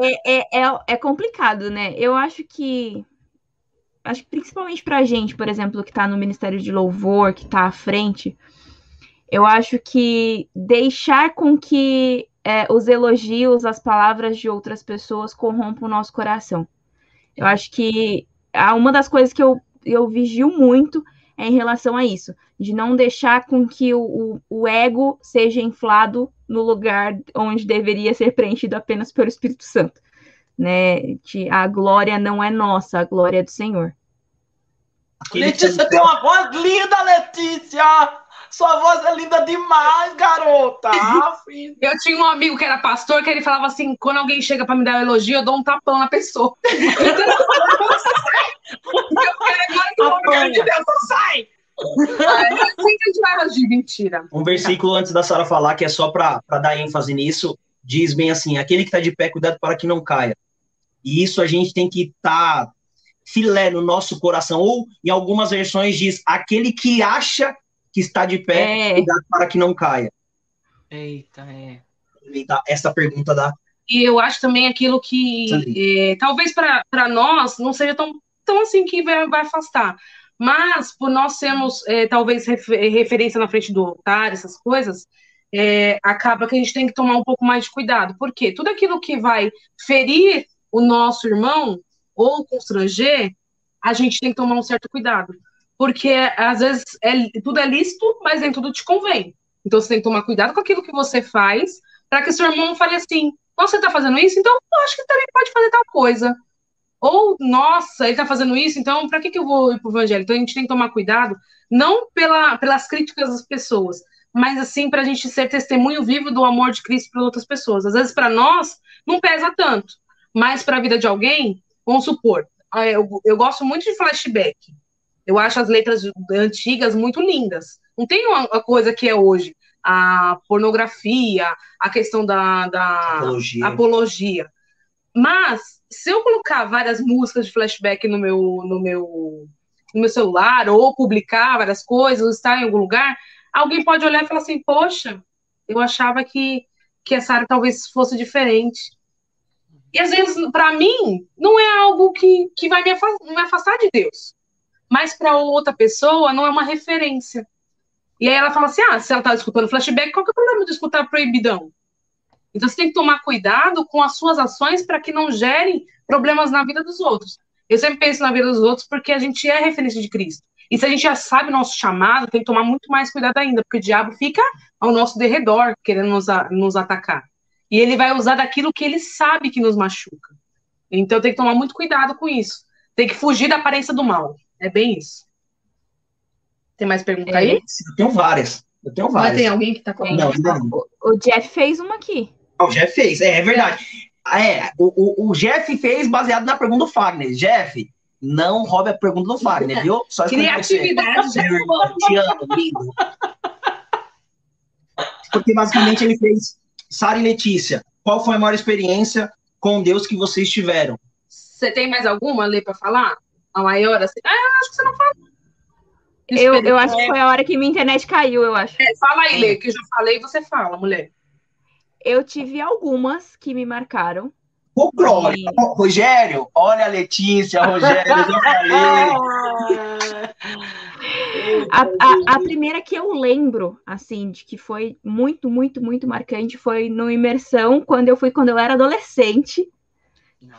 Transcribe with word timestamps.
É, 0.00 0.38
é, 0.38 0.62
é, 0.62 0.78
é 0.88 0.96
complicado, 0.96 1.70
né? 1.70 1.94
Eu 1.96 2.14
acho 2.14 2.44
que. 2.44 3.04
Acho 4.04 4.22
que 4.22 4.30
principalmente 4.30 4.82
pra 4.82 5.04
gente, 5.04 5.36
por 5.36 5.48
exemplo, 5.48 5.84
que 5.84 5.92
tá 5.92 6.06
no 6.06 6.16
Ministério 6.16 6.58
de 6.58 6.72
Louvor, 6.72 7.34
que 7.34 7.46
tá 7.46 7.64
à 7.64 7.70
frente, 7.70 8.36
eu 9.30 9.44
acho 9.44 9.78
que 9.78 10.48
deixar 10.54 11.34
com 11.34 11.58
que 11.58 12.26
é, 12.42 12.66
os 12.72 12.88
elogios, 12.88 13.66
as 13.66 13.78
palavras 13.78 14.38
de 14.38 14.48
outras 14.48 14.82
pessoas 14.82 15.34
corrompam 15.34 15.86
o 15.86 15.90
nosso 15.90 16.12
coração. 16.12 16.66
Eu 17.36 17.44
acho 17.44 17.70
que 17.70 18.26
ah, 18.52 18.74
uma 18.74 18.90
das 18.90 19.08
coisas 19.08 19.32
que 19.32 19.42
eu, 19.42 19.60
eu 19.84 20.08
vigio 20.08 20.48
muito 20.48 21.04
é 21.38 21.46
em 21.46 21.54
relação 21.54 21.96
a 21.96 22.04
isso, 22.04 22.34
de 22.58 22.74
não 22.74 22.96
deixar 22.96 23.46
com 23.46 23.66
que 23.66 23.94
o, 23.94 24.00
o, 24.00 24.42
o 24.50 24.66
ego 24.66 25.18
seja 25.22 25.60
inflado 25.60 26.32
no 26.48 26.62
lugar 26.62 27.16
onde 27.34 27.64
deveria 27.64 28.12
ser 28.12 28.32
preenchido 28.32 28.74
apenas 28.74 29.12
pelo 29.12 29.28
Espírito 29.28 29.62
Santo. 29.62 30.00
Né? 30.58 31.14
De- 31.22 31.48
A 31.48 31.68
glória 31.68 32.18
não 32.18 32.42
é 32.42 32.50
nossa, 32.50 32.98
a 32.98 33.04
glória 33.04 33.38
é 33.38 33.42
do 33.44 33.50
Senhor. 33.50 33.94
Letícia 35.32 35.88
tem 35.88 36.00
uma 36.00 36.20
voz 36.20 36.50
linda, 36.56 37.02
Letícia! 37.02 37.84
Sua 38.50 38.80
voz 38.80 39.04
é 39.04 39.14
linda 39.14 39.40
demais, 39.44 40.14
garota! 40.14 40.90
Eu 41.80 41.92
tinha 42.00 42.16
um 42.18 42.24
amigo 42.24 42.56
que 42.56 42.64
era 42.64 42.78
pastor 42.78 43.22
que 43.22 43.30
ele 43.30 43.42
falava 43.42 43.66
assim: 43.66 43.94
quando 44.00 44.18
alguém 44.18 44.40
chega 44.40 44.64
pra 44.66 44.74
me 44.74 44.84
dar 44.84 44.96
um 44.96 45.02
elogio, 45.02 45.38
eu 45.38 45.44
dou 45.44 45.56
um 45.56 45.62
tapão 45.62 45.98
na 45.98 46.08
pessoa. 46.08 46.54
eu 46.68 46.74
quero 49.12 49.62
agora 49.70 49.94
que 49.94 50.02
o 50.02 50.30
homem 50.30 50.52
de 50.52 50.62
Deus 50.62 50.84
não 50.86 51.00
sai. 51.06 51.48
Aí, 51.78 52.60
Assim 52.60 52.96
elogio, 53.48 53.68
mentira. 53.68 54.26
Um 54.32 54.44
versículo 54.44 54.94
antes 54.94 55.12
da 55.12 55.22
Sara 55.22 55.44
falar, 55.44 55.74
que 55.74 55.84
é 55.84 55.88
só 55.88 56.10
para 56.10 56.40
dar 56.48 56.78
ênfase 56.78 57.12
nisso, 57.14 57.58
diz 57.82 58.14
bem 58.14 58.30
assim: 58.30 58.58
aquele 58.58 58.82
que 58.82 58.88
está 58.88 59.00
de 59.00 59.14
pé, 59.14 59.28
cuidado 59.28 59.58
para 59.60 59.76
que 59.76 59.86
não 59.86 60.02
caia. 60.02 60.36
E 61.04 61.22
isso 61.22 61.40
a 61.40 61.46
gente 61.46 61.72
tem 61.72 61.88
que 61.88 62.12
estar 62.16 62.66
tá 62.66 62.72
filé 63.24 63.70
no 63.70 63.80
nosso 63.80 64.18
coração. 64.20 64.60
Ou 64.60 64.86
em 65.04 65.10
algumas 65.10 65.50
versões 65.50 65.96
diz: 65.96 66.22
aquele 66.26 66.72
que 66.72 67.02
acha 67.02 67.54
que 67.92 68.00
está 68.00 68.26
de 68.26 68.38
pé, 68.38 68.90
É. 68.90 68.94
cuidado 68.94 69.24
para 69.30 69.46
que 69.46 69.58
não 69.58 69.74
caia. 69.74 70.12
Eita, 70.90 71.42
é. 71.42 71.82
Essa 72.66 72.92
pergunta 72.92 73.34
da 73.34 73.52
E 73.88 74.02
eu 74.02 74.20
acho 74.20 74.40
também 74.40 74.66
aquilo 74.66 75.00
que 75.00 75.48
é, 76.12 76.16
talvez 76.16 76.52
para 76.52 77.08
nós 77.08 77.58
não 77.58 77.72
seja 77.72 77.94
tão, 77.94 78.12
tão 78.44 78.60
assim 78.60 78.84
que 78.84 79.02
vai, 79.02 79.26
vai 79.28 79.40
afastar. 79.40 79.96
Mas 80.38 80.96
por 80.96 81.10
nós 81.10 81.38
sermos 81.38 81.86
é, 81.88 82.06
talvez 82.06 82.46
refer- 82.46 82.90
referência 82.90 83.40
na 83.40 83.48
frente 83.48 83.72
do 83.72 83.84
altar, 83.84 84.32
essas 84.32 84.56
coisas, 84.56 85.06
é, 85.52 85.98
acaba 86.02 86.46
que 86.46 86.54
a 86.54 86.58
gente 86.58 86.72
tem 86.72 86.86
que 86.86 86.94
tomar 86.94 87.16
um 87.16 87.24
pouco 87.24 87.44
mais 87.44 87.64
de 87.64 87.70
cuidado. 87.70 88.14
Porque 88.18 88.52
tudo 88.52 88.68
aquilo 88.68 89.00
que 89.00 89.18
vai 89.18 89.50
ferir 89.86 90.46
o 90.70 90.80
nosso 90.80 91.26
irmão 91.26 91.80
ou 92.14 92.44
constranger, 92.46 93.30
a 93.82 93.92
gente 93.92 94.20
tem 94.20 94.30
que 94.30 94.36
tomar 94.36 94.56
um 94.56 94.62
certo 94.62 94.88
cuidado. 94.88 95.34
Porque 95.76 96.10
às 96.36 96.60
vezes 96.60 96.84
é, 97.02 97.12
tudo 97.42 97.58
é 97.60 97.66
lícito, 97.66 98.18
mas 98.22 98.40
nem 98.40 98.52
tudo 98.52 98.72
te 98.72 98.84
convém. 98.84 99.34
Então 99.64 99.80
você 99.80 99.88
tem 99.88 99.98
que 99.98 100.04
tomar 100.04 100.22
cuidado 100.22 100.52
com 100.54 100.60
aquilo 100.60 100.82
que 100.82 100.92
você 100.92 101.22
faz, 101.22 101.80
para 102.10 102.22
que 102.22 102.32
seu 102.32 102.50
irmão 102.50 102.74
fale 102.74 102.96
assim: 102.96 103.32
você 103.56 103.80
tá 103.80 103.90
fazendo 103.90 104.18
isso? 104.18 104.38
Então 104.38 104.52
eu 104.52 104.80
acho 104.84 104.96
que 104.96 105.06
também 105.06 105.26
pode 105.32 105.52
fazer 105.52 105.70
tal 105.70 105.82
coisa. 105.92 106.36
Ou, 107.00 107.36
nossa, 107.38 108.08
ele 108.08 108.16
tá 108.16 108.26
fazendo 108.26 108.56
isso, 108.56 108.78
então 108.78 109.08
para 109.08 109.20
que, 109.20 109.30
que 109.30 109.38
eu 109.38 109.44
vou 109.44 109.72
ir 109.72 109.80
pro 109.80 109.90
evangelho? 109.90 110.22
Então 110.22 110.34
a 110.34 110.38
gente 110.38 110.54
tem 110.54 110.64
que 110.64 110.68
tomar 110.68 110.90
cuidado, 110.90 111.36
não 111.70 112.08
pela, 112.12 112.58
pelas 112.58 112.88
críticas 112.88 113.28
das 113.28 113.46
pessoas, 113.46 114.02
mas 114.34 114.58
assim, 114.58 114.90
para 114.90 115.02
a 115.02 115.04
gente 115.04 115.28
ser 115.28 115.48
testemunho 115.48 116.02
vivo 116.02 116.30
do 116.30 116.44
amor 116.44 116.72
de 116.72 116.82
Cristo 116.82 117.10
para 117.12 117.22
outras 117.22 117.44
pessoas. 117.44 117.86
Às 117.86 117.94
vezes, 117.94 118.12
para 118.12 118.28
nós, 118.28 118.76
não 119.06 119.20
pesa 119.20 119.52
tanto, 119.56 119.94
mas 120.34 120.62
para 120.62 120.76
a 120.76 120.80
vida 120.80 120.98
de 120.98 121.06
alguém, 121.06 121.62
vamos 121.86 122.04
supor, 122.04 122.46
ah, 122.72 122.86
eu, 122.86 123.08
eu 123.24 123.36
gosto 123.36 123.64
muito 123.64 123.84
de 123.84 123.96
flashback. 123.96 124.56
Eu 125.26 125.38
acho 125.38 125.60
as 125.60 125.68
letras 125.68 126.02
antigas 126.30 126.94
muito 126.94 127.20
lindas. 127.20 127.78
Não 127.96 128.06
tem 128.06 128.26
uma, 128.26 128.46
uma 128.46 128.62
coisa 128.62 128.92
que 128.92 129.08
é 129.08 129.14
hoje. 129.14 129.54
A 129.82 130.38
pornografia, 130.48 131.54
a 131.80 131.90
questão 131.90 132.24
da, 132.24 132.68
da 132.68 133.18
apologia. 133.18 133.66
apologia. 133.66 134.52
Mas, 135.14 135.77
se 135.90 136.10
eu 136.10 136.22
colocar 136.22 136.64
várias 136.66 137.00
músicas 137.00 137.46
de 137.46 137.52
flashback 137.52 138.06
no 138.06 138.18
meu, 138.18 138.36
no 138.64 138.80
meu, 138.80 139.48
no 139.94 140.00
meu 140.00 140.08
celular, 140.08 140.68
ou 140.68 140.94
publicar 140.94 141.58
várias 141.58 141.82
coisas, 141.82 142.24
ou 142.24 142.30
estar 142.30 142.60
em 142.60 142.64
algum 142.64 142.78
lugar, 142.78 143.16
alguém 143.52 143.82
pode 143.84 144.04
olhar 144.04 144.22
e 144.22 144.26
falar 144.26 144.40
assim, 144.40 144.62
poxa, 144.62 145.22
eu 145.66 145.78
achava 145.80 146.22
que, 146.24 146.66
que 147.04 147.14
essa 147.14 147.34
área 147.34 147.46
talvez 147.46 147.88
fosse 147.88 148.16
diferente. 148.16 148.96
E 149.92 149.98
às 149.98 150.10
vezes, 150.10 150.36
para 150.50 150.72
mim, 150.72 151.26
não 151.36 151.58
é 151.58 151.78
algo 151.80 152.12
que, 152.12 152.50
que 152.56 152.68
vai 152.68 152.82
me 152.82 152.90
afastar, 152.90 153.26
me 153.26 153.40
afastar 153.40 153.78
de 153.78 153.88
Deus. 153.92 154.34
Mas 154.90 155.14
para 155.14 155.36
outra 155.36 155.72
pessoa 155.72 156.32
não 156.32 156.46
é 156.46 156.50
uma 156.50 156.64
referência. 156.64 157.46
E 158.20 158.28
aí 158.28 158.34
ela 158.34 158.50
fala 158.50 158.66
assim: 158.66 158.82
ah, 158.82 158.98
se 159.00 159.12
ela 159.12 159.22
tá 159.22 159.34
escutando 159.34 159.68
flashback, 159.68 160.12
qual 160.12 160.24
que 160.24 160.30
é 160.30 160.32
o 160.32 160.34
problema 160.34 160.64
de 160.64 160.72
escutar 160.72 161.08
proibidão? 161.08 161.72
Então 162.54 162.68
você 162.68 162.76
tem 162.76 162.88
que 162.88 162.94
tomar 162.94 163.20
cuidado 163.22 163.84
com 163.86 164.02
as 164.02 164.16
suas 164.16 164.38
ações 164.38 164.84
para 164.84 165.00
que 165.00 165.12
não 165.12 165.30
gerem 165.30 165.84
problemas 166.06 166.50
na 166.50 166.64
vida 166.64 166.82
dos 166.82 166.98
outros. 167.00 167.38
Eu 167.68 167.78
sempre 167.78 167.98
penso 167.98 168.22
na 168.22 168.32
vida 168.32 168.46
dos 168.46 168.60
outros 168.60 168.86
porque 168.86 169.12
a 169.12 169.18
gente 169.18 169.48
é 169.48 169.60
referência 169.60 170.00
de 170.00 170.08
Cristo. 170.08 170.42
E 170.70 170.76
se 170.78 170.84
a 170.84 170.88
gente 170.88 171.02
já 171.02 171.14
sabe 171.14 171.48
o 171.48 171.52
nosso 171.52 171.78
chamado, 171.78 172.26
tem 172.26 172.40
que 172.40 172.46
tomar 172.46 172.62
muito 172.62 172.88
mais 172.90 173.10
cuidado 173.10 173.38
ainda, 173.38 173.62
porque 173.62 173.78
o 173.78 173.80
diabo 173.80 174.12
fica 174.12 174.42
ao 174.78 174.92
nosso 174.92 175.18
derredor, 175.18 175.74
querendo 175.82 176.08
nos, 176.08 176.26
nos 176.50 176.76
atacar. 176.76 177.24
E 177.70 177.78
ele 177.78 177.96
vai 177.96 178.14
usar 178.14 178.34
daquilo 178.34 178.72
que 178.72 178.84
ele 178.84 178.98
sabe 178.98 179.50
que 179.50 179.60
nos 179.60 179.76
machuca. 179.76 180.34
Então 180.90 181.20
tem 181.20 181.30
que 181.32 181.36
tomar 181.36 181.54
muito 181.54 181.74
cuidado 181.74 182.14
com 182.16 182.28
isso. 182.28 182.64
Tem 182.94 183.06
que 183.06 183.14
fugir 183.14 183.48
da 183.48 183.56
aparência 183.56 183.94
do 183.94 184.02
mal. 184.02 184.36
É 184.60 184.68
bem 184.70 184.98
isso. 184.98 185.26
Tem 186.76 186.86
mais 186.88 187.02
pergunta 187.02 187.32
É. 187.32 187.36
aí? 187.36 187.50
Eu 187.90 187.96
tenho 187.96 188.10
várias. 188.10 188.64
Eu 188.84 188.94
tenho 188.94 189.06
Mas 189.10 189.22
várias. 189.22 189.36
tem 189.40 189.48
alguém 189.48 189.74
que 189.74 189.80
tá 189.80 189.92
com 189.92 190.04
Não, 190.04 190.32
ainda 190.32 190.54
não. 190.58 190.68
O, 190.72 191.10
o 191.10 191.18
Jeff 191.18 191.48
fez 191.48 191.80
uma 191.80 191.96
aqui. 191.96 192.32
Ah, 192.58 192.64
O 192.64 192.70
Jeff 192.70 192.92
fez, 192.92 193.20
é, 193.20 193.38
é 193.38 193.42
verdade. 193.42 193.86
É, 194.26 194.72
o, 194.78 195.26
o, 195.26 195.30
o 195.30 195.32
Jeff 195.32 195.76
fez 195.78 196.08
baseado 196.08 196.44
na 196.44 196.56
pergunta 196.56 196.84
do 196.84 196.90
Fagner. 196.90 197.32
Jeff, 197.32 197.88
não 198.20 198.64
roube 198.64 198.90
a 198.90 198.94
pergunta 198.94 199.28
do 199.28 199.38
Fagner, 199.38 199.82
viu? 199.82 200.02
Só 200.08 200.24
você. 200.24 200.34
Criatividade, 200.34 201.28
Meu 201.36 201.54
irmão, 201.54 201.94
te 201.98 202.16
amo, 202.16 202.46
lindo. 202.54 202.94
Porque 205.32 205.54
basicamente 205.54 206.04
ele 206.04 206.18
fez 206.18 206.58
Sara 206.90 207.18
e 207.18 207.22
Letícia. 207.22 207.84
Qual 208.02 208.24
foi 208.24 208.36
a 208.36 208.38
maior 208.38 208.54
experiência 208.54 209.30
com 209.60 209.82
Deus 209.82 210.06
que 210.06 210.16
vocês 210.16 210.50
tiveram? 210.50 210.98
Você 211.28 211.70
tem 211.70 211.88
mais 211.88 212.06
alguma, 212.06 212.46
Lê, 212.46 212.60
pra 212.60 212.74
falar? 212.74 213.16
A 213.52 213.62
maior, 213.62 214.02
assim? 214.02 214.20
Ah, 214.24 214.30
eu 214.30 214.60
acho 214.60 214.70
que 214.70 214.76
você 214.76 214.82
não 214.84 214.96
fala. 214.96 215.12
Eu, 216.28 216.54
eu 216.62 216.76
acho 216.76 216.96
que 216.96 217.06
foi 217.06 217.18
a 217.18 217.28
hora 217.28 217.42
que 217.42 217.56
minha 217.56 217.70
internet 217.70 218.06
caiu, 218.06 218.42
eu 218.42 218.54
acho. 218.54 218.76
É, 218.80 218.94
fala 218.96 219.22
aí, 219.22 219.40
Lê, 219.40 219.56
que 219.56 219.68
eu 219.68 219.72
já 219.72 219.80
falei, 219.96 220.20
você 220.20 220.42
fala, 220.42 220.76
mulher. 220.76 221.10
Eu 222.04 222.22
tive 222.24 222.60
algumas 222.60 223.36
que 223.36 223.54
me 223.54 223.64
marcaram. 223.66 224.32
Folclore. 224.74 225.44
Ó, 225.58 225.72
Rogério, 225.74 226.48
olha 226.54 226.84
a 226.84 226.88
Letícia, 226.88 227.64
Rogério, 227.64 228.12
eu 228.12 228.24
já 228.24 228.40
falei. 228.40 230.28
A, 231.70 231.82
a, 231.82 232.36
a 232.36 232.40
primeira 232.40 232.80
que 232.80 232.94
eu 232.94 233.12
lembro, 233.12 233.78
assim, 233.86 234.30
de 234.30 234.44
que 234.44 234.56
foi 234.56 234.96
muito, 235.04 235.50
muito, 235.50 235.82
muito 235.82 236.06
marcante 236.06 236.56
foi 236.56 236.88
no 236.88 237.10
Imersão, 237.10 237.80
quando 237.80 238.08
eu 238.08 238.16
fui 238.16 238.30
quando 238.30 238.48
eu 238.48 238.58
era 238.58 238.74
adolescente. 238.74 239.68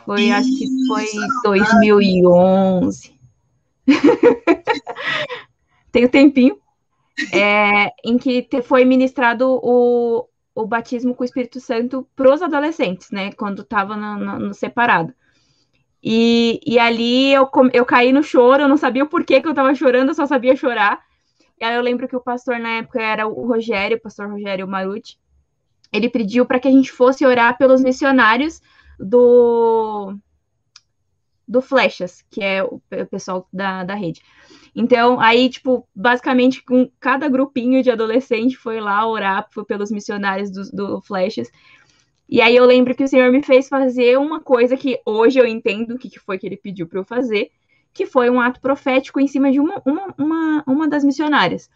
Foi, 0.04 0.30
acho 0.30 0.48
que 0.58 0.66
foi 0.86 1.06
2011. 1.44 3.18
Tem 5.90 6.04
um 6.04 6.08
tempinho. 6.08 6.58
É, 7.32 7.92
em 8.04 8.16
que 8.16 8.42
te- 8.42 8.62
foi 8.62 8.84
ministrado 8.84 9.58
o, 9.62 10.26
o 10.54 10.66
batismo 10.66 11.14
com 11.14 11.22
o 11.22 11.26
Espírito 11.26 11.60
Santo 11.60 12.06
para 12.16 12.32
os 12.32 12.42
adolescentes, 12.42 13.10
né? 13.10 13.32
Quando 13.32 13.62
estava 13.62 13.96
no, 13.96 14.16
no- 14.18 14.38
no 14.48 14.54
separado. 14.54 15.14
E, 16.02 16.60
e 16.66 16.78
ali 16.78 17.32
eu, 17.32 17.48
eu 17.72 17.84
caí 17.84 18.12
no 18.12 18.22
choro, 18.22 18.62
eu 18.62 18.68
não 18.68 18.76
sabia 18.76 19.04
o 19.04 19.08
porquê 19.08 19.40
que 19.40 19.46
eu 19.46 19.52
estava 19.52 19.74
chorando, 19.74 20.08
eu 20.10 20.14
só 20.14 20.26
sabia 20.26 20.56
chorar. 20.56 21.00
E 21.60 21.64
aí 21.64 21.76
eu 21.76 21.82
lembro 21.82 22.08
que 22.08 22.16
o 22.16 22.20
pastor 22.22 22.58
na 22.58 22.78
época 22.78 23.02
era 23.02 23.26
o 23.28 23.46
Rogério, 23.46 23.98
o 23.98 24.00
pastor 24.02 24.30
Rogério 24.30 24.68
Maruti. 24.68 25.18
Ele 25.92 26.08
pediu 26.10 26.46
para 26.46 26.60
que 26.60 26.68
a 26.68 26.72
gente 26.72 26.92
fosse 26.92 27.26
orar 27.26 27.58
pelos 27.58 27.82
missionários 27.82 28.60
do 28.98 30.16
do 31.46 31.60
Flechas, 31.60 32.22
que 32.30 32.42
é 32.42 32.62
o 32.62 32.80
o 32.90 33.06
pessoal 33.06 33.48
da, 33.52 33.84
da 33.84 33.94
rede. 33.94 34.22
Então, 34.74 35.20
aí, 35.20 35.48
tipo, 35.48 35.86
basicamente, 35.94 36.62
com 36.62 36.88
cada 37.00 37.28
grupinho 37.28 37.82
de 37.82 37.90
adolescente 37.90 38.56
foi 38.56 38.80
lá 38.80 39.06
orar 39.06 39.48
pelos 39.66 39.90
missionários 39.90 40.50
do, 40.50 40.62
do. 40.70 41.02
E 42.28 42.40
aí 42.40 42.54
eu 42.54 42.64
lembro 42.64 42.94
que 42.94 43.02
o 43.02 43.08
Senhor 43.08 43.32
me 43.32 43.42
fez 43.42 43.68
fazer 43.68 44.16
uma 44.16 44.40
coisa 44.40 44.76
que 44.76 45.00
hoje 45.04 45.40
eu 45.40 45.46
entendo 45.46 45.94
o 45.94 45.98
que, 45.98 46.08
que 46.08 46.20
foi 46.20 46.38
que 46.38 46.46
ele 46.46 46.56
pediu 46.56 46.86
para 46.86 47.00
eu 47.00 47.04
fazer, 47.04 47.50
que 47.92 48.06
foi 48.06 48.30
um 48.30 48.40
ato 48.40 48.60
profético 48.60 49.18
em 49.18 49.26
cima 49.26 49.50
de 49.50 49.58
uma, 49.58 49.82
uma, 49.84 50.14
uma, 50.16 50.64
uma 50.66 50.88
das 50.88 51.02
missionárias. 51.02 51.68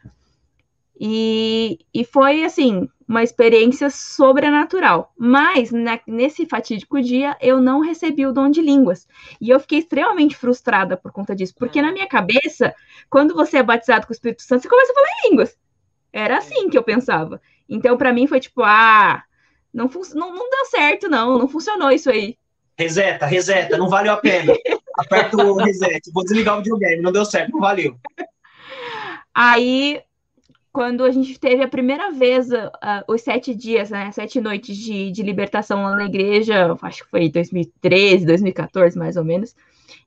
E, 0.99 1.81
e 1.93 2.05
foi, 2.05 2.45
assim, 2.45 2.89
uma 3.07 3.23
experiência 3.23 3.91
sobrenatural. 3.91 5.13
Mas, 5.17 5.71
na- 5.71 6.01
nesse 6.07 6.47
fatídico 6.47 7.01
dia, 7.01 7.37
eu 7.41 7.61
não 7.61 7.81
recebi 7.81 8.27
o 8.27 8.33
dom 8.33 8.51
de 8.51 8.61
línguas. 8.61 9.07
E 9.41 9.51
eu 9.51 9.61
fiquei 9.61 9.79
extremamente 9.79 10.37
frustrada 10.37 10.97
por 10.97 11.13
conta 11.13 11.35
disso. 11.35 11.55
Porque 11.59 11.83
na 11.83 11.93
minha 11.93 12.07
cabeça, 12.07 12.75
quando 13.11 13.35
você 13.35 13.59
é 13.59 13.63
batizado 13.63 14.07
com 14.07 14.13
o 14.13 14.15
Espírito 14.15 14.43
Santo, 14.43 14.63
você 14.63 14.69
começa 14.69 14.93
a 14.93 14.95
falar 14.95 15.07
em 15.09 15.31
línguas. 15.31 15.57
Era 16.13 16.39
assim 16.39 16.69
que 16.69 16.79
eu 16.79 16.83
pensava. 16.83 17.41
Então, 17.69 17.97
para 17.97 18.13
mim, 18.13 18.27
foi 18.27 18.41
tipo, 18.41 18.63
ah, 18.63 19.23
não, 19.73 19.91
não, 20.15 20.35
não 20.35 20.51
deu 20.51 20.65
certo, 20.67 21.09
não. 21.09 21.39
Não 21.39 21.49
funcionou 21.49 21.91
isso 21.91 22.09
aí. 22.11 22.37
Reseta, 22.77 23.27
reseta, 23.27 23.77
não 23.77 23.89
valeu 23.89 24.13
a 24.13 24.17
pena. 24.17 24.53
Aperta 24.99 25.37
o 25.37 25.57
reset. 25.57 26.11
Vou 26.13 26.25
desligar 26.25 26.55
o 26.55 26.59
videogame, 26.59 27.03
não 27.03 27.13
deu 27.13 27.25
certo, 27.25 27.53
não 27.53 27.61
valeu. 27.61 27.97
Aí, 29.35 30.01
quando 30.75 31.05
a 31.05 31.11
gente 31.13 31.39
teve 31.39 31.63
a 31.63 31.69
primeira 31.69 32.11
vez 32.11 32.49
ah, 32.53 33.05
os 33.07 33.23
sete 33.23 33.55
dias, 33.55 33.91
né, 33.91 34.11
sete 34.11 34.41
noites 34.41 34.77
de, 34.77 35.13
de 35.13 35.23
libertação 35.23 35.85
lá 35.85 35.95
na 35.95 36.07
igreja, 36.07 36.77
acho 36.83 37.05
que 37.05 37.11
foi 37.11 37.29
2013, 37.29 38.27
2014, 38.27 38.99
mais 38.99 39.17
ou 39.17 39.25
menos. 39.25 39.55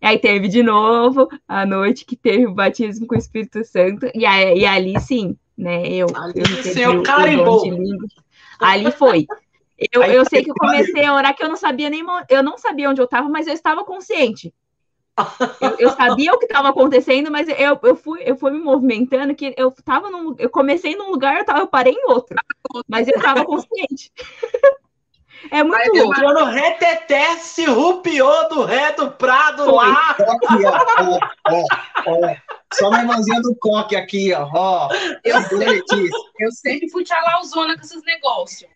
E 0.02 0.06
aí 0.06 0.20
teve 0.20 0.50
de 0.50 0.62
novo 0.62 1.30
a 1.48 1.66
noite 1.66 2.04
que 2.04 2.18
teve 2.18 2.46
o 2.46 2.54
batismo 2.54 3.08
com 3.08 3.16
o 3.16 3.18
Espírito 3.18 3.64
Santo, 3.64 4.12
e, 4.14 4.26
aí, 4.26 4.60
e 4.60 4.66
ali 4.66 5.00
sim, 5.00 5.38
né, 5.58 5.88
eu, 5.88 6.08
Ali 6.14 6.34
eu 6.36 6.64
seu 6.64 7.02
carimbou. 7.02 7.64
Ali 8.60 8.92
foi. 8.92 9.26
Eu, 9.94 10.04
eu 10.04 10.26
sei 10.26 10.44
que 10.44 10.52
eu 10.52 10.56
comecei 10.56 11.06
a 11.06 11.16
orar 11.16 11.34
que 11.34 11.44
eu 11.44 11.48
não 11.48 11.56
sabia 11.56 11.90
nem 11.90 12.04
eu 12.28 12.44
não 12.44 12.58
sabia 12.58 12.90
onde 12.90 13.00
eu 13.00 13.06
estava, 13.06 13.30
mas 13.30 13.48
eu 13.48 13.54
estava 13.54 13.86
consciente. 13.86 14.54
Eu, 15.60 15.76
eu 15.80 15.90
sabia 15.92 16.32
o 16.34 16.38
que 16.38 16.46
estava 16.46 16.70
acontecendo, 16.70 17.32
mas 17.32 17.48
eu, 17.50 17.80
eu, 17.82 17.96
fui, 17.96 18.22
eu 18.24 18.36
fui 18.36 18.52
me 18.52 18.60
movimentando 18.60 19.34
que 19.34 19.54
eu 19.58 19.72
tava 19.84 20.12
num, 20.12 20.36
eu 20.38 20.50
comecei 20.50 20.96
num 20.96 21.10
lugar, 21.10 21.40
eu, 21.40 21.46
tava, 21.46 21.60
eu 21.60 21.68
parei 21.68 21.94
em 21.94 22.06
outro. 22.08 22.36
Mas 22.88 23.08
eu 23.08 23.16
estava 23.16 23.44
consciente. 23.44 24.12
É 25.52 25.64
muito 25.64 25.94
louco. 25.94 26.14
Entrou 26.14 26.34
no 26.34 26.46
reteté, 26.46 27.38
se 27.38 27.66
rupiou 27.66 28.50
do 28.50 28.64
ré 28.64 28.92
do 28.94 29.12
prado 29.12 29.66
Foi. 29.66 29.74
lá. 29.76 30.16
Ó 30.20 30.32
Aqui, 30.32 30.66
ó, 30.66 30.86
ó, 31.04 31.20
ó, 31.48 31.66
ó. 32.08 32.36
Só 32.74 32.90
uma 32.90 33.00
irmãzinha 33.00 33.40
do 33.42 33.56
coque 33.56 33.96
aqui, 33.96 34.34
ó. 34.34 34.50
ó. 34.52 34.90
Eu, 35.24 35.38
eu 36.40 36.52
sempre 36.52 36.90
fui 36.90 37.04
tchalauzona 37.04 37.76
com 37.76 37.82
esses 37.82 38.04
negócios. 38.04 38.70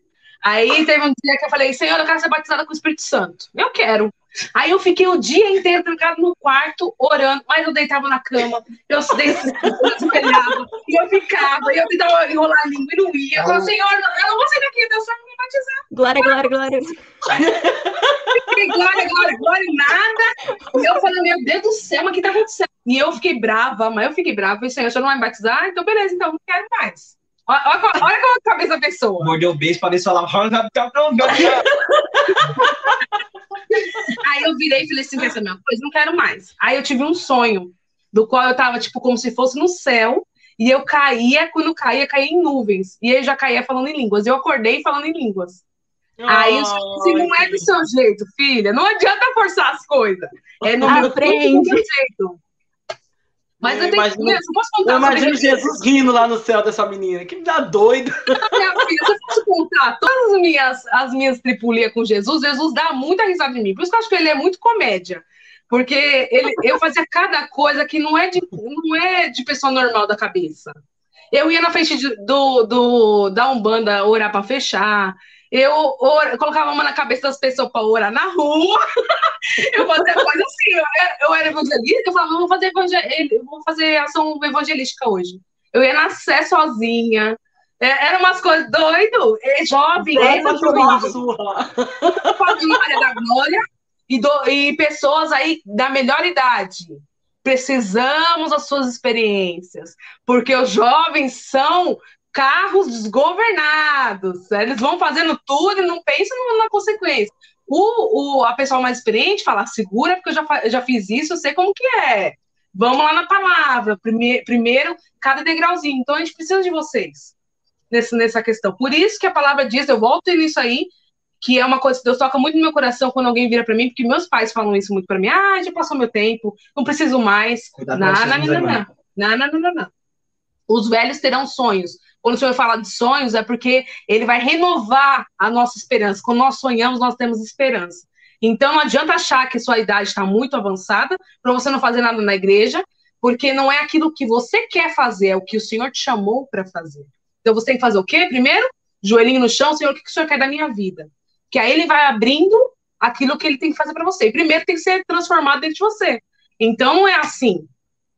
Aí 0.44 0.86
teve 0.86 1.06
um 1.06 1.14
dia 1.24 1.38
que 1.38 1.46
eu 1.46 1.50
falei, 1.50 1.74
Senhor, 1.74 2.00
eu 2.00 2.06
quero 2.06 2.20
ser 2.20 2.30
batizada 2.30 2.66
com 2.66 2.72
o 2.72 2.76
Espírito 2.76 3.04
Santo. 3.04 3.46
Eu 3.56 3.70
quero. 3.70 4.12
Aí 4.54 4.72
eu 4.72 4.80
fiquei 4.80 5.08
o 5.08 5.18
dia 5.18 5.50
inteiro 5.52 5.84
trancado 5.84 6.22
no 6.22 6.36
quarto, 6.38 6.96
orando, 6.98 7.44
mas 7.48 7.68
eu 7.68 7.74
deitava 7.74 8.08
na 8.08 8.20
cama, 8.20 8.64
eu 8.88 9.00
espelhava, 9.00 10.66
e 10.88 11.02
eu 11.02 11.10
ficava, 11.10 11.74
e 11.74 11.78
eu 11.78 11.88
tentava 11.88 12.32
enrolar 12.32 12.58
a 12.64 12.68
língua 12.68 12.88
e 12.94 12.96
não 12.96 13.12
ia. 13.14 13.39
Eu 13.39 13.44
falava, 13.44 13.66
Senhor, 13.66 13.92
eu 13.92 14.28
não 14.30 14.38
vou 14.38 14.48
sair 14.48 14.62
daqui, 14.62 14.88
Deus 14.88 15.06
só 15.06 15.12
me 15.12 15.36
batizar. 15.38 15.86
Glória, 15.92 16.22
glória, 16.24 16.50
glória. 16.50 16.80
Fiquei, 18.34 18.68
glória, 18.68 19.10
glória, 19.10 19.38
glória, 19.38 19.66
nada. 19.76 20.56
Eu 20.76 21.02
falei, 21.02 21.22
meu 21.22 21.44
Deus 21.44 21.62
do 21.62 21.72
céu, 21.74 22.04
mas 22.04 22.12
o 22.12 22.14
que 22.16 22.22
tá 22.22 22.30
acontecendo? 22.30 22.70
E 22.86 22.98
eu 22.98 23.12
fiquei 23.12 23.38
brava, 23.38 23.89
mas 23.89 24.08
eu 24.08 24.14
fiquei 24.14 24.34
brava. 24.34 24.56
Falei, 24.56 24.70
Senhor, 24.70 24.88
o 24.88 24.92
senhor 24.92 25.02
não 25.02 25.10
vai 25.10 25.18
me 25.18 25.22
batizar? 25.22 25.68
Então, 25.68 25.84
beleza, 25.84 26.16
então, 26.16 26.32
não 26.32 26.39
quero 26.48 26.68
mais. 26.72 27.20
Olha, 27.52 27.64
olha, 27.66 27.82
olha 28.06 28.22
como 28.22 28.34
é 28.34 28.38
a 28.38 28.41
cabeça 28.43 28.70
da 28.70 28.80
pessoa. 28.80 29.26
Mordeu 29.26 29.52
o 29.52 29.56
beijo 29.56 29.80
pra 29.80 29.89
ver 29.89 29.97
se 29.97 30.06
falava. 30.06 30.28
Aí 34.28 34.43
eu 34.43 34.56
virei 34.58 34.84
e 34.84 34.88
falei 34.88 35.04
assim, 35.04 35.26
essa 35.26 35.41
minha 35.41 35.58
coisa, 35.66 35.82
não 35.82 35.89
quero 35.89 36.16
mais. 36.16 36.56
Aí 36.62 36.78
eu 36.78 36.84
tive 36.84 37.04
um 37.04 37.14
sonho, 37.14 37.74
do 38.12 38.26
qual 38.26 38.47
eu 38.47 38.56
tava, 38.56 38.80
tipo, 38.80 39.02
como 39.02 39.18
se 39.18 39.36
fosse 39.36 39.60
no 39.60 39.68
céu, 39.68 40.26
e 40.58 40.70
eu 40.70 40.84
caía, 40.84 41.49
quando 41.52 41.74
caía, 41.74 42.08
caía 42.08 42.28
em 42.28 42.41
nuvens. 42.41 42.97
E 43.02 43.12
eu 43.12 43.24
já 43.24 43.36
caía 43.36 43.64
falando 43.64 43.88
em 43.88 43.97
línguas. 43.97 44.26
Eu 44.26 44.36
acordei 44.36 44.82
falando 44.82 45.06
em 45.06 45.14
línguas. 45.14 45.64
Oh, 46.18 46.26
Aí 46.28 46.56
eu 46.56 46.62
assim, 46.62 47.14
não 47.14 47.36
é 47.36 47.49
do 47.49 47.58
seu 47.58 47.86
jeito, 47.88 48.24
filha. 48.36 48.72
Não 48.72 48.86
adianta 48.86 49.34
forçar 49.34 49.74
as 49.74 49.86
coisas. 49.86 50.30
É 50.64 50.78
no 50.78 50.89
meu 50.89 51.12
frente. 51.12 51.70
jeito. 51.70 52.39
Mas 53.62 53.78
eu, 53.78 53.86
eu 53.86 53.91
tenho 53.91 54.03
imagino, 54.03 54.32
eu 54.32 54.39
posso 54.53 54.70
contar 54.74 54.91
Eu 54.93 54.97
imagino 54.97 55.36
Jesus 55.36 55.86
rindo 55.86 56.12
lá 56.12 56.28
no 56.28 56.39
céu 56.39 56.64
dessa 56.64 56.86
menina. 56.88 57.24
Que 57.24 57.36
me 57.36 57.43
dá 57.43 57.59
doido. 57.59 58.12
Minha 58.28 58.72
filha, 58.88 59.05
se 59.05 59.12
eu 59.12 59.18
posso 59.28 59.45
contar 59.45 59.99
todas 59.99 60.34
as 60.34 60.41
minhas, 60.41 60.88
as 60.88 61.14
minhas 61.14 61.39
tripulias 61.39 61.93
com 61.93 62.03
Jesus, 62.03 62.41
Jesus 62.41 62.74
dá 62.74 62.91
muita 62.91 63.24
risada 63.26 63.53
de 63.53 63.62
mim. 63.62 63.76
Por 63.76 63.84
isso 63.84 63.91
que 63.91 63.95
eu 63.95 63.99
acho 63.99 64.09
que 64.09 64.16
ele 64.16 64.30
é 64.30 64.36
muito 64.36 64.57
comédia. 64.59 65.24
Porque 65.70 66.28
ele, 66.32 66.53
eu 66.64 66.80
fazia 66.80 67.05
cada 67.09 67.47
coisa 67.47 67.86
que 67.86 67.99
não 67.99 68.18
é 68.18 68.30
de, 68.30 68.41
não 68.51 68.95
é 68.95 69.30
de 69.30 69.43
pessoa 69.43 69.72
normal 69.72 70.07
da 70.07 70.18
cabeça. 70.18 70.74
Eu 71.32 71.49
ia 71.49 71.62
na 71.62 71.70
frente 71.70 71.97
de, 71.97 72.16
do, 72.26 72.64
do, 72.64 73.30
da 73.30 73.49
Umbanda 73.49 74.03
orar 74.05 74.32
para 74.32 74.43
fechar. 74.43 75.16
Eu, 75.52 75.97
or, 75.99 76.38
colocava 76.38 76.72
a 76.72 76.76
mão 76.76 76.84
na 76.84 76.93
cabeça 76.93 77.24
das 77.24 77.38
pessoas 77.38 77.70
para 77.72 77.86
orar 77.86 78.12
na 78.12 78.32
rua. 78.32 78.80
eu 79.74 79.86
fazia 79.86 80.14
coisa 80.14 80.43
assim. 80.43 80.72
Eu 80.72 80.84
era, 80.97 81.18
eu 81.22 81.36
era 81.36 81.49
evangelista, 81.49 82.04
eu 82.06 82.14
falava, 82.14 82.38
vou 82.38 82.47
fazer, 82.47 82.68
evangel... 82.68 83.02
vou 83.43 83.62
fazer 83.64 83.97
ação 83.97 84.39
evangelística 84.41 85.10
hoje. 85.10 85.41
Eu 85.74 85.84
ia 85.84 85.93
na 85.93 86.10
Sé 86.10 86.43
sozinha. 86.43 87.38
É, 87.82 88.08
Eram 88.08 88.20
umas 88.20 88.39
coisas 88.39 88.72
doido. 88.72 89.38
É, 89.41 89.66
jovem, 89.66 90.18
é, 90.18 90.41
fazendo 90.41 90.80
área 92.82 92.99
da 92.99 93.14
glória 93.14 93.62
e, 94.08 94.20
do, 94.20 94.49
e 94.49 94.76
pessoas 94.78 95.32
aí 95.32 95.62
da 95.66 95.89
melhor 95.89 96.24
idade. 96.26 96.86
Precisamos 97.43 98.52
das 98.52 98.68
suas 98.68 98.88
experiências, 98.88 99.95
porque 100.26 100.56
os 100.56 100.70
jovens 100.70 101.49
são 101.49 101.97
carros 102.32 102.88
desgovernados. 102.88 104.52
Eles 104.52 104.80
vão 104.80 104.98
fazendo 104.98 105.40
tudo 105.46 105.82
e 105.82 105.86
não 105.86 106.02
pensam 106.04 106.58
na 106.58 106.70
consequência. 106.70 107.34
O, 107.68 108.40
o, 108.40 108.44
a 108.44 108.54
pessoa 108.54 108.82
mais 108.82 108.98
experiente 108.98 109.44
fala, 109.44 109.66
segura, 109.66 110.16
porque 110.16 110.30
eu 110.30 110.34
já, 110.34 110.70
já 110.70 110.82
fiz 110.82 111.10
isso, 111.10 111.34
eu 111.34 111.38
sei 111.38 111.54
como 111.54 111.74
que 111.74 111.86
é. 111.98 112.34
Vamos 112.74 113.00
lá 113.00 113.14
na 113.14 113.28
palavra. 113.28 113.98
Primeiro, 113.98 114.44
primeiro, 114.46 114.96
cada 115.20 115.44
degrauzinho. 115.44 115.98
Então, 116.02 116.16
a 116.16 116.20
gente 116.20 116.34
precisa 116.34 116.62
de 116.62 116.70
vocês 116.70 117.36
nesse, 117.90 118.16
nessa 118.16 118.42
questão. 118.42 118.76
Por 118.76 118.94
isso 118.94 119.20
que 119.20 119.28
a 119.28 119.32
palavra 119.32 119.66
diz, 119.66 119.88
eu 119.90 120.00
volto 120.00 120.32
nisso 120.32 120.60
aí, 120.60 120.88
que 121.40 121.60
é 121.60 121.66
uma 121.66 121.80
coisa 121.80 122.00
que 122.00 122.06
Deus 122.06 122.18
toca 122.18 122.38
muito 122.38 122.56
no 122.56 122.62
meu 122.62 122.72
coração 122.72 123.12
quando 123.12 123.28
alguém 123.28 123.50
vira 123.50 123.64
para 123.64 123.76
mim, 123.76 123.90
porque 123.90 124.08
meus 124.08 124.28
pais 124.28 124.54
falam 124.54 124.76
isso 124.76 124.94
muito 124.94 125.08
para 125.08 125.20
mim. 125.20 125.28
Ah, 125.28 125.62
já 125.64 125.72
passou 125.72 125.98
meu 125.98 126.08
tempo, 126.08 126.56
não 126.76 126.84
preciso 126.84 127.20
mais. 127.20 127.72
Não, 127.80 127.98
não, 127.98 128.14
não, 128.14 128.26
não, 128.38 128.86
não, 129.18 129.38
não, 129.38 129.60
não, 129.60 129.74
não. 129.74 129.92
Os 130.68 130.88
velhos 130.88 131.20
terão 131.20 131.46
sonhos, 131.46 131.98
quando 132.22 132.36
o 132.36 132.38
Senhor 132.38 132.53
fala 132.53 132.78
de 132.78 132.89
sonhos, 132.89 133.34
é 133.34 133.43
porque 133.43 133.86
ele 134.07 134.26
vai 134.26 134.39
renovar 134.39 135.26
a 135.38 135.49
nossa 135.49 135.78
esperança. 135.78 136.22
Quando 136.24 136.38
nós 136.38 136.59
sonhamos, 136.59 136.99
nós 136.99 137.15
temos 137.15 137.41
esperança. 137.41 138.07
Então, 138.41 138.74
não 138.74 138.82
adianta 138.82 139.13
achar 139.13 139.47
que 139.49 139.59
sua 139.59 139.80
idade 139.80 140.09
está 140.09 140.26
muito 140.26 140.55
avançada 140.55 141.17
para 141.41 141.53
você 141.53 141.69
não 141.69 141.80
fazer 141.80 142.01
nada 142.01 142.22
na 142.22 142.36
igreja, 142.36 142.84
porque 143.19 143.53
não 143.53 143.72
é 143.72 143.80
aquilo 143.80 144.13
que 144.13 144.26
você 144.26 144.67
quer 144.67 144.95
fazer, 144.95 145.30
é 145.30 145.36
o 145.36 145.41
que 145.41 145.57
o 145.57 145.61
Senhor 145.61 145.91
te 145.91 145.99
chamou 145.99 146.47
para 146.47 146.65
fazer. 146.65 147.05
Então, 147.41 147.53
você 147.53 147.67
tem 147.67 147.76
que 147.76 147.82
fazer 147.82 147.97
o 147.97 148.03
quê? 148.03 148.26
Primeiro, 148.28 148.67
joelhinho 149.01 149.39
no 149.39 149.49
chão, 149.49 149.76
Senhor, 149.76 149.91
o 149.91 149.95
que 149.95 150.01
o 150.07 150.11
Senhor 150.11 150.28
quer 150.28 150.39
da 150.39 150.47
minha 150.47 150.67
vida? 150.69 151.09
Que 151.51 151.59
aí 151.59 151.72
ele 151.72 151.86
vai 151.86 152.05
abrindo 152.05 152.57
aquilo 152.99 153.38
que 153.38 153.45
ele 153.45 153.57
tem 153.57 153.72
que 153.72 153.78
fazer 153.78 153.93
para 153.93 154.05
você. 154.05 154.28
E 154.28 154.32
primeiro 154.32 154.65
tem 154.65 154.76
que 154.76 154.82
ser 154.82 155.03
transformado 155.05 155.61
dentro 155.61 155.76
de 155.76 155.80
você. 155.80 156.22
Então, 156.59 156.95
não 156.95 157.07
é 157.07 157.15
assim. 157.15 157.67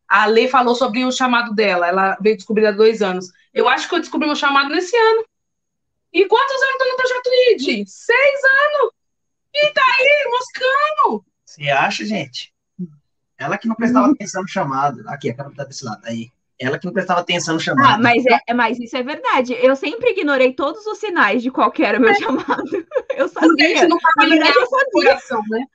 A 0.07 0.25
Lê 0.25 0.47
falou 0.47 0.75
sobre 0.75 1.03
o 1.03 1.11
chamado 1.11 1.53
dela, 1.55 1.87
ela 1.87 2.17
veio 2.21 2.35
descobrir 2.35 2.65
há 2.65 2.71
dois 2.71 3.01
anos. 3.01 3.27
Eu 3.53 3.69
acho 3.69 3.87
que 3.87 3.95
eu 3.95 3.99
descobri 3.99 4.27
meu 4.27 4.35
chamado 4.35 4.69
nesse 4.69 4.95
ano. 4.95 5.25
E 6.11 6.25
quantos 6.27 6.61
anos 6.61 6.77
tô 6.77 6.85
no 6.85 6.95
projeto 6.95 7.29
ID? 7.51 7.87
Seis 7.87 8.39
anos! 8.43 8.91
E 9.53 9.71
tá 9.71 9.83
aí, 9.83 10.29
moscando! 10.29 11.25
Você 11.45 11.69
acha, 11.69 12.05
gente? 12.05 12.53
Ela 13.37 13.57
que 13.57 13.67
não 13.67 13.75
prestava 13.75 14.07
uhum. 14.07 14.13
atenção 14.13 14.41
no 14.41 14.47
chamado. 14.47 15.03
Aqui, 15.07 15.29
a 15.29 15.35
câmera 15.35 15.55
tá 15.55 15.63
desse 15.65 15.85
lado. 15.85 16.01
Aí. 16.05 16.31
Ela 16.59 16.79
que 16.79 16.85
não 16.85 16.93
prestava 16.93 17.19
atenção 17.19 17.55
no 17.55 17.59
chamado. 17.59 17.95
Ah, 17.95 17.97
mas, 17.97 18.23
é, 18.25 18.53
mas 18.53 18.79
isso 18.79 18.95
é 18.95 19.03
verdade. 19.03 19.53
Eu 19.53 19.75
sempre 19.75 20.11
ignorei 20.11 20.53
todos 20.53 20.85
os 20.85 20.97
sinais 20.97 21.43
de 21.43 21.51
qual 21.51 21.73
era 21.79 21.97
o 21.97 22.01
meu 22.01 22.11
é. 22.11 22.15
chamado. 22.15 22.63
Eu 23.15 23.27
sabia. 23.27 23.67
Gente, 23.67 23.87
não 23.87 23.97
tá 23.97 24.09
alinhado 24.19 24.65
com 24.67 24.91
coração, 24.91 25.41
né? 25.49 25.65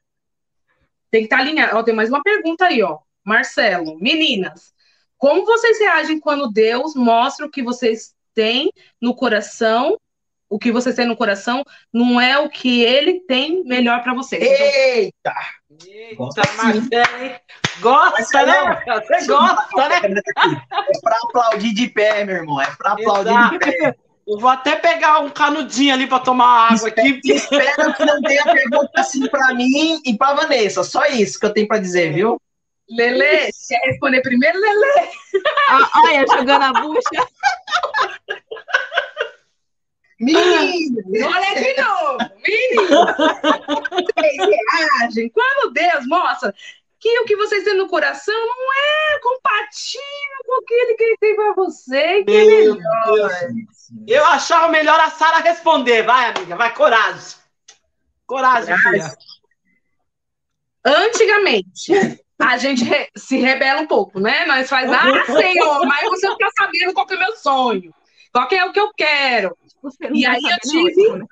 Tem 1.11 1.23
que 1.23 1.27
estar 1.27 1.39
tá 1.39 1.43
alinhado. 1.43 1.77
Ó, 1.77 1.83
tem 1.83 1.95
mais 1.95 2.09
uma 2.09 2.23
pergunta 2.23 2.67
aí, 2.67 2.83
ó. 2.83 2.99
Marcelo, 3.25 3.99
meninas, 4.01 4.73
como 5.19 5.45
vocês 5.45 5.79
reagem 5.79 6.21
quando 6.21 6.51
Deus 6.51 6.95
mostra 6.95 7.45
o 7.45 7.51
que 7.51 7.63
vocês 7.63 8.15
têm 8.35 8.73
no 9.01 9.15
coração? 9.15 9.99
O 10.49 10.59
que 10.59 10.73
vocês 10.73 10.95
têm 10.97 11.07
no 11.07 11.17
coração 11.17 11.63
não 11.93 12.19
é 12.19 12.39
o 12.39 12.49
que 12.49 12.83
ele 12.83 13.21
tem 13.21 13.63
melhor 13.65 14.03
para 14.03 14.15
vocês. 14.15 14.43
Eita! 14.43 15.35
Gosta, 16.17 16.41
Marcelo, 16.57 17.37
Gosta, 17.81 18.47
né? 18.47 18.83
Você 18.87 19.27
gosta, 19.27 19.89
né? 19.89 19.97
É 19.97 21.01
para 21.03 21.17
aplaudir 21.25 21.75
de 21.75 21.89
pé, 21.89 22.25
meu 22.25 22.37
irmão. 22.37 22.61
É 22.61 22.75
para 22.77 22.93
aplaudir 22.93 23.31
Exato. 23.31 23.59
de 23.59 23.59
pé. 23.59 23.95
Eu 24.27 24.39
vou 24.39 24.51
até 24.51 24.77
pegar 24.77 25.21
um 25.21 25.31
canudinho 25.31 25.95
ali 25.95 26.07
para 26.07 26.19
tomar 26.21 26.73
água 26.73 26.89
aqui. 26.89 27.21
Espero 27.25 27.95
que 27.95 28.05
não 28.05 28.21
tenha 28.21 28.45
pergunta 28.45 28.91
assim 28.97 29.27
para 29.27 29.55
mim 29.55 30.01
e 30.05 30.17
para 30.17 30.35
Vanessa. 30.35 30.85
Só 30.85 31.07
isso 31.07 31.39
que 31.39 31.47
eu 31.47 31.53
tenho 31.53 31.67
para 31.67 31.79
dizer, 31.79 32.13
viu? 32.13 32.41
Lele, 32.91 33.51
quer 33.69 33.81
responder 33.87 34.23
primeiro, 34.23 34.59
Lele? 34.59 35.09
Ah, 35.69 35.91
olha, 36.05 36.27
jogando 36.27 36.63
a 36.63 36.73
bucha. 36.81 37.29
Menino, 40.21 41.01
olha 41.27 41.55
de 41.55 41.81
novo. 41.81 42.19
Menino, 42.43 43.07
vocês 43.91 44.37
reagem 44.37 45.31
quando 45.31 45.73
Deus 45.73 46.07
mostra 46.07 46.53
que 46.99 47.21
o 47.21 47.25
que 47.25 47.37
vocês 47.37 47.63
têm 47.63 47.77
no 47.77 47.87
coração 47.87 48.35
não 48.35 48.73
é 48.73 49.19
compatível 49.21 50.45
com 50.47 50.55
aquele 50.61 50.95
que 50.95 51.05
ele 51.05 51.17
tem 51.19 51.37
para 51.37 51.53
você, 51.53 52.25
que 52.25 52.37
é 52.37 52.45
melhor. 52.45 53.31
Eu 54.07 54.25
achava 54.25 54.69
melhor 54.69 54.99
a 54.99 55.11
Sara 55.11 55.39
responder. 55.39 56.03
Vai, 56.03 56.31
amiga, 56.31 56.57
vai, 56.57 56.75
coragem. 56.75 57.39
Coragem, 58.27 58.75
coragem. 58.77 58.91
filha. 58.91 59.19
Antigamente, 60.85 61.93
a 62.39 62.57
gente 62.57 62.85
re 62.85 63.09
se 63.17 63.37
rebela 63.39 63.81
um 63.81 63.87
pouco, 63.87 64.21
né? 64.21 64.47
Nós 64.47 64.69
faz, 64.69 64.91
ah, 64.91 65.25
Senhor, 65.27 65.87
mas 65.87 66.09
você 66.09 66.27
não 66.27 66.35
está 66.35 66.49
sabendo 66.57 66.95
qual 66.95 67.07
é 67.11 67.15
o 67.15 67.19
meu 67.19 67.37
sonho, 67.37 67.95
qual 68.33 68.49
é 68.51 68.65
o 68.65 68.73
que 68.73 68.81
eu 68.81 68.93
quero. 68.97 69.57
E 70.13 70.27
aí 70.27 70.43
eu 70.43 70.59
tive. 70.71 71.25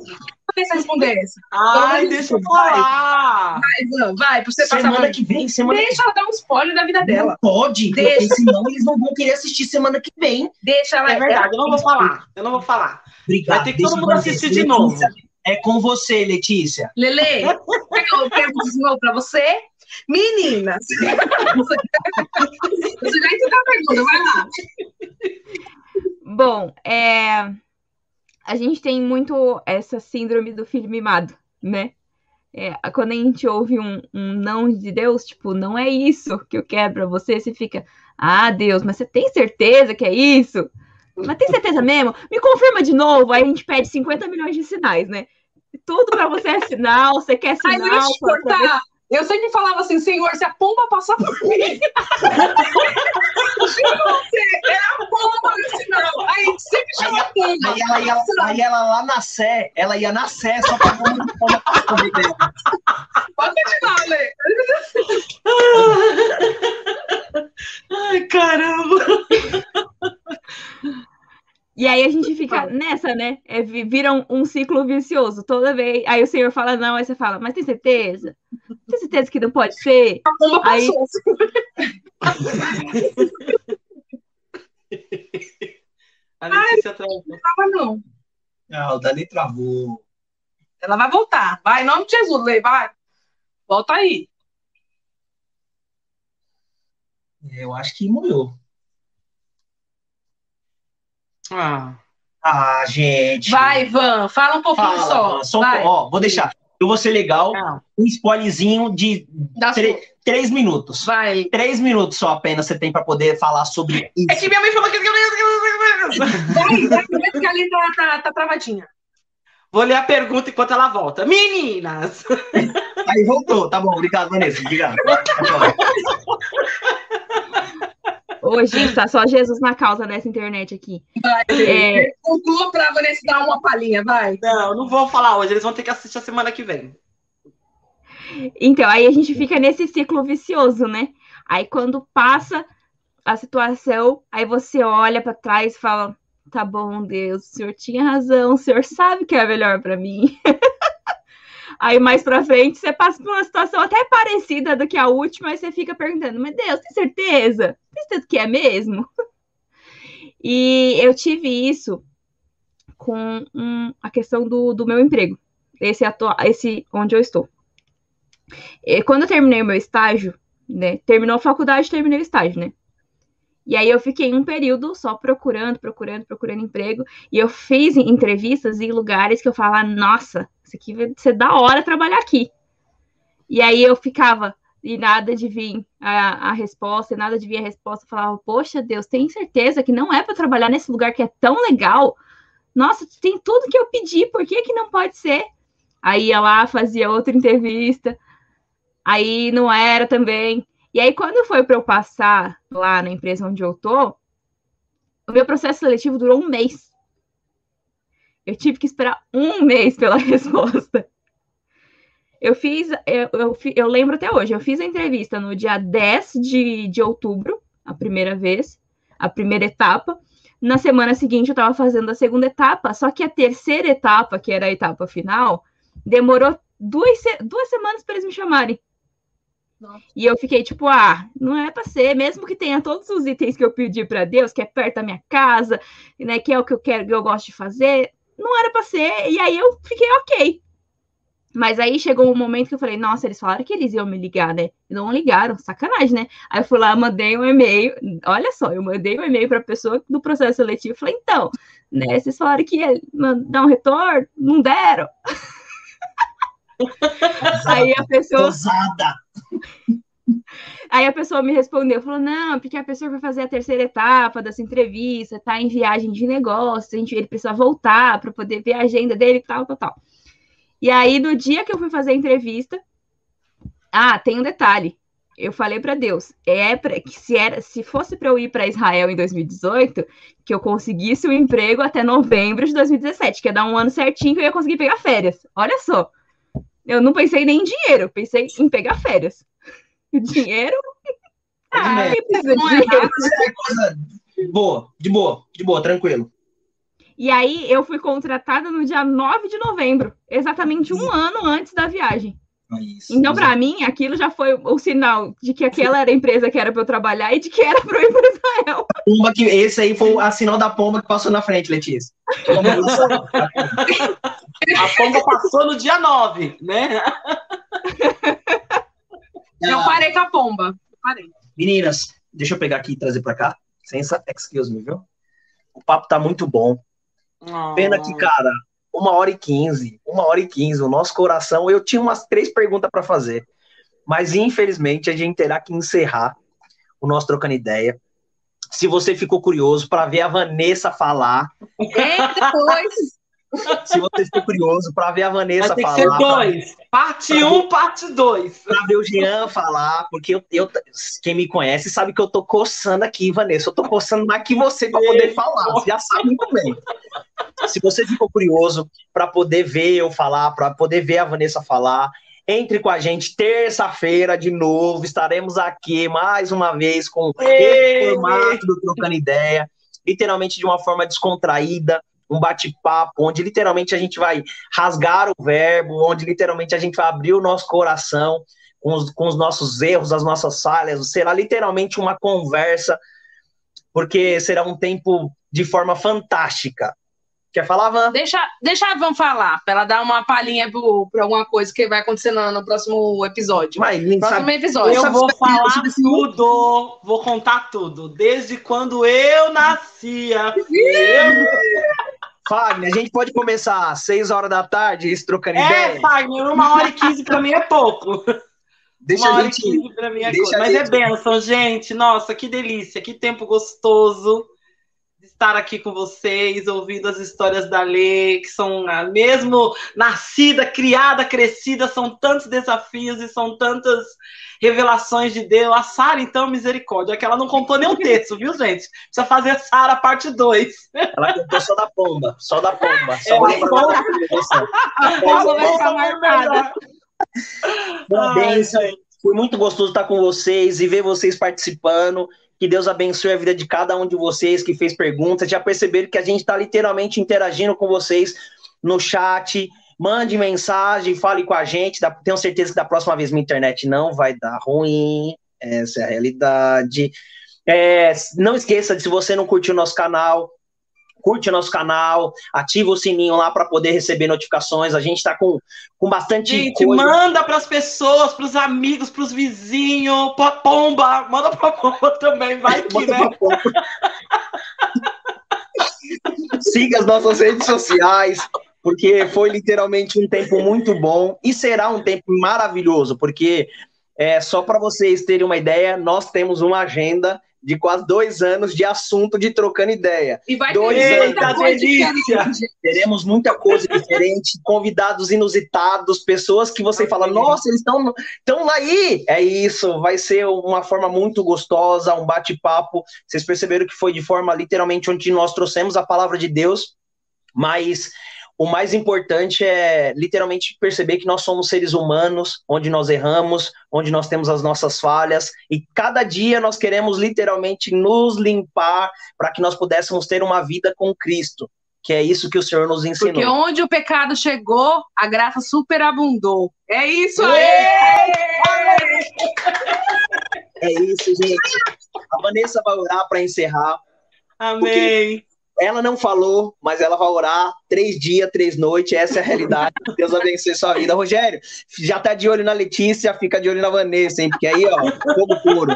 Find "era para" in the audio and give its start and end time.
238.60-238.84, 306.60-306.82, 307.62-307.98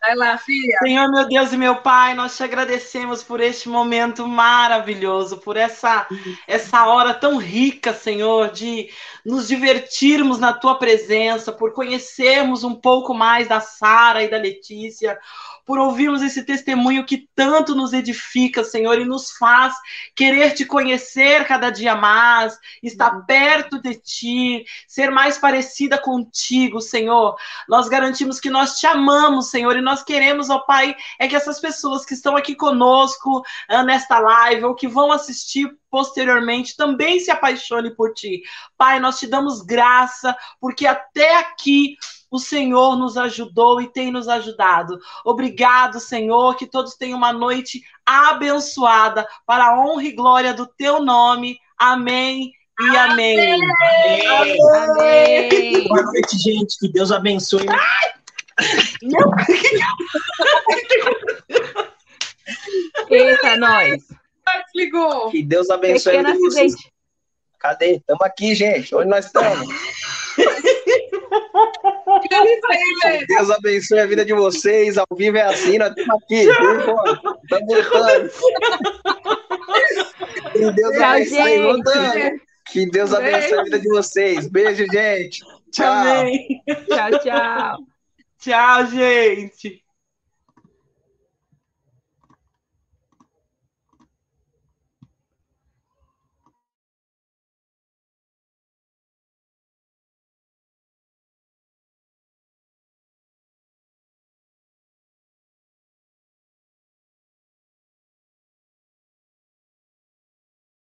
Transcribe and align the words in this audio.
Vai 0.00 0.14
lá, 0.14 0.38
filha. 0.38 0.78
Senhor, 0.82 1.10
meu 1.10 1.28
Deus 1.28 1.52
e 1.52 1.56
meu 1.56 1.76
Pai, 1.76 2.14
nós 2.14 2.36
te 2.36 2.42
agradecemos 2.44 3.22
por 3.22 3.40
este 3.40 3.68
momento 3.68 4.26
maravilhoso, 4.26 5.38
por 5.38 5.56
essa, 5.56 6.06
essa 6.46 6.86
hora 6.86 7.12
tão 7.12 7.36
rica, 7.36 7.92
Senhor, 7.92 8.50
de 8.50 8.88
nos 9.24 9.48
divertirmos 9.48 10.38
na 10.38 10.52
tua 10.52 10.76
presença, 10.76 11.52
por 11.52 11.72
conhecermos 11.72 12.62
um 12.62 12.74
pouco 12.74 13.12
mais 13.12 13.48
da 13.48 13.60
Sara 13.60 14.22
e 14.22 14.30
da 14.30 14.38
Letícia, 14.38 15.18
por 15.68 15.78
ouvirmos 15.78 16.22
esse 16.22 16.42
testemunho 16.44 17.04
que 17.04 17.28
tanto 17.34 17.74
nos 17.74 17.92
edifica, 17.92 18.64
Senhor, 18.64 18.98
e 18.98 19.04
nos 19.04 19.32
faz 19.32 19.74
querer 20.16 20.54
te 20.54 20.64
conhecer 20.64 21.46
cada 21.46 21.68
dia 21.68 21.94
mais, 21.94 22.58
estar 22.82 23.26
perto 23.26 23.78
de 23.78 23.94
ti, 23.96 24.64
ser 24.86 25.10
mais 25.10 25.36
parecida 25.36 25.98
contigo, 25.98 26.80
Senhor. 26.80 27.36
Nós 27.68 27.86
garantimos 27.86 28.40
que 28.40 28.48
nós 28.48 28.78
te 28.78 28.86
amamos, 28.86 29.50
Senhor, 29.50 29.76
e 29.76 29.82
nós 29.82 30.02
queremos, 30.02 30.48
ó 30.48 30.60
Pai, 30.60 30.96
é 31.18 31.28
que 31.28 31.36
essas 31.36 31.60
pessoas 31.60 32.06
que 32.06 32.14
estão 32.14 32.34
aqui 32.34 32.54
conosco 32.54 33.42
ah, 33.68 33.82
nesta 33.82 34.18
live 34.18 34.64
ou 34.64 34.74
que 34.74 34.88
vão 34.88 35.12
assistir 35.12 35.70
posteriormente 35.90 36.76
também 36.78 37.20
se 37.20 37.30
apaixone 37.30 37.94
por 37.94 38.14
ti. 38.14 38.40
Pai, 38.74 38.98
nós 39.00 39.18
te 39.18 39.26
damos 39.26 39.60
graça, 39.60 40.34
porque 40.58 40.86
até 40.86 41.36
aqui 41.36 41.98
o 42.30 42.38
Senhor 42.38 42.96
nos 42.96 43.16
ajudou 43.16 43.80
e 43.80 43.88
tem 43.88 44.10
nos 44.10 44.28
ajudado. 44.28 44.98
Obrigado, 45.24 45.98
Senhor, 45.98 46.56
que 46.56 46.66
todos 46.66 46.94
tenham 46.94 47.16
uma 47.16 47.32
noite 47.32 47.82
abençoada 48.04 49.26
para 49.46 49.66
a 49.66 49.80
honra 49.80 50.04
e 50.04 50.12
glória 50.12 50.52
do 50.52 50.66
teu 50.66 51.02
nome. 51.02 51.58
Amém 51.78 52.52
e 52.80 52.96
amém. 52.96 53.60
Amém. 54.28 55.88
Boa 55.88 56.02
noite, 56.02 56.36
gente. 56.38 56.78
Que 56.78 56.92
Deus 56.92 57.10
abençoe. 57.10 57.66
Eita, 63.10 63.56
nós. 63.56 64.02
Ligou. 64.74 65.30
Que 65.30 65.42
Deus 65.42 65.70
abençoe. 65.70 66.16
Cadê? 67.58 67.96
Estamos 67.96 68.22
aqui, 68.22 68.54
gente. 68.54 68.94
Onde 68.94 69.08
nós 69.08 69.26
estamos? 69.26 69.68
Que 72.20 73.26
Deus 73.26 73.50
abençoe 73.50 74.00
a 74.00 74.06
vida 74.06 74.24
de 74.24 74.34
vocês. 74.34 74.98
Ao 74.98 75.06
vivo 75.16 75.36
é 75.36 75.42
assim, 75.42 75.78
nós 75.78 75.90
estamos 75.96 76.22
aqui. 76.22 76.48
Estamos 77.44 77.74
lutando. 77.74 78.30
Que 80.52 80.72
Deus 80.72 80.92
Tchau, 80.96 81.04
abençoe. 81.04 81.36
gente. 81.36 81.62
lutando. 81.62 82.40
Que 82.70 82.90
Deus 82.90 83.14
abençoe 83.14 83.58
a 83.58 83.62
vida 83.64 83.78
de 83.78 83.88
vocês. 83.88 84.46
Beijo, 84.48 84.84
gente. 84.92 85.40
Tchau. 85.72 85.92
Amém. 85.92 86.62
Tchau, 86.88 87.18
tchau. 87.20 87.78
Tchau, 88.38 88.86
gente. 88.86 89.87